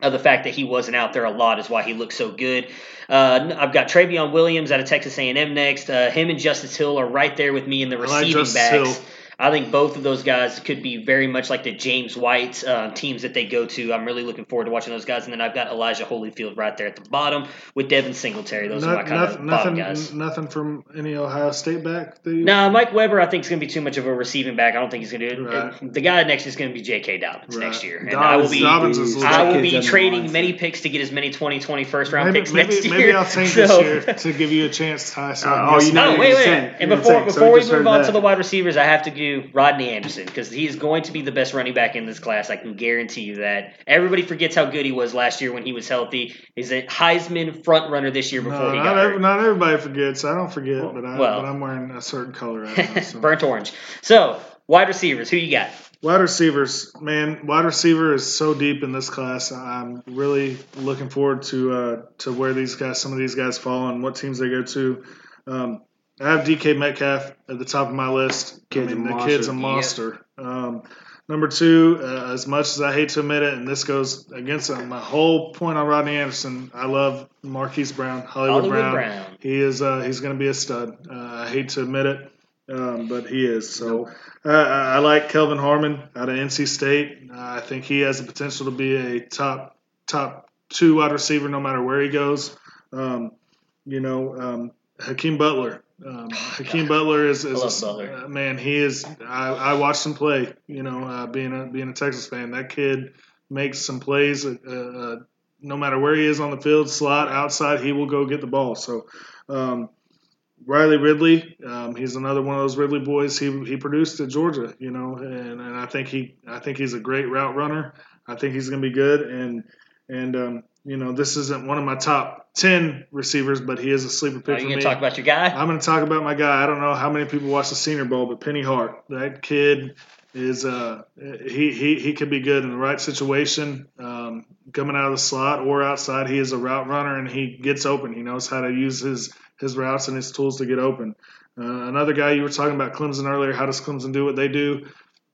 [0.00, 2.30] of the fact that he wasn't out there a lot is why he looks so
[2.30, 2.68] good.
[3.08, 5.88] Uh, I've got Trayveon Williams out of Texas A&M next.
[5.88, 8.54] Uh, him and Justice Hill are right there with me in the like receiving Justice
[8.54, 8.72] backs.
[8.72, 9.04] Hill.
[9.40, 12.90] I think both of those guys could be very much like the James White uh,
[12.90, 13.92] teams that they go to.
[13.92, 15.24] I'm really looking forward to watching those guys.
[15.24, 18.66] And then I've got Elijah Holyfield right there at the bottom with Devin Singletary.
[18.66, 20.12] Those are my kind nothing, of bottom nothing, guys.
[20.12, 22.20] nothing from any Ohio State back.
[22.24, 24.12] That you, No, Mike Weber, I think is going to be too much of a
[24.12, 24.74] receiving back.
[24.74, 25.54] I don't think he's going to do it.
[25.54, 25.92] Right.
[25.94, 27.18] The guy next is going to be J.K.
[27.18, 27.64] Dobbins Right.
[27.66, 30.88] next year, and Dobbins- I will be Dobbins I will be trading many picks to
[30.88, 32.98] get as many 2020 first round maybe, picks maybe, next year.
[32.98, 35.34] maybe I'll tank So- this year to give you a chance, Ty.
[35.34, 36.44] So I Oh, you some- know Oh, you're wait, wait.
[36.44, 36.76] tank.
[36.80, 37.20] And You're before.
[37.20, 38.06] So before we we move on that.
[38.06, 39.10] to the wide receivers, I have to
[39.52, 42.50] Rodney Anderson because he is going to be the best running back in this class.
[42.50, 43.74] I can guarantee you that.
[43.86, 46.34] Everybody forgets how good he was last year when he was healthy.
[46.54, 49.20] He's a Heisman front runner this year before No, he not, got every, hurt.
[49.20, 50.24] not everybody forgets.
[50.24, 51.42] I don't forget, but, I, well.
[51.42, 53.00] but I'm wearing a certain color right now.
[53.02, 53.20] So.
[53.20, 53.72] Burnt orange.
[54.02, 55.70] So, wide receivers, who you got?
[56.02, 57.46] Wide receivers, man.
[57.46, 59.50] Wide receiver is so deep in this class.
[59.50, 63.88] I'm really looking forward to uh, to where these guys, some of these guys fall,
[63.88, 65.04] and what teams they go to.
[65.48, 65.82] Um,
[66.20, 68.60] I have DK Metcalf at the top of my list.
[68.70, 70.24] Kid's I mean, the kid's a monster.
[70.36, 70.82] Um,
[71.28, 74.70] number two, uh, as much as I hate to admit it, and this goes against
[74.70, 78.94] uh, my whole point on Rodney Anderson, I love Marquise Brown, Hollywood, Hollywood Brown.
[78.94, 79.36] Brown.
[79.40, 81.06] He is uh, he's going to be a stud.
[81.08, 82.32] Uh, I hate to admit it,
[82.68, 83.72] um, but he is.
[83.72, 84.08] So
[84.44, 87.30] uh, I I like Kelvin Harmon out of NC State.
[87.30, 91.48] Uh, I think he has the potential to be a top top two wide receiver
[91.48, 92.56] no matter where he goes.
[92.92, 93.32] Um,
[93.86, 95.82] you know, um, Hakeem Butler.
[96.04, 98.24] Um, Hakeem Butler is, is Butler.
[98.24, 98.58] uh, man.
[98.58, 99.04] He is.
[99.26, 100.52] I, I watched him play.
[100.66, 103.14] You know, uh, being a being a Texas fan, that kid
[103.50, 104.44] makes some plays.
[104.44, 105.16] Uh, uh,
[105.60, 108.46] no matter where he is on the field, slot outside, he will go get the
[108.46, 108.74] ball.
[108.74, 109.06] So.
[109.48, 109.90] Um,
[110.66, 113.38] Riley Ridley, um, he's another one of those Ridley boys.
[113.38, 116.94] He he produced at Georgia, you know, and, and I think he I think he's
[116.94, 117.94] a great route runner.
[118.26, 119.64] I think he's going to be good, and
[120.08, 124.06] and um, you know this isn't one of my top ten receivers, but he is
[124.06, 124.48] a sleeper pick.
[124.48, 124.82] Are you going me.
[124.82, 125.48] to talk about your guy?
[125.48, 126.62] I'm going to talk about my guy.
[126.62, 129.96] I don't know how many people watch the Senior Bowl, but Penny Hart, that kid
[130.32, 135.06] is uh he he he could be good in the right situation, um, coming out
[135.06, 136.28] of the slot or outside.
[136.28, 138.14] He is a route runner and he gets open.
[138.14, 139.30] He knows how to use his
[139.60, 141.16] his routes and his tools to get open.
[141.60, 143.52] Uh, another guy you were talking about Clemson earlier.
[143.52, 144.86] How does Clemson do what they do?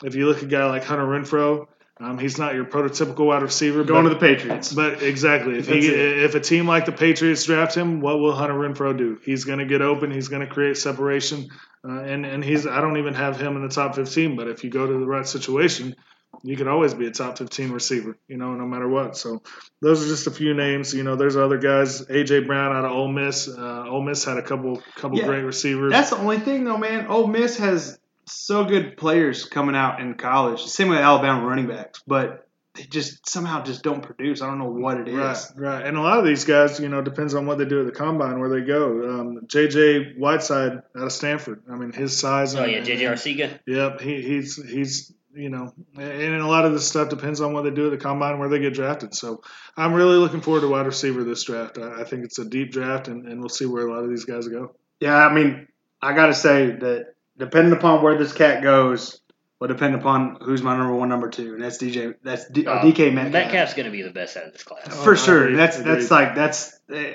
[0.02, 1.68] If you look at a guy like Hunter Renfrow,
[2.01, 3.84] um, he's not your prototypical wide receiver.
[3.84, 4.72] Going but, to the Patriots.
[4.72, 6.24] but exactly, if he it.
[6.24, 9.18] if a team like the Patriots draft him, what will Hunter Renfrow do?
[9.24, 10.11] He's going to get open.
[10.11, 11.51] He's going to create separation,
[11.88, 14.34] uh, and and he's I don't even have him in the top 15.
[14.34, 15.95] But if you go to the right situation,
[16.42, 19.16] you could always be a top 15 receiver, you know, no matter what.
[19.16, 19.42] So
[19.80, 20.92] those are just a few names.
[20.92, 22.03] You know, there's other guys.
[22.07, 23.49] AJ Brown out of Ole Miss.
[23.49, 25.26] Uh, Ole Miss had a couple couple Yeah.
[25.26, 25.92] great receivers.
[25.92, 27.07] That's the only thing, though, man.
[27.07, 30.62] Ole Miss has so good players coming out in college.
[30.62, 34.43] Same with Alabama running backs, but they just somehow just don't produce.
[34.43, 35.14] I don't know what it is.
[35.16, 35.87] Right, right.
[35.87, 37.93] And a lot of these guys, you know, depends on what they do at the
[37.93, 39.20] combine, where they go.
[39.20, 41.62] Um, JJ Whiteside out of Stanford.
[41.70, 42.55] I mean, his size.
[42.55, 43.61] Oh yeah, JJ Arcega.
[43.66, 47.62] Yep, he, he's he's you know, and a lot of this stuff depends on what
[47.62, 49.14] they do at the combine, where they get drafted.
[49.14, 49.43] So
[49.77, 51.79] I'm really looking forward to wide receiver this draft.
[51.79, 54.11] I, I think it's a deep draft, and, and we'll see where a lot of
[54.11, 54.75] these guys go.
[55.01, 55.66] Yeah, I mean,
[56.01, 59.20] I got to say that depending upon where this cat goes,
[59.61, 62.14] will depend upon who's my number one, number two, and that's DJ.
[62.22, 63.32] That's D, uh, Uh, DK Metcalf.
[63.32, 64.87] Metcalf's going to be the best out of this class.
[65.05, 65.45] for Oh, sure.
[65.45, 65.95] agreed, That's agreed.
[65.95, 67.14] that's like that's eh,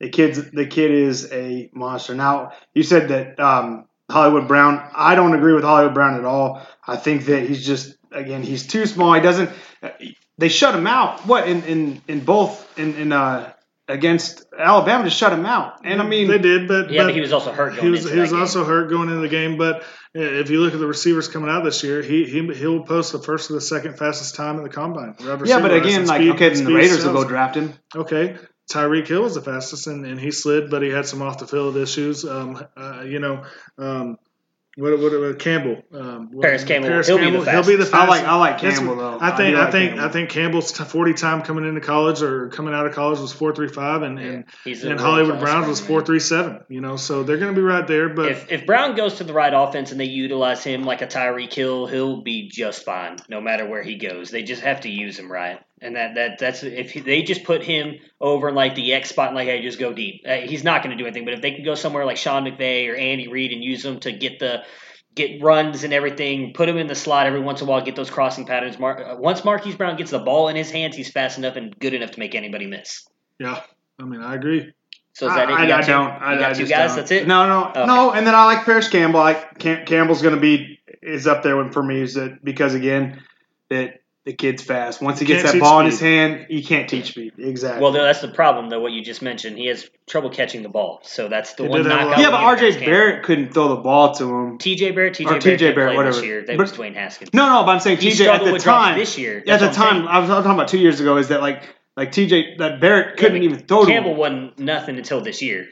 [0.00, 2.14] the kid's the kid is a monster.
[2.14, 4.86] Now you said that um, Hollywood Brown.
[4.94, 6.60] I don't agree with Hollywood Brown at all.
[6.86, 9.14] I think that he's just again, he's too small.
[9.14, 9.50] He doesn't.
[10.36, 11.26] They shut him out.
[11.26, 13.52] What in in in both in in uh
[13.88, 15.84] against Alabama to shut him out.
[15.84, 18.02] And I mean, they did, but Yeah, but but he was also hurt he was
[18.04, 18.40] into he was that game.
[18.42, 19.58] also hurt going into the game.
[19.58, 23.12] But if you look at the receivers coming out this year, he he he'll post
[23.12, 25.16] the first or the second fastest time in the combine.
[25.44, 27.74] yeah, but again, like speed- okay, then the speed Raiders will go draft him.
[27.94, 28.36] Okay,
[28.70, 31.46] Tyreek Hill was the fastest, and, and he slid, but he had some off the
[31.46, 32.24] field issues.
[32.24, 33.44] Um, uh, you know,
[33.78, 34.18] um,
[34.76, 35.82] what what, what Campbell?
[35.92, 37.94] Um, what- Parris Campbell, he'll be the He'll be the fastest.
[37.94, 39.18] I like- I like Campbell, what- though.
[39.20, 40.04] I think I do I, think Campbell.
[40.04, 43.54] I think Campbell's forty time coming into college or coming out of college was four
[43.54, 46.06] three five, and and, he's and Hollywood class Browns was running four man.
[46.06, 46.60] three seven.
[46.68, 48.08] You know, so they're going to be right there.
[48.08, 51.06] But If if Brown goes to the right offense and they utilize him like a
[51.06, 54.30] Tyreek Hill, he'll be just fine no matter where he goes.
[54.30, 57.44] They just have to use him right, and that that that's if he, they just
[57.44, 60.22] put him over in like the X spot and like hey just go deep.
[60.26, 61.24] Uh, he's not going to do anything.
[61.24, 64.00] But if they can go somewhere like Sean McVay or Andy Reid and use him
[64.00, 64.62] to get the
[65.14, 67.94] get runs and everything, put him in the slot every once in a while, get
[67.96, 68.78] those crossing patterns.
[68.78, 71.78] Mar- uh, once Marquise Brown gets the ball in his hands, he's fast enough and
[71.78, 73.06] good enough to make anybody miss.
[73.38, 73.60] yeah,
[74.00, 74.72] I mean, I agree.
[75.12, 75.52] So is that it?
[75.54, 75.92] I, got I two?
[75.92, 76.06] don't.
[76.06, 76.88] You I, got I two guys.
[76.88, 76.96] don't.
[76.96, 77.28] That's it.
[77.28, 77.86] No, no, Okay.
[77.86, 78.10] no.
[78.10, 79.20] And then I like Parris Campbell.
[79.20, 82.00] I Cam, Campbell's going to be is up there for me.
[82.00, 83.22] Is that because again
[83.70, 85.02] that the kid's fast.
[85.02, 87.34] Once he gets Can't that teach ball in his hand, he can't teach speed.
[87.38, 87.82] Exactly.
[87.82, 88.80] Well, that's the problem, though.
[88.80, 91.00] What you just mentioned, he has trouble catching the ball.
[91.02, 92.20] So that's the He one did have a knockout.
[92.20, 92.70] yeah, but R.J.
[92.72, 92.86] Campbell.
[92.86, 94.58] Barrett couldn't throw the ball to him.
[94.58, 94.92] T.J.
[94.92, 95.28] Barrett, T.J.
[95.28, 95.72] Barrett, T.J.
[95.72, 96.14] Barrett, whatever.
[96.16, 96.40] This year.
[96.46, 97.30] That But- was Dwayne Haskins.
[97.34, 98.98] No, no, but I'm saying TJ at the time.
[98.98, 99.42] this year.
[99.46, 100.08] At the time.
[100.08, 101.16] I was talking about two years ago.
[101.18, 101.62] Is that like
[101.96, 104.16] like TJ that Barrett couldn't Yeah, even throw to Campbell him.
[104.16, 105.68] wasn't nothing until this year,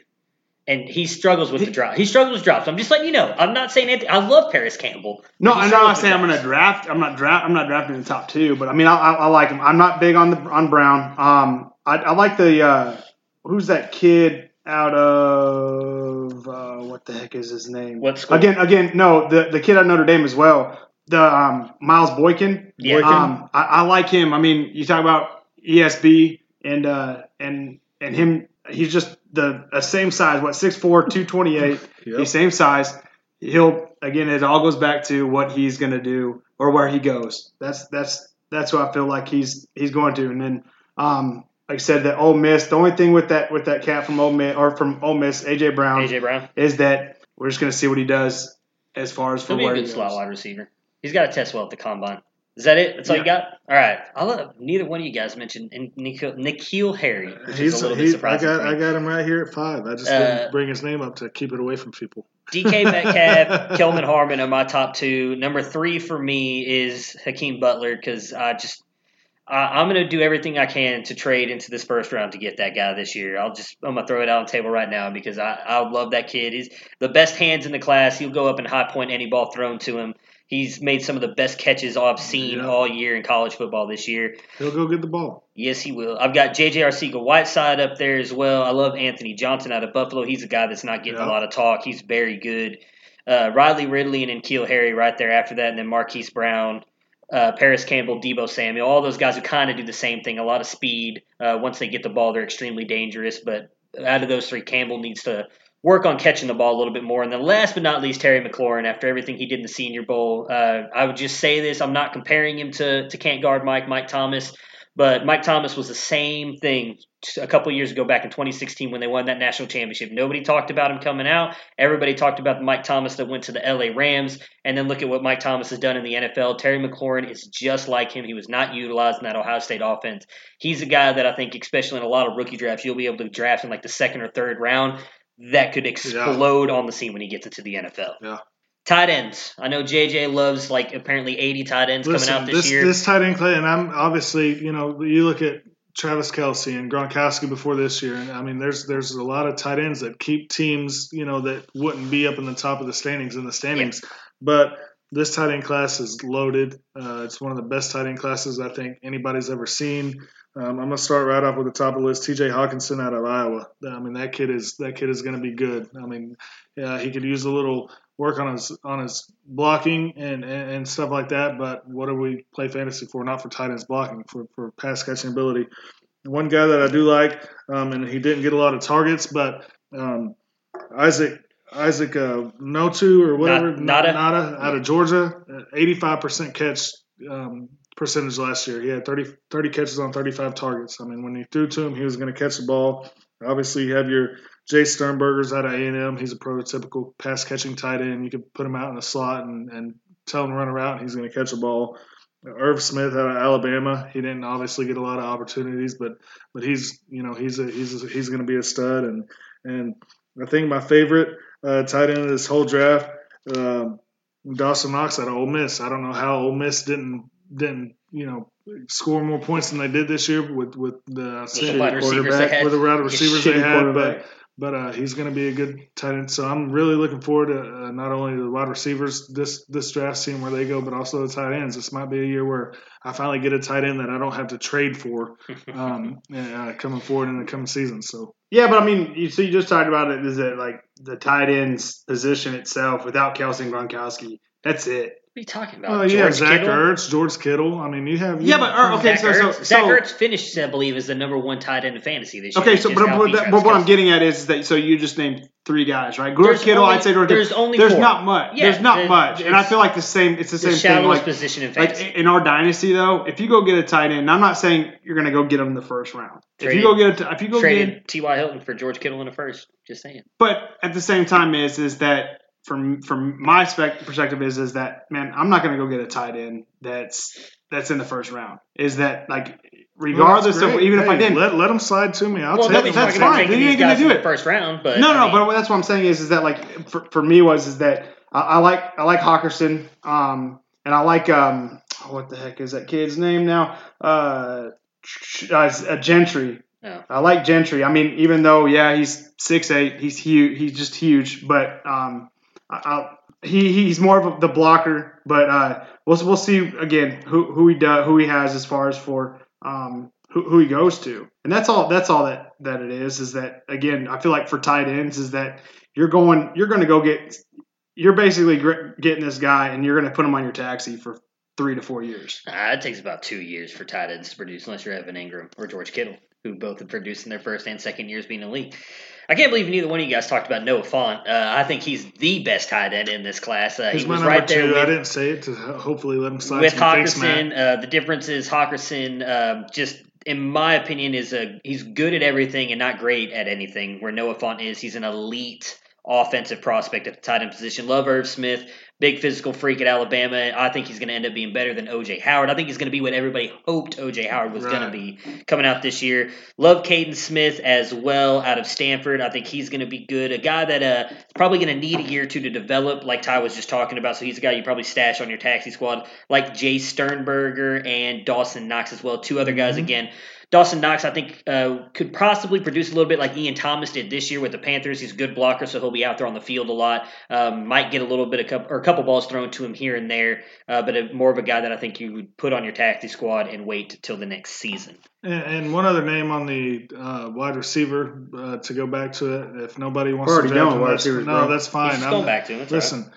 [0.66, 1.94] and he struggles with the drop.
[1.94, 2.68] He struggles with drops.
[2.68, 3.34] I'm just letting you know.
[3.36, 4.10] I'm not saying anything.
[4.10, 5.24] I love Parris Campbell.
[5.40, 6.88] No, I'm not saying I'm going to draft.
[6.88, 7.44] I'm not draft.
[7.44, 9.60] I'm not drafting in the top two, but I mean, I, I, I like him.
[9.60, 11.14] I'm not big on the on Brown.
[11.18, 12.96] Um, I, I like the uh,
[13.44, 18.00] who's that kid out of uh, what the heck is his name?
[18.00, 18.36] What school?
[18.36, 20.78] Again, again, no, the the kid at Notre Dame as well.
[21.08, 22.72] The um, Miles Boykin.
[22.78, 22.98] Yeah.
[22.98, 24.32] Um, I, I like him.
[24.32, 28.48] I mean, you talk about ESB and uh, and and him.
[28.70, 30.42] He's just the uh, same size.
[30.42, 31.80] What 6'4", 228.
[32.04, 32.18] Yep.
[32.18, 32.92] He's same size.
[33.38, 34.28] He'll again.
[34.28, 37.52] It all goes back to what he's going to do or where he goes.
[37.60, 40.26] That's that's that's what I feel like he's he's going to.
[40.28, 40.64] And then,
[40.96, 42.66] um, like I said, that Ole Miss.
[42.66, 45.44] The only thing with that with that cat from Ole Miss or from Ole Miss,
[45.44, 46.48] AJ Brown, AJ Brown.
[46.56, 48.56] is that we're just going to see what he does
[48.96, 49.94] as far as for He'll be a where he good goes.
[49.94, 50.68] slot wide receiver.
[51.02, 52.20] He's got to test well at the combine.
[52.56, 52.96] Is that it?
[52.96, 53.44] That's all you got?
[53.68, 53.98] All right.
[54.14, 57.82] I love neither one of you guys mentioned and N'Keal, N'Keal Harry, which He's, is
[57.82, 58.60] a little bit he, I got.
[58.60, 59.86] I got him right here at five.
[59.86, 62.26] I just Uh, didn't bring his name up to keep it away from people.
[62.52, 65.34] DK Metcalf, Kelvin Harmon are my top two.
[65.36, 68.82] Number three for me is Hakeem Butler because I just
[69.46, 72.38] I, I'm going to do everything I can to trade into this first round to
[72.38, 73.38] get that guy this year.
[73.38, 75.54] I'll just I'm going to throw it out on the table right now because I
[75.54, 76.52] I love that kid.
[76.52, 78.18] He's the best hands in the class.
[78.18, 80.14] He'll go up and high point any ball thrown to him.
[80.52, 82.66] He's made some of the best catches I've seen Yeah.
[82.68, 84.36] all year in college football this year.
[84.58, 85.48] He'll go get the ball.
[85.54, 86.18] Yes, he will.
[86.20, 86.82] I've got J.J.
[86.82, 88.62] Arcega Whiteside up there as well.
[88.62, 90.24] I love Anthony Johnson out of Buffalo.
[90.24, 91.24] He's a guy that's not getting Yeah.
[91.26, 91.84] a lot of talk.
[91.84, 92.76] He's very good.
[93.26, 96.84] Uh, Riley Ridley and Keel Harry right there after that, and then Marquise Brown,
[97.32, 98.86] uh, Parris Campbell, Deebo Samuel.
[98.86, 100.38] All those guys who kind of do the same thing.
[100.38, 101.22] A lot of speed.
[101.40, 103.40] Uh, once they get the ball, they're extremely dangerous.
[103.40, 103.70] But
[104.04, 105.46] out of those three, Campbell needs to
[105.82, 107.22] work on catching the ball a little bit more.
[107.22, 108.86] And then last but not least, Terry McLaurin.
[108.86, 111.92] After everything he did in the Senior Bowl, uh, I would just say this: I'm
[111.92, 114.52] not comparing him to to can't guard Mike, Mike Thomas.
[114.94, 116.98] But Mike Thomas was the same thing
[117.40, 120.10] a couple years ago back in 2016 when they won that national championship.
[120.12, 121.56] Nobody talked about him coming out.
[121.78, 124.38] Everybody talked about the Mike Thomas that went to the LA Rams.
[124.66, 126.58] And then look at what Mike Thomas has done in the NFL.
[126.58, 128.26] Terry McLaurin is just like him.
[128.26, 130.26] He was not utilized in that Ohio State offense.
[130.58, 133.06] He's a guy that I think, especially in a lot of rookie drafts, you'll be
[133.06, 135.02] able to draft in like the second or third round.
[135.50, 138.14] That could explode on the scene when he gets into the NFL.
[138.22, 138.38] Yeah.
[138.84, 139.54] Tight ends.
[139.58, 142.84] I know JJ loves like apparently 80 tight ends Listen, coming out this, this year.
[142.84, 145.62] this tight end clay, and I'm obviously you know you look at
[145.96, 149.56] Travis Kelce and Gronkowski before this year, and I mean there's there's a lot of
[149.56, 152.86] tight ends that keep teams you know that wouldn't be up in the top of
[152.86, 154.02] the standings in the standings,
[154.40, 154.78] but
[155.12, 156.80] this tight end class is loaded.
[156.98, 160.26] Uh, it's one of the best tight end classes I think anybody's ever seen.
[160.54, 162.24] Um, I'm gonna start right off with the top of the list.
[162.24, 162.48] T.J.
[162.48, 163.68] Hockenson out of Iowa.
[163.86, 165.88] I mean that kid is that kid is gonna be good.
[165.96, 166.36] I mean
[166.76, 170.88] yeah, he could use a little work on his on his blocking and, and, and
[170.88, 171.58] stuff like that.
[171.58, 173.24] But what do we play fantasy for?
[173.24, 175.66] Not for tight ends blocking, for, for pass catching ability.
[176.24, 179.26] One guy that I do like, um, and he didn't get a lot of targets,
[179.26, 180.36] but um,
[180.96, 181.40] Isaac
[181.72, 184.14] Isaac uh, Nauta or whatever Nauta.
[184.14, 185.42] Nauta out of Georgia,
[185.74, 186.92] eighty five percent catch
[187.28, 188.80] um, percentage last year.
[188.80, 191.00] He had 30, 30 catches on thirty five targets.
[191.00, 193.08] I mean, when he threw to him, he was going to catch the ball.
[193.44, 194.36] Obviously, you have your
[194.70, 196.16] Jace Sternberger's out of A&M.
[196.16, 198.24] He's a prototypical pass catching tight end.
[198.24, 199.94] You can put him out in the slot and, and
[200.26, 201.00] tell him to run around.
[201.00, 201.98] he's going to catch a ball.
[202.44, 204.08] Irv Smith out of Alabama.
[204.12, 206.12] He didn't obviously get a lot of opportunities, but
[206.52, 209.04] but he's you know he's a, he's a, he's going to be a stud.
[209.04, 209.30] And
[209.64, 209.94] and
[210.40, 213.10] I think my favorite uh, tight end of this whole draft,
[213.54, 214.00] um,
[214.50, 215.80] Dawson Knox out of Ole Miss.
[215.80, 218.50] I don't know how Ole Miss didn't didn't you know
[218.88, 222.48] score more points than they did this year with with the With the receivers they
[222.48, 224.26] quarterback with the wide Yeah, receivers they shitty had, but.
[224.58, 227.46] But uh, he's going to be a good tight end, so I'm really looking forward
[227.46, 230.92] to uh, not only the wide receivers this this draft, seeing where they go, but
[230.92, 231.74] also the tight ends.
[231.74, 234.34] This might be a year where I finally get a tight end that I don't
[234.34, 235.36] have to trade for
[235.72, 238.02] um, uh, coming forward in the coming season.
[238.02, 240.24] So Yeah, but I mean, you, so you just talked about it.
[240.24, 244.38] Is that like the tight end's position itself without Kelce and Gronkowski?
[244.62, 245.14] That's it.
[245.34, 245.90] What are you talking about?
[245.92, 246.74] Oh you have George Zach Kittle?
[246.74, 247.78] Ertz, George Kittle.
[247.78, 250.12] I mean, you have Yeah, but uh, okay, Zach so so, Ertz, so Zach Ertz
[250.12, 252.62] finished, I believe, as the number one tight end in fantasy this year.
[252.62, 255.16] Okay, so but, but, that, but what I'm getting at is that so you just
[255.16, 256.36] named three guys, right?
[256.36, 257.64] George There's Kittle, only- I'd say George there's Kittle.
[257.64, 258.00] only there's four.
[258.02, 258.56] not much.
[258.56, 260.34] Yeah, there's not the- much, and I feel like the same.
[260.34, 261.08] It's the the same thing.
[261.08, 262.12] Like, position in like fantasy.
[262.14, 265.14] in our dynasty, though, if you go get a tight end, I'm not saying you're
[265.14, 266.42] going to go get him in the first round.
[266.58, 268.36] if you go get a, if you go get, T.Y.
[268.36, 269.66] Hilton for George Kittle in the first.
[269.86, 270.24] Just saying.
[270.38, 274.74] but at the same time, is is that from from my spec, perspective is is
[274.74, 277.38] that man, I'm not going to go get a tight end that's
[277.70, 278.60] that's in the first round.
[278.74, 279.58] Is that like
[279.96, 282.42] regardless Well, of even if I didn't, let let them slide to me.
[282.42, 282.94] I'll well, take them.
[282.94, 283.50] that's fine.
[283.50, 284.22] You ain't gonna do it.
[284.22, 286.42] first round, but no, I no, mean, but that's what I'm saying is is that
[286.42, 290.94] like for, for me was is that I, I like I like Hockenson, um, and
[290.94, 293.78] I like um, what the heck is that kid's name now?
[294.00, 294.70] Uh,
[295.50, 296.62] uh, uh, Gentry.
[296.82, 297.02] Yeah.
[297.08, 297.84] I like Gentry.
[297.84, 300.58] I mean, even though yeah, he's six eight, he's huge.
[300.58, 302.30] He's just huge, but um,
[302.70, 305.20] I, I, he he's more of the blocker.
[305.26, 308.88] But uh, we'll we'll see again who who he does who he has as far
[308.88, 311.88] as for um who, who he goes to, and that's all.
[311.88, 313.20] That's all that that it is.
[313.20, 314.08] Is that again?
[314.08, 315.60] I feel like for tight ends is that
[315.94, 317.36] you're going you're going to go get
[317.94, 318.56] you're basically
[319.00, 321.18] getting this guy and you're going to put him on your taxi for
[321.56, 322.40] three to four years.
[322.46, 325.50] Uh, it takes about two years for tight ends to produce, unless you're Evan Engram
[325.58, 328.74] or George Kittle, who both have produced in their first and second years being league.
[329.28, 331.28] I can't believe neither one of you guys talked about Noah Fant.
[331.28, 333.78] Uh, I think he's the best tight end in this class.
[333.78, 334.76] Uh, He's he was right there two.
[334.76, 337.46] I didn't say it to hopefully let him slide with some Thanks, Matt.
[337.46, 337.56] Hockenson.
[337.56, 340.02] Uh, the difference is Hockenson um, just.
[340.24, 344.00] In my opinion, is a he's good at everything and not great at anything.
[344.00, 347.88] Where Noah Fant is, he's an elite offensive prospect at the tight end position.
[347.88, 348.64] Love Irv Smith,
[349.02, 350.52] big physical freak at Alabama.
[350.56, 352.50] I think he's going to end up being better than OJ Howard.
[352.50, 355.18] I think he's going to be what everybody hoped OJ Howard was going to be
[355.48, 356.30] coming out this year.
[356.56, 359.20] Love Kaden Smith as well out of Stanford.
[359.20, 360.30] I think he's going to be good.
[360.30, 363.22] A guy that uh probably going to need a year or two to develop, like
[363.22, 364.16] Ty was just talking about.
[364.16, 368.24] So he's a guy you probably stash on your taxi squad, like Jace Sternberger and
[368.24, 369.18] Dawson Knox as well.
[369.18, 369.84] Two other guys Mm-hmm.
[369.84, 370.10] again.
[370.52, 374.10] Dawson Knox, I think, uh, could possibly produce a little bit like Ian Thomas did
[374.10, 375.00] this year with the Panthers.
[375.00, 377.08] He's a good blocker, so he'll be out there on the field a lot.
[377.30, 379.72] Um, might get a little bit of couple, or a couple balls thrown to him
[379.72, 382.36] here and there, uh, but a, more of a guy that I think you would
[382.36, 384.98] put on your taxi squad and wait till the next season.
[385.22, 389.32] And, and one other name on the uh, wide receiver uh, to go back to
[389.32, 389.62] it.
[389.64, 391.48] If nobody wants We're to already draft done him, wide that's, receivers, no, bro.
[391.48, 391.90] that's fine.
[391.92, 392.58] He's just I'm- going back to him.
[392.58, 392.84] That's all right.
[393.06, 393.12] listen,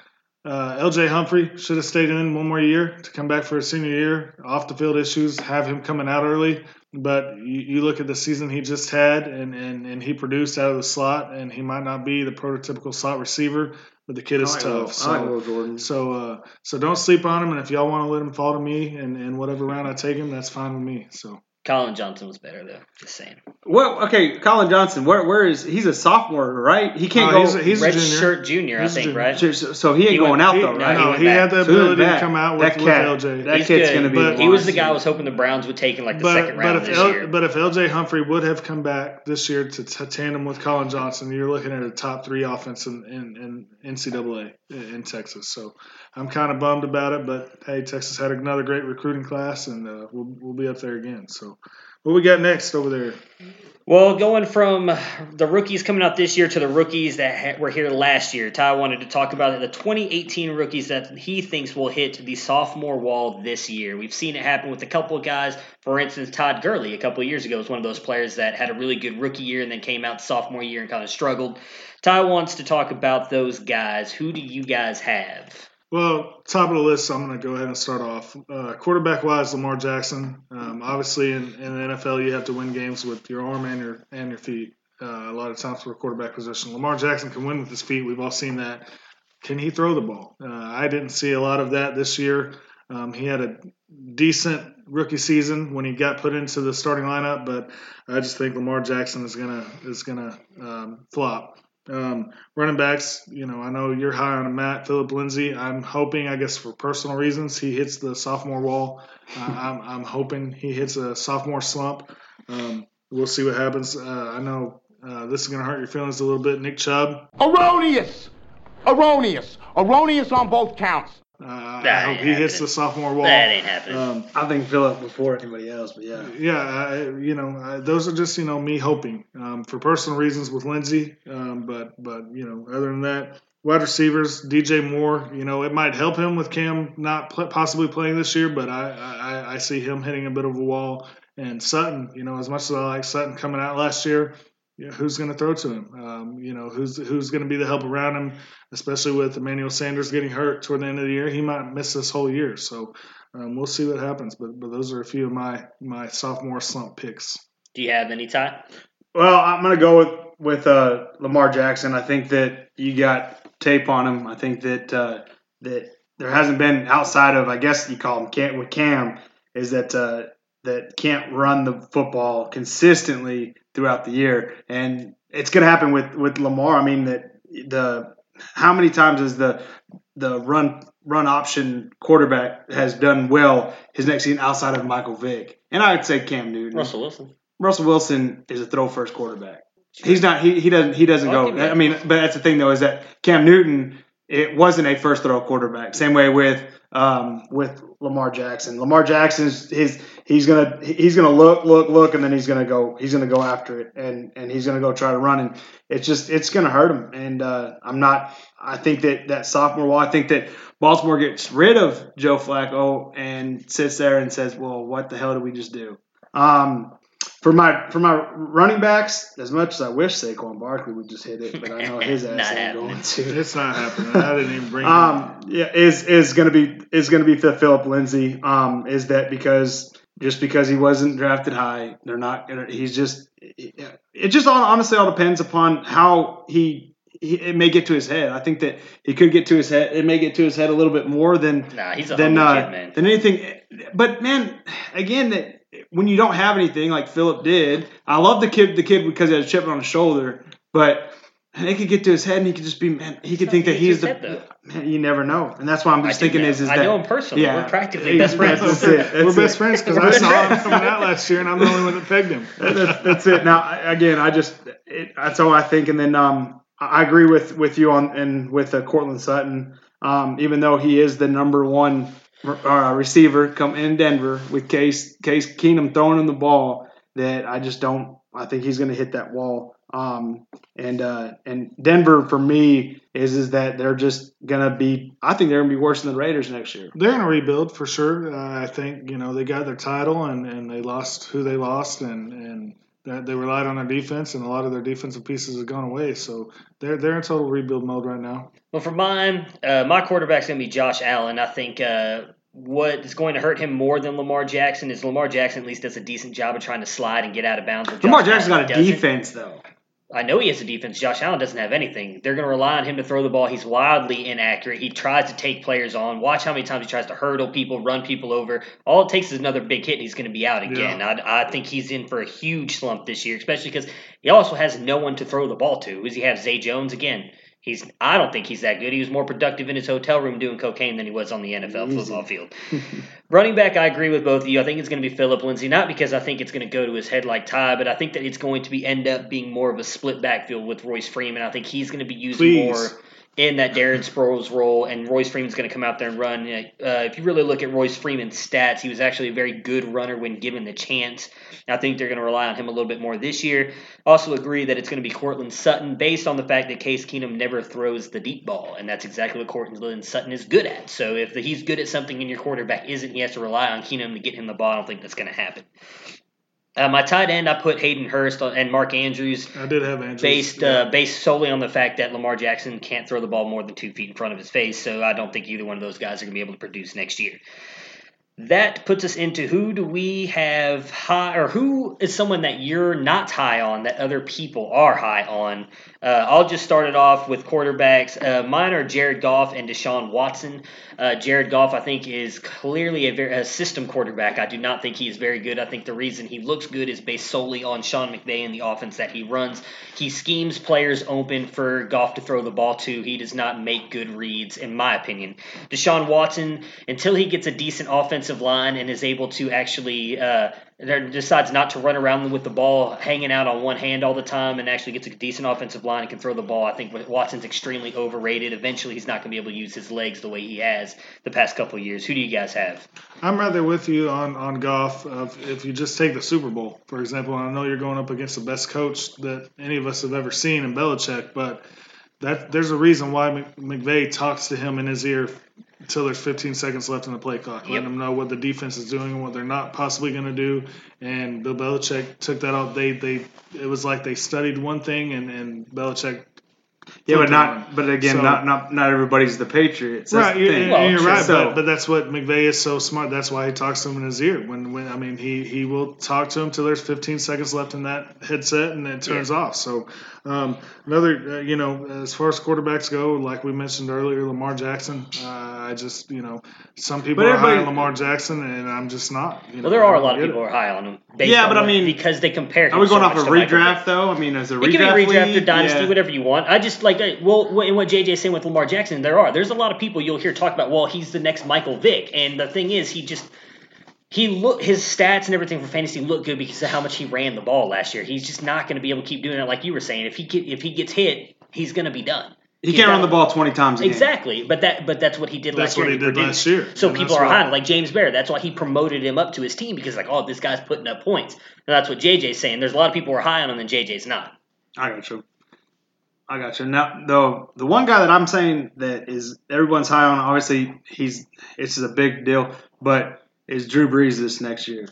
[0.46, 3.70] uh, LJ Humphrey should have stayed in one more year to come back for his
[3.70, 4.36] senior year.
[4.46, 6.64] Off the field issues have him coming out early,
[6.96, 10.58] but you, you look at the season he just had, and, and, and he produced
[10.58, 13.76] out of the slot, and he might not be the prototypical slot receiver,
[14.08, 15.02] but the kid is I Will- tough.
[15.08, 15.78] I like So Will Jordan.
[15.80, 18.54] so uh, so don't sleep on him, and if y'all want to let him fall
[18.54, 21.08] to me, and, and whatever round I take him, that's fine with me.
[21.12, 21.42] So.
[21.66, 22.78] Collin Johnson was better though.
[23.00, 23.36] Just saying.
[23.66, 25.04] Well, okay, Collin Johnson.
[25.04, 26.96] Where where is he's a sophomore, right?
[26.96, 27.42] He can't Oh, go.
[27.42, 28.18] he's a- he's a Red junior.
[28.18, 29.20] shirt junior, I He's a think, junior.
[29.20, 29.40] right?
[29.40, 30.96] so, so he ain't He going went- out he- though, no, right?
[30.98, 31.40] he No, went he back.
[31.40, 32.20] had the So he went ability to back.
[32.20, 33.44] come out That with, cat- with LJ.
[33.46, 35.26] that He's kid's good, gonna be but the he was the guy I was hoping
[35.26, 37.28] the Browns would take in like the but, second but round if this L, year.
[37.28, 40.90] but if LJ Humphrey would have come back this year to t- tandem with Collin
[40.90, 45.50] Johnson, you're looking at a top three offense in, in, in NCAA in, in Texas.
[45.50, 45.74] So
[46.16, 49.88] I'm kind of bummed about it, but hey, Texas had another great recruiting class, and
[49.88, 51.28] uh, we'll we'll be up there again.
[51.28, 51.58] So
[52.04, 53.14] what we got next over there?
[53.88, 54.92] Well, going from
[55.34, 58.50] the rookies coming out this year to the rookies that ha- were here last year,
[58.50, 62.98] Ty wanted to talk about the 2018 rookies that he thinks will hit the sophomore
[62.98, 63.98] wall this year.
[63.98, 65.58] We've seen it happen with a couple of guys.
[65.82, 68.56] For instance, Todd Gurley a couple of years ago was one of those players that
[68.56, 71.10] had a really good rookie year and then came out sophomore year and kind of
[71.10, 71.60] struggled.
[72.02, 74.12] Ty wants to talk about those guys.
[74.12, 75.70] Who do you guys have?
[75.96, 78.36] Well, top of the list, I'm going to go ahead and start off.
[78.50, 80.44] Uh, quarterback wise, Lamar Jackson.
[80.52, 83.80] Um, obviously, in, in the NFL, you have to win games with your arm and
[83.80, 84.74] your and your feet.
[85.02, 87.82] Uh, a lot of times for a quarterback position, Lamar Jackson can win with his
[87.82, 88.02] feet.
[88.02, 88.90] We've all seen that.
[89.42, 90.36] Can he throw the ball?
[90.44, 92.56] Uh, I didn't see a lot of that this year.
[92.90, 93.58] Um, he had a
[94.16, 97.70] decent rookie season when he got put into the starting lineup, but
[98.06, 101.58] I just think Lamar Jackson is gonna is gonna um, flop.
[101.88, 105.54] Um, running backs, you know, I know you're high on Matt Phillip Lindsay.
[105.54, 109.02] I'm hoping, I guess, for personal reasons, he hits the sophomore wall.
[109.38, 112.12] Uh, I'm, I'm hoping he hits a sophomore slump.
[112.50, 113.96] Um, we'll see what happens.
[113.96, 116.62] Uh, I know uh, this is going to hurt your feelings a little bit.
[116.62, 117.30] Nick Chubb.
[117.40, 118.30] Erroneous!
[118.88, 119.58] Erroneous!
[119.78, 121.12] Erroneous on both counts.
[121.42, 123.26] Uh, I hope he hits the sophomore wall.
[123.26, 123.98] That ain't happening.
[123.98, 126.28] Um, I think Phillip before anybody else, but yeah.
[126.38, 130.18] yeah, I, you know, I, those are just you know me hoping um, for personal
[130.18, 135.30] reasons with Lindsay, um, but but you know, other than that, wide receivers, DJ Moore,
[135.34, 138.70] you know, it might help him with Cam not pl- possibly playing this year, but
[138.70, 141.08] I, I I see him hitting a bit of a wall.
[141.38, 144.36] And Sutton, you know, as much as I like Sutton coming out last year,
[144.78, 145.90] you know, who's going to throw to him?
[145.94, 148.34] Um, you know, who's who's going to be the help around him,
[148.72, 151.30] especially with Emmanuel Sanders getting hurt toward the end of the year.
[151.30, 152.94] He might miss this whole year, so
[153.34, 154.36] um, we'll see what happens.
[154.36, 157.38] But but those are a few of my my sophomore slump picks.
[157.74, 158.64] Do you have any tie?
[159.14, 161.94] Well, I'm going to go with with uh, Lamar Jackson.
[161.94, 164.28] I think that you got tape on him.
[164.28, 165.24] I think that uh,
[165.62, 169.20] that there hasn't been outside of I guess you call him Cam, with Cam
[169.54, 170.24] is that uh,
[170.66, 176.14] that can't run the football consistently throughout the year, and it's going to happen with
[176.16, 176.78] with Lamar.
[176.78, 179.62] I mean that the how many times is the
[180.16, 185.60] the run run option quarterback has done well his next season outside of Michael Vick,
[185.72, 186.78] and I would say Cam Newton.
[186.78, 187.36] Russell Wilson.
[187.60, 189.62] Russell Wilson is a throw first quarterback.
[189.94, 190.42] He's not.
[190.42, 190.94] He, he doesn't.
[190.94, 191.58] He doesn't I'll go.
[191.58, 195.24] I mean, but that's the thing though is that Cam Newton it wasn't a first
[195.24, 195.96] throw quarterback.
[195.96, 196.62] Same way with
[196.92, 198.80] um, with Lamar Jackson.
[198.80, 202.98] Lamar Jackson's his he's gonna he's gonna look look look and then he's gonna go
[203.00, 205.56] he's gonna go after it and and he's gonna go try to run and
[205.90, 209.88] it's just it's gonna hurt him and uh, I'm not I think that that sophomore
[209.88, 210.50] wall I think that
[210.80, 215.34] Baltimore gets rid of Joe Flacco and sits there and says well what the hell
[215.34, 215.98] did we just do
[216.34, 216.98] um,
[217.42, 221.24] for my for my running backs, as much as I wish Saquon Barkley would just
[221.24, 222.88] hit it, but I know his ass ain't happening.
[222.88, 223.40] going to.
[223.40, 224.16] It's not happening.
[224.16, 224.86] I didn't even bring.
[224.88, 224.92] him.
[224.92, 228.42] Um, yeah, is is gonna be is gonna be Phillip Lindsay.
[228.42, 232.66] Um, is that because just because he wasn't drafted high, they're not gonna.
[232.70, 233.30] He's just.
[233.42, 236.94] It just all, honestly all depends upon how he.
[237.22, 238.30] He, it may get to his head.
[238.30, 239.96] I think that he could get to his head.
[239.96, 242.38] It may get to his head a little bit more than Nah, he's a than
[242.38, 242.92] uh, kid, man.
[242.94, 243.62] than anything.
[243.94, 244.60] But man,
[244.94, 245.62] again, that
[245.92, 248.76] when you don't have anything like Phillip did, I love the kid.
[248.76, 250.44] The kid because he had a chip on his shoulder,
[250.74, 251.10] but
[251.56, 253.20] and it could get to his head, and he could just be man.
[253.24, 254.88] He could think that he's the his man.
[254.88, 256.50] You never know, and that's why I'm just do thinking know.
[256.50, 257.44] is is I that know him personally.
[257.44, 258.62] Yeah, We're practically best friends.
[258.62, 258.98] That's it.
[258.98, 261.66] That's We're best friends because I saw him coming out last year, and I'm the
[261.66, 262.46] only one that pegged him.
[262.58, 263.46] that's, that's it.
[263.46, 264.56] Now, again, I just
[264.86, 268.52] it, that's all I think, and then um, I agree with with you on and
[268.52, 269.80] with uh, Courtland Sutton.
[270.02, 272.14] Um, even though he is the number one
[272.44, 277.60] uh, receiver come in Denver with Case Case Keenum throwing him the ball, that I
[277.60, 278.18] just don't.
[278.34, 279.75] I think he's going to hit that wall.
[279.96, 280.46] Um,
[280.76, 285.14] and uh, and Denver for me is is that they're just going to be.
[285.22, 286.90] I think they're going to be worse than the Raiders next year.
[286.94, 288.34] They're in a rebuild for sure.
[288.34, 291.56] Uh, I think you know they got their title and, and they lost who they
[291.56, 295.24] lost and and that they relied on their defense and a lot of their defensive
[295.24, 296.14] pieces have gone away.
[296.16, 298.52] So they're they're in total rebuild mode right now.
[298.74, 301.40] Well, for mine, uh, my quarterback's going to be Josh Allen.
[301.40, 305.30] I think uh, what is going to hurt him more than Lamar Jackson is Lamar
[305.30, 307.66] Jackson at least does a decent job of trying to slide and get out of
[307.66, 307.92] bounds.
[308.04, 308.84] Lamar Jackson's got a doesn't.
[308.84, 309.62] defense though.
[310.16, 310.98] I know he has a defense.
[310.98, 312.22] Josh Allen doesn't have anything.
[312.24, 313.48] They're going to rely on him to throw the ball.
[313.48, 314.80] He's wildly inaccurate.
[314.80, 316.22] He tries to take players on.
[316.22, 318.64] Watch how many times he tries to hurdle people, run people over.
[318.86, 321.02] All it takes is another big hit, and he's going to be out again.
[321.02, 323.90] I, I think he's in for a huge slump this year, especially because
[324.22, 326.02] he also has no one to throw the ball to.
[326.04, 326.40] Does he have?
[326.40, 327.32] Zay Jones again.
[327.66, 327.84] He's.
[328.00, 328.94] I don't think he's that good.
[328.94, 331.54] He was more productive in his hotel room doing cocaine than he was on the
[331.54, 331.98] NFL Easy.
[331.98, 332.54] football field.
[333.30, 334.62] Running back, I agree with both of you.
[334.62, 336.72] I think it's going to be Phillip Lindsay, not because I think it's going to
[336.72, 339.08] go to his head like Ty, but I think that it's going to be end
[339.08, 341.42] up being more of a split backfield with Royce Freeman.
[341.42, 342.66] I think he's going to be used Please.
[342.66, 342.92] more
[343.38, 346.48] in that Darren Sproles role, and Royce Freeman's going to come out there and run.
[346.48, 349.94] Uh, if you really look at Royce Freeman's stats, he was actually a very good
[349.94, 351.30] runner when given the chance.
[351.68, 353.74] I think they're going to rely on him a little bit more this year.
[354.06, 357.06] Also agree that it's going to be Courtland Sutton based on the fact that Case
[357.06, 360.90] Keenum never throws the deep ball, and that's exactly what Courtland Sutton is good at.
[360.90, 363.82] So if he's good at something and your quarterback isn't, he has to rely on
[363.82, 364.72] Keenum to get him the ball.
[364.72, 365.64] I don't think that's going to happen.
[366.78, 370.22] Uh, my tight end, I put Hayden Hurst and Mark Andrews I did have Andrews.
[370.22, 373.64] based uh, based solely on the fact that Lamar Jackson can't throw the ball more
[373.64, 374.78] than two feet in front of his face.
[374.78, 376.60] So I don't think either one of those guys are going to be able to
[376.60, 377.40] produce next year.
[378.38, 382.94] that puts us into who do we have high, or who is someone that you're
[382.96, 385.68] not high on that other people are high on.
[386.06, 388.16] Uh, I'll just start it off with quarterbacks.
[388.24, 390.62] Uh, mine are Jared Goff and Deshaun Watson.
[391.00, 394.38] Uh, Jared Goff, I think, is clearly a, very, a system quarterback.
[394.38, 395.58] I do not think he is very good.
[395.58, 398.60] I think the reason he looks good is based solely on Sean McVay and the
[398.60, 399.64] offense that he runs.
[399.96, 403.02] He schemes players open for Goff to throw the ball to.
[403.02, 405.38] He does not make good reads, in my opinion.
[405.72, 410.20] Deshaun Watson, until he gets a decent offensive line and is able to actually
[410.78, 414.22] decides not to run around with the ball hanging out on one hand all the
[414.22, 416.66] time and actually gets a decent offensive line and can throw the ball.
[416.66, 418.52] I think Watson's extremely overrated.
[418.52, 420.96] Eventually, he's not going to be able to use his legs the way he has
[421.24, 422.06] the past couple of years.
[422.06, 422.86] Who do you guys have?
[423.22, 425.06] I'm rather with you on on Goff.
[425.06, 428.10] Of if you just take the Super Bowl, for example, I know you're going up
[428.10, 431.64] against the best coach that any of us have ever seen in Belichick, but
[432.20, 435.30] that there's a reason why McVay talks to him in his ear
[435.86, 438.78] until there's 15 seconds left in the play clock, letting them know what the defense
[438.78, 440.64] is doing and what they're not possibly going to do.
[441.00, 442.74] And Bill Belichick took that out.
[442.74, 446.26] They they it was like they studied one thing, and and Belichick.
[447.06, 447.76] Yeah, but not.
[447.76, 450.12] But again, so, not not not everybody's the Patriots.
[450.12, 451.24] That's right, you're, well, you're right.
[451.24, 453.12] So, but, but that's what McVay is so smart.
[453.12, 454.42] That's why he talks to him in his ear.
[454.42, 457.76] When when I mean he he will talk to him till there's 15 seconds left
[457.76, 459.36] in that headset, and it turns yeah.
[459.36, 459.56] off.
[459.56, 459.88] So
[460.26, 460.58] um,
[460.88, 465.06] another, uh, you know, as far as quarterbacks go, like we mentioned earlier, Lamar Jackson.
[465.22, 466.42] Uh, I just, you know,
[466.76, 469.44] some people but are high on Lamar Jackson, and I'm just not.
[469.54, 470.98] You know, there are a lot of people who are high on him.
[471.20, 472.74] Yeah, but I mean, because they compare.
[472.74, 474.10] Are we going so off a redraft though?
[474.10, 475.88] I mean, as a redraft, it can be redrafted, league, dynasty, yeah.
[475.88, 476.50] whatever you want.
[476.50, 479.32] I just like, uh, well, in what JJ's saying with Lamar Jackson, there are.
[479.32, 480.72] There's a lot of people you'll hear talk about.
[480.72, 483.30] Well, he's the next Michael Vick, and the thing is, he just
[484.10, 487.06] he look his stats and everything for fantasy look good because of how much he
[487.06, 488.04] ran the ball last year.
[488.04, 490.06] He's just not going to be able to keep doing it like you were saying.
[490.06, 492.36] If he get, if he gets hit, he's going to be done.
[492.62, 493.82] He can't run the ball twenty times.
[493.82, 495.86] exactly, but that but that's what he did that's last year.
[495.86, 496.68] That's what he, did last year.
[496.76, 498.12] So people are high, like James Bear.
[498.12, 500.88] That's why he promoted him up to his team because like, oh, this guy's putting
[500.88, 501.36] up points.
[501.36, 502.60] And that's what JJ's saying.
[502.60, 504.32] There's a lot of people who are high on him, and JJ's not.
[504.78, 505.24] I got you.
[506.28, 506.66] I got you.
[506.66, 511.28] Now, though, the one guy that I'm saying that is everyone's high on, obviously, he's
[511.58, 514.88] it's a big deal, but is Drew Brees this next year.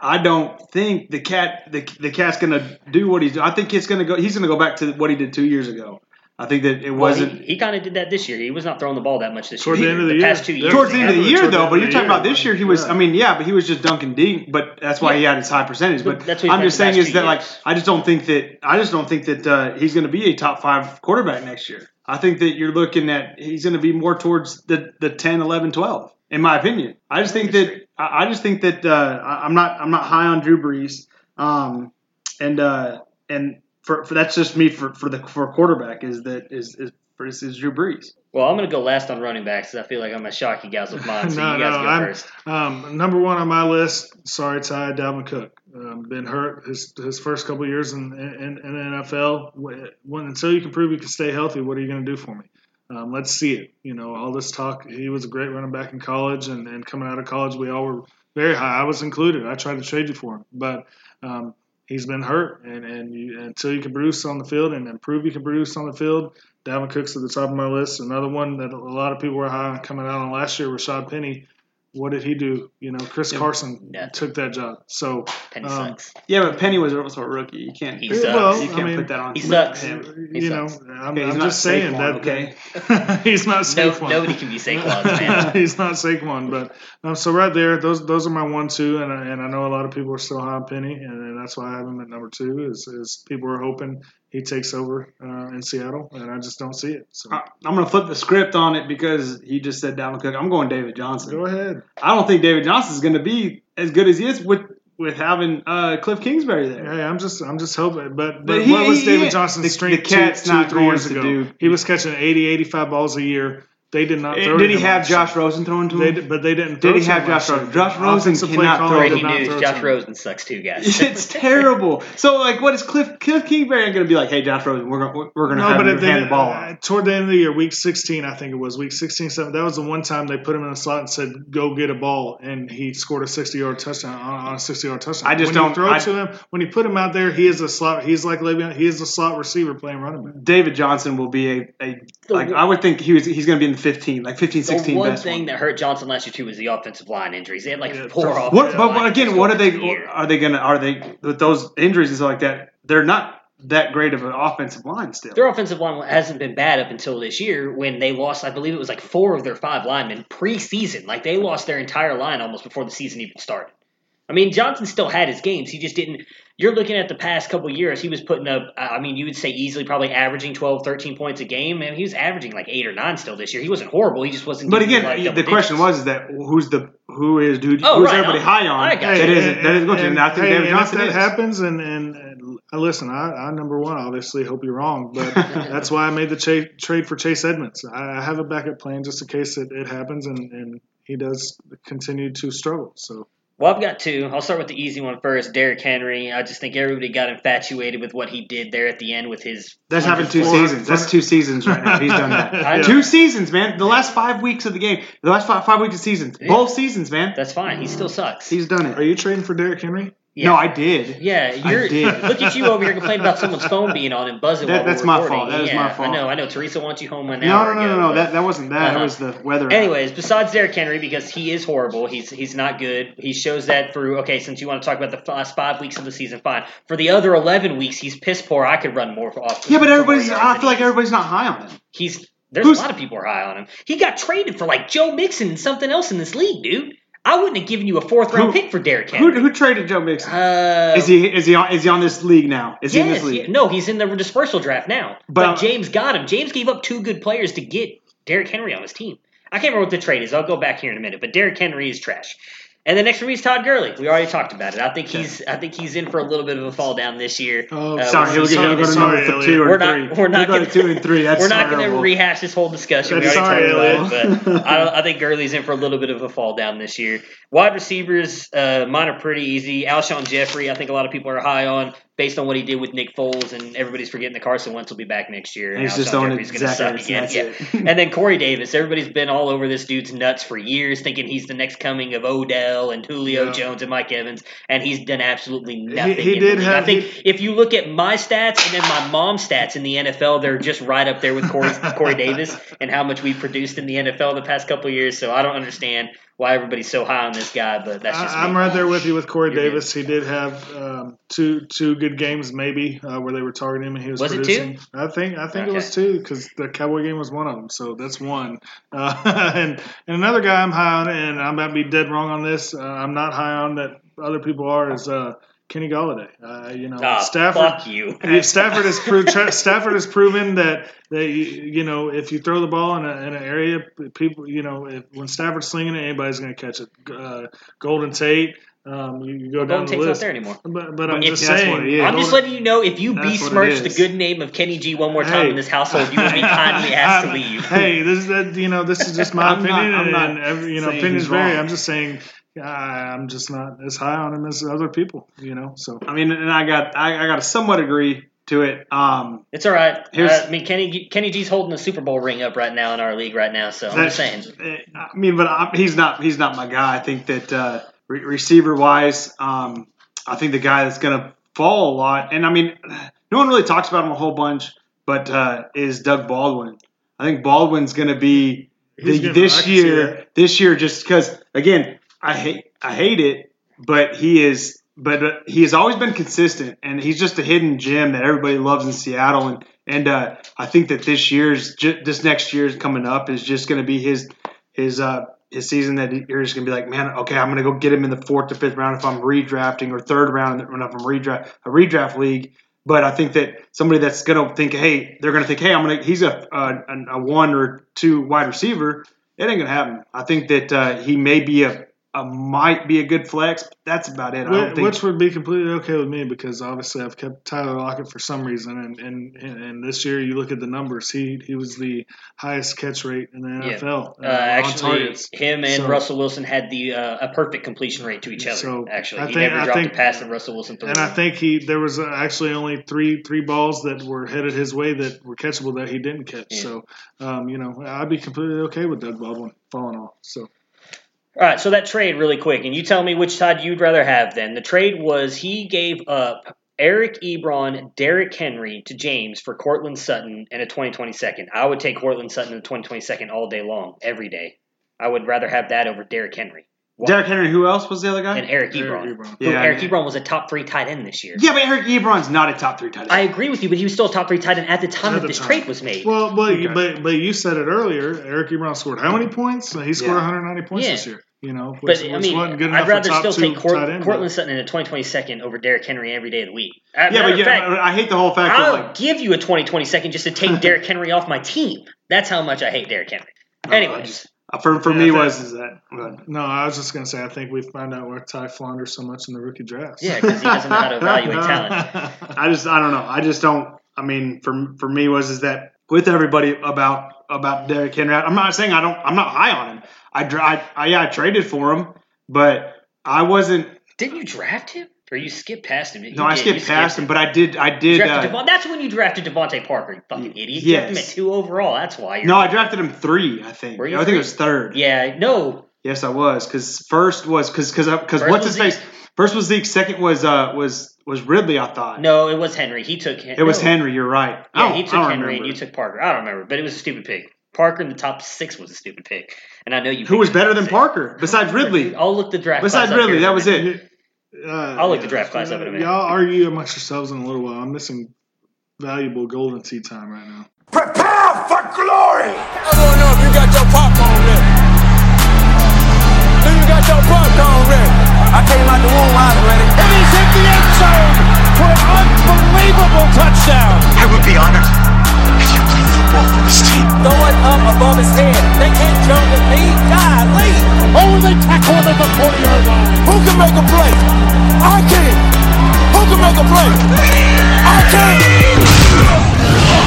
[0.00, 3.36] I don't think the cat the, the cat's gonna do what he's.
[3.36, 4.16] I think it's gonna go.
[4.16, 6.00] He's gonna go back to what he did two years ago.
[6.40, 7.40] I think that it well, wasn't.
[7.40, 8.38] He, he kind of did that this year.
[8.38, 9.90] He was not throwing the ball that much this Towards year.
[9.90, 10.34] Towards the end of the, the year.
[10.34, 10.72] past two years.
[10.72, 11.68] Towards the end of the year, though.
[11.68, 12.04] But you're talking year.
[12.04, 12.54] about this year.
[12.54, 12.84] He was.
[12.84, 12.92] Yeah.
[12.92, 14.52] I mean, yeah, but he was just dunking deep.
[14.52, 15.18] But that's why Yeah.
[15.18, 16.04] he had his high percentage.
[16.04, 17.42] But, But that's what I'm just saying is two that like.
[17.66, 20.26] I just don't think that I just don't think that uh, he's going to be
[20.30, 21.88] a top five quarterback next year.
[22.06, 25.40] I think that you're looking at he's going to be more towards the the 10,
[25.40, 26.14] 11, 12.
[26.30, 29.54] In my opinion, I just think that I I just think that uh, I- I'm
[29.54, 31.08] not I'm not high on Drew Brees.
[31.36, 31.92] Um,
[32.40, 36.52] and uh, and for, for that's just me for, for the for quarterback is that
[36.52, 38.10] is is, is, is Drew Brees.
[38.34, 40.30] Well, I'm going to go last on running backs because I feel like I'm going
[40.30, 41.30] to shock you guys with mine.
[41.30, 42.26] So no, you guys no, go I'm, first.
[42.46, 44.28] Um, number one on my list.
[44.28, 45.58] Sorry, Ty Dalvin Cook.
[45.74, 49.52] Um, been hurt his his first couple years in, in, in the NFL.
[50.04, 52.18] When until you can prove you can stay healthy, what are you going to do
[52.18, 52.44] for me?
[52.90, 53.72] Um, let's see it.
[53.82, 54.86] You know, all this talk.
[54.86, 57.70] He was a great running back in college, and, and coming out of college, we
[57.70, 58.02] all were
[58.36, 58.80] very high.
[58.80, 59.46] I was included.
[59.46, 60.86] I tried to trade you for him, but
[61.22, 61.54] um,
[61.88, 65.24] he's been hurt, and and you, until you can produce on the field and, prove
[65.24, 68.00] you can produce on the field, Dalvin Cook's at the top of my list.
[68.00, 70.68] Another one that a lot of people were high on coming out on last year,
[70.68, 71.46] Rashaad Penny.
[71.92, 72.70] What did he do?
[72.80, 74.08] You know, Chris Carson Yeah.
[74.08, 74.82] took that job.
[74.88, 76.12] So Penny um, sucks.
[76.28, 77.58] Yeah, but Penny was also a rookie.
[77.58, 77.98] You can't.
[77.98, 78.34] He you sucks.
[78.34, 79.34] Well, can't I mean, put that on.
[79.34, 79.82] He sucks.
[79.82, 80.28] him.
[80.32, 80.66] He you know.
[80.66, 83.10] I'm, Okay, I'm not just saying Saquon, that.
[83.10, 83.20] okay?
[83.30, 84.10] he's not No, Saquon.
[84.10, 85.52] nobody can be Saquon's man.
[85.54, 89.10] he's not Saquon, but um, so right there, those those are my one two, and
[89.12, 91.38] I, and I know a lot of people are still high on Penny, and, and
[91.40, 92.68] that's why I have him at number two.
[92.70, 96.74] Is, is people are hoping he takes over uh, in Seattle, and I just don't
[96.74, 97.08] see it.
[97.12, 100.20] So I- I'm going to flip the script on it because he just said Dalvin
[100.20, 100.34] Cook.
[100.34, 101.30] I'm going David Johnson.
[101.30, 101.82] go ahead.
[102.02, 104.60] I don't think David Johnson is going to be as good as he is with
[104.98, 106.84] with having uh, Cliff Kingsbury there.
[106.84, 109.62] Hey, I'm just I'm just hoping, but, but, But he- what was David he- Johnson's
[109.64, 111.22] the- strength the cat's two, not two, three years ago?
[111.22, 113.64] do- He was catching 80, 85 balls a year.
[113.90, 114.58] They did not throw.
[114.58, 115.44] Did he have last Josh year.
[115.44, 116.14] Rosen throwing to They him?
[116.14, 116.82] did, but they didn't.
[116.82, 117.58] Throw Did he have Josh last year.
[117.58, 117.72] Rosen?
[117.72, 119.82] Josh Rosen cannot throw did Breaking not news: throw Josh.
[119.82, 121.00] Rosen sucks too, guys.
[121.00, 122.02] it's terrible.
[122.16, 124.28] So like, what is Cliff Cliff Kingsbury going to be like?
[124.28, 126.24] Hey, Josh Rosen, we're going we're going to No, have but you at hand the,
[126.26, 126.50] the ball.
[126.52, 129.30] uh, toward the end of the year, week 16, I think it was week 16,
[129.30, 129.52] 7.
[129.52, 131.88] That was the one time they put him in the slot and said, "Go get
[131.88, 135.30] a ball," and he scored a 60-yard touchdown on, on a 60-yard touchdown.
[135.32, 137.32] I just when don't- You throw I- to him when you put him out there.
[137.32, 138.04] He is a slot.
[138.04, 138.74] He's like Le'Veon.
[138.76, 140.34] He is a slot receiver playing running back.
[140.42, 143.60] David Johnson will be a, a like I would think he was he's going to
[143.60, 145.46] be in the 15, like 15, 16 the one best thing one.
[145.46, 147.64] that hurt Johnson last year too was the offensive line injuries.
[147.64, 149.70] They had like Yeah, four so- offensive What, but, line but again, what are they?
[149.70, 150.04] the.
[150.10, 150.58] Are they gonna?
[150.58, 152.72] Are they with those injuries and stuff like that?
[152.84, 155.34] They're not that great of an offensive line still.
[155.34, 158.72] Their offensive line hasn't been bad up until this year when they lost, I believe
[158.72, 161.06] it was like four of their five linemen preseason.
[161.06, 163.72] Like they lost their entire line almost before the season even started.
[164.28, 165.70] I mean, Johnson still had his games.
[165.70, 166.22] He just didn't.
[166.58, 169.36] You're looking at the past couple years, he was putting up, I mean, you would
[169.36, 171.82] say easily probably averaging 12, 13 points a game.
[171.82, 173.62] And he was averaging like eight or nine still this year.
[173.62, 174.24] He wasn't horrible.
[174.24, 174.72] He just wasn't.
[174.72, 175.86] But again, like, the double question digits.
[175.88, 178.80] was is that who's the who is dude Oh, who's right, everybody I- high on
[178.88, 179.34] I got that you.
[179.36, 181.14] isn't that is going to and I think hey, David and Johnson that is.
[181.14, 185.32] happens, and, and, and uh, listen, I, I number one obviously hope you're wrong, but
[185.34, 187.84] that's why I made the cha- trade for Chase Edmonds.
[187.84, 191.14] I, I have a backup plan just in case it, it happens, and, and he
[191.16, 191.56] does
[191.86, 192.92] continue to struggle.
[192.96, 193.26] So
[193.58, 194.30] Well, I've got two.
[194.32, 195.52] I'll start with the easy one first.
[195.52, 196.32] Derrick Henry.
[196.32, 199.42] I just think everybody got infatuated with what he did there at the end with
[199.42, 199.76] his.
[199.88, 200.86] That's having two seasons.
[200.86, 201.98] That's two seasons right now.
[201.98, 202.54] He's done that.
[202.66, 202.82] I.
[202.82, 203.76] Two seasons, man.
[203.76, 205.02] The last five weeks of the game.
[205.24, 206.38] The last five, five weeks of seasons.
[206.38, 207.32] Both seasons, man.
[207.36, 207.80] That's fine.
[207.80, 208.48] He still sucks.
[208.48, 208.96] He's done it.
[208.96, 210.14] are you trading for Derrick Henry?
[210.44, 211.20] No, I did.
[211.20, 211.88] Yeah, you're.
[211.88, 212.22] did.
[212.22, 214.68] Look at you over here complaining about someone's phone being on and buzzing.
[214.68, 215.50] That- that's my fault.
[215.50, 216.08] That is yeah, my fault.
[216.08, 216.28] I know.
[216.28, 216.46] I know.
[216.48, 218.14] Teresa wants you home an No, hour no, no, ago, no, no.
[218.14, 218.82] That that wasn't that.
[218.90, 218.98] Uh-huh.
[218.98, 219.70] That was the weather.
[219.70, 223.14] Anyways, besides Derrick Henry, because he is horrible, he's he's not good.
[223.18, 224.18] He shows that through.
[224.20, 226.64] Okay, since you want to talk about the last five weeks of the season, fine.
[226.86, 228.64] For the other eleven weeks, he's piss poor.
[228.64, 229.68] I could run more off.
[229.68, 230.30] Yeah, but everybody's.
[230.30, 231.78] I feel like everybody's not high on him.
[231.90, 233.66] He's there's Who's- a lot of people are high on him.
[233.86, 236.94] He got traded for like Joe Mixon and something else in this league, dude.
[237.28, 239.38] I wouldn't have given you a fourth round Who- pick for Derrick Henry.
[239.38, 240.32] who traded Joe Mixon?
[240.32, 242.78] uh, is he is he on is he on this league now?
[242.80, 243.40] Is he in yes, this league?
[243.42, 243.50] yeah.
[243.52, 245.18] no, he's in the dispersal draft now.
[245.28, 246.26] But- But, James got him.
[246.26, 249.18] James gave up two good players to get Derrick Henry on his team.
[249.52, 250.32] I can't remember what the trade is.
[250.32, 251.20] I'll go back here in a minute.
[251.20, 252.36] But Derrick Henry is trash.
[252.88, 253.94] And the next for me is Todd Gurley.
[253.98, 254.80] We already talked about it.
[254.80, 257.18] I think he's I think he's in for a little bit of a fall down
[257.18, 257.68] this year.
[257.70, 258.60] Oh, Uh, Sorry, he'll we'll get see.
[258.62, 259.44] he'll go to sorry, number Elliott.
[259.44, 260.06] two or We're three.
[260.08, 260.16] not.
[260.16, 261.22] We're not He'll gonna, two and three.
[261.22, 263.20] That's we're not going to rehash this whole discussion.
[263.20, 265.76] That's we already sorry, talked about it, but I, I think Gurley's in for a
[265.76, 267.22] little bit of a fall down this year.
[267.50, 269.84] Wide receivers, uh, mine are pretty easy.
[269.84, 272.62] Alshon Jeffery, I think a lot of people are high on based on what he
[272.62, 275.72] did with Nick Foles, and everybody's forgetting that Carson Wentz will be back next year.
[275.74, 277.28] And He's just on Jeffery's going to suck again.
[277.30, 277.42] Yeah.
[277.44, 277.74] it.
[277.86, 281.46] and then Corey Davis, everybody's been all over this dude's nuts for years, thinking he's
[281.46, 283.52] the next coming of Odell and Julio Yeah.
[283.52, 286.16] Jones and Mike Evans, and he's done absolutely nothing.
[286.16, 289.08] he the did have- I think if you look at my stats and then my
[289.12, 292.90] mom's stats in the NFL, they're just right up there with Corey, Corey Davis and
[292.90, 295.16] how much we've produced in the NFL the past couple of years.
[295.16, 296.08] So I don't understand
[296.38, 299.04] why everybody's so high on this guy, but that's just I, I'm right there with
[299.04, 299.70] you with Corey You're good.
[299.70, 299.92] Davis.
[299.92, 303.96] He did have um, two two good games, maybe uh, where they were targeting him
[303.96, 304.78] and he was, Was it producing.
[304.94, 307.68] I think I think it was two because the Cowboy game was one of them.
[307.68, 308.58] So that's one.
[308.92, 309.20] Uh,
[309.56, 312.72] and and another guy I'm high on, and I might be dead wrong on this.
[312.72, 315.32] Uh, I'm not high on that other people are is uh,
[315.68, 316.28] Kenny Golladay.
[316.42, 317.60] Uh, you know, Ah, Stafford.
[317.62, 318.18] fuck you.
[318.42, 322.66] Stafford has proved Stafford has proven that that you, you know if you throw the
[322.66, 323.80] ball in, a, in an area,
[324.14, 326.88] people you know if, when Stafford's slinging it, anybody's going to catch it.
[327.10, 330.20] Uh, Golden Tate, um, you, you go down Golden the Tate's not list.
[330.22, 330.58] there anymore.
[330.64, 331.70] But, but I'm If just saying.
[331.70, 332.00] what it is.
[332.04, 334.52] I'm just letting you know if you That's what it besmirch the good name of
[334.54, 335.50] Kenny G one more time Hey.
[335.50, 337.66] in this household, you will be kindly asked to leave.
[337.66, 340.12] Hey, this is that you know this is just my I'm not- opinion, I'm and,
[340.12, 341.58] not and every, you know opinions vary.
[341.58, 342.20] I'm just saying.
[342.60, 345.72] I'm just not as high on him as other people, you know.
[345.76, 348.86] So I mean, and I got I, I got to somewhat agree to it.
[348.90, 350.06] Um, It's all right.
[350.12, 352.94] Here's- Uh, I mean, Kenny Kenny G's holding the Super Bowl ring up right now
[352.94, 354.44] in our league right now, so I'm just saying.
[354.94, 356.96] I mean, but I, he's not he's not my guy.
[356.96, 359.86] I think that uh, re- receiver wise, um,
[360.26, 362.78] I think the guy that's going to fall a lot, and I mean,
[363.30, 364.72] no one really talks about him a whole bunch,
[365.04, 366.78] but uh, is Doug Baldwin.
[367.18, 370.26] I think Baldwin's going to be the, this can year.
[370.34, 374.80] This year, just because again, I hate I hate it, but he is.
[375.00, 378.58] But uh, he has always been consistent, and he's just a hidden gem that everybody
[378.58, 379.46] loves in Seattle.
[379.46, 383.68] And and uh, I think that this year's this next year's coming up is just
[383.68, 384.28] going to be his
[384.72, 387.74] his uh his season that you're just gonna be like, man, okay, I'm gonna go
[387.74, 390.68] get him in the fourth or fifth round if I'm redrafting or third round if
[390.68, 392.54] I'm redraft a redraft league.
[392.84, 396.02] But I think that somebody that's gonna think, hey, they're gonna think, hey, I'm gonna
[396.02, 399.04] he's a a, a one or two wide receiver.
[399.36, 400.02] It ain't gonna happen.
[400.12, 403.62] I think that uh, he may be a, a might be a good flex.
[403.64, 404.46] But that's about it.
[404.46, 404.86] I don't Which, think.
[404.86, 408.44] which would be completely okay with me because obviously I've kept Tyler Lockett for some
[408.44, 412.06] reason, and, and, and this year you look at the numbers, he he was the
[412.36, 413.78] highest catch rate in the Yeah.
[413.78, 415.28] NFL Uh, actually, targets.
[415.32, 418.56] him and So- Russell Wilson had the uh, a perfect completion rate to each other.
[418.56, 420.88] So, actually, I he think- never I dropped think- a pass that Russell Wilson threw.
[420.88, 424.54] And I think he there was uh, actually only three three balls that were headed
[424.54, 426.46] his way that were catchable that he didn't catch.
[426.50, 426.60] Yeah.
[426.62, 426.84] So,
[427.20, 430.14] um, you know, I'd be completely okay with Doug Baldwin falling off.
[430.22, 430.48] So,
[431.38, 434.04] All right, so that trade really quick, and you tell me which side you'd rather
[434.04, 434.34] have.
[434.34, 440.00] Then the trade was he gave up Eric Ebron, Derrick Henry to James for Courtland
[440.00, 441.50] Sutton and a 2020 second.
[441.54, 444.58] I would take Courtland Sutton and a 2020 second all day long, every day.
[444.98, 446.67] I would rather have that over Derrick Henry.
[447.06, 447.50] Derrick Henry.
[447.50, 448.38] Who else was the other guy?
[448.38, 449.16] and Eric Ebron.
[449.16, 449.26] Ebron.
[449.38, 449.88] Who Yeah, Eric yeah.
[449.88, 451.36] Ebron was a top three tight end this year.
[451.38, 453.12] yeah, but Eric Ebron's not a top three tight end.
[453.12, 454.88] I agree with you, but he was still a top three tight end at the
[454.88, 455.46] time At that the this time.
[455.46, 456.04] trade was made.
[456.04, 456.66] Well, but, Okay.
[456.66, 458.20] but but you said it earlier.
[458.20, 459.72] Eric Ebron scored how many points?
[459.72, 460.16] He scored Yeah.
[460.16, 460.92] 190 points Yeah.
[460.94, 461.22] this year.
[461.40, 463.54] You know, but which, I which mean, good enough I'd for rather top still two
[463.54, 466.48] take Cort- end, Courtland Sutton in a 2020 second over Derrick Henry every day of
[466.48, 466.72] the week.
[466.96, 468.94] As yeah, but yeah, fact, I hate the whole fact I'll like.
[468.96, 471.84] give you a 2020 second just to take Derrick Henry off my team.
[472.10, 473.28] That's how much I hate Derrick Henry.
[473.70, 476.94] Anyways, uh, Uh, for, for Yeah, me was is that but- No, I was just
[476.94, 479.64] gonna say I think we found out why Ty flounders so much in the rookie
[479.64, 479.98] draft.
[480.02, 482.38] yeah, because he doesn't know how to evaluate talent.
[482.38, 483.04] I just I don't know.
[483.06, 483.76] I just don't.
[483.96, 488.14] I mean, for for me was is that with everybody about about Derrick Henry.
[488.14, 488.96] I'm not saying I don't.
[488.96, 489.82] I'm not high on him.
[490.12, 491.88] I I, I yeah I traded for him,
[492.28, 493.68] but I wasn't.
[493.98, 494.88] Didn't you draft him?
[495.10, 496.04] Or you skipped past him?
[496.04, 497.56] You No, I did, skipped you past him, but I did.
[497.56, 498.00] I did.
[498.02, 500.48] Uh, Devon- that's when you drafted DeVante Parker, you fucking idiot.
[500.62, 501.74] You drafted him at two overall.
[501.74, 502.18] That's why.
[502.18, 503.42] You're, no, I drafted him three.
[503.42, 503.78] I think.
[503.78, 504.76] Were I think it was third.
[504.76, 505.66] Yeah, no.
[505.82, 506.46] Yes, I was.
[506.46, 508.80] Because first was because because because what's was his face?
[509.16, 509.64] First was Zeke.
[509.66, 511.58] Second was uh was was Ridley.
[511.58, 512.00] I thought.
[512.00, 512.82] No, it was Henry.
[512.84, 513.68] He took Hen- It was no.
[513.70, 513.92] Henry.
[513.94, 514.44] You're right.
[514.54, 515.46] I Yeah, he I took don't Henry and remember.
[515.46, 516.00] you took Parker.
[516.02, 517.34] I don't remember, but it was a stupid pick.
[517.54, 520.04] Parker in the top six was a stupid pick, and I know you.
[520.06, 520.72] Who was better than six.
[520.72, 521.94] Parker besides Ridley?
[521.94, 522.62] I'll look the draft.
[522.62, 523.87] Besides Ridley, that was it.
[524.34, 525.84] Uh, I'll look the draft class up in a minute.
[525.86, 527.60] Y'all argue amongst yourselves in a little while.
[527.64, 528.12] I'm missing
[528.78, 530.44] valuable golden tea time right now.
[530.70, 532.36] Prepare for glory!
[532.36, 534.52] I don't know if you got your popcorn ready.
[536.44, 537.90] Do you got your popcorn ready?
[538.28, 539.64] I came out the womb, I was ready.
[539.64, 541.16] And he's hit the end zone
[541.56, 543.80] for an unbelievable touchdown.
[543.96, 544.77] I would be honored
[547.02, 548.34] Throw it up above his head.
[548.58, 549.62] They can't jump with me.
[549.90, 550.52] Golly.
[550.98, 552.90] Oh, they tackle him at the 40 yard line.
[553.06, 553.92] Who can make a play?
[554.62, 555.14] I can.
[555.94, 556.70] Who can make a play?
[557.64, 559.77] I can.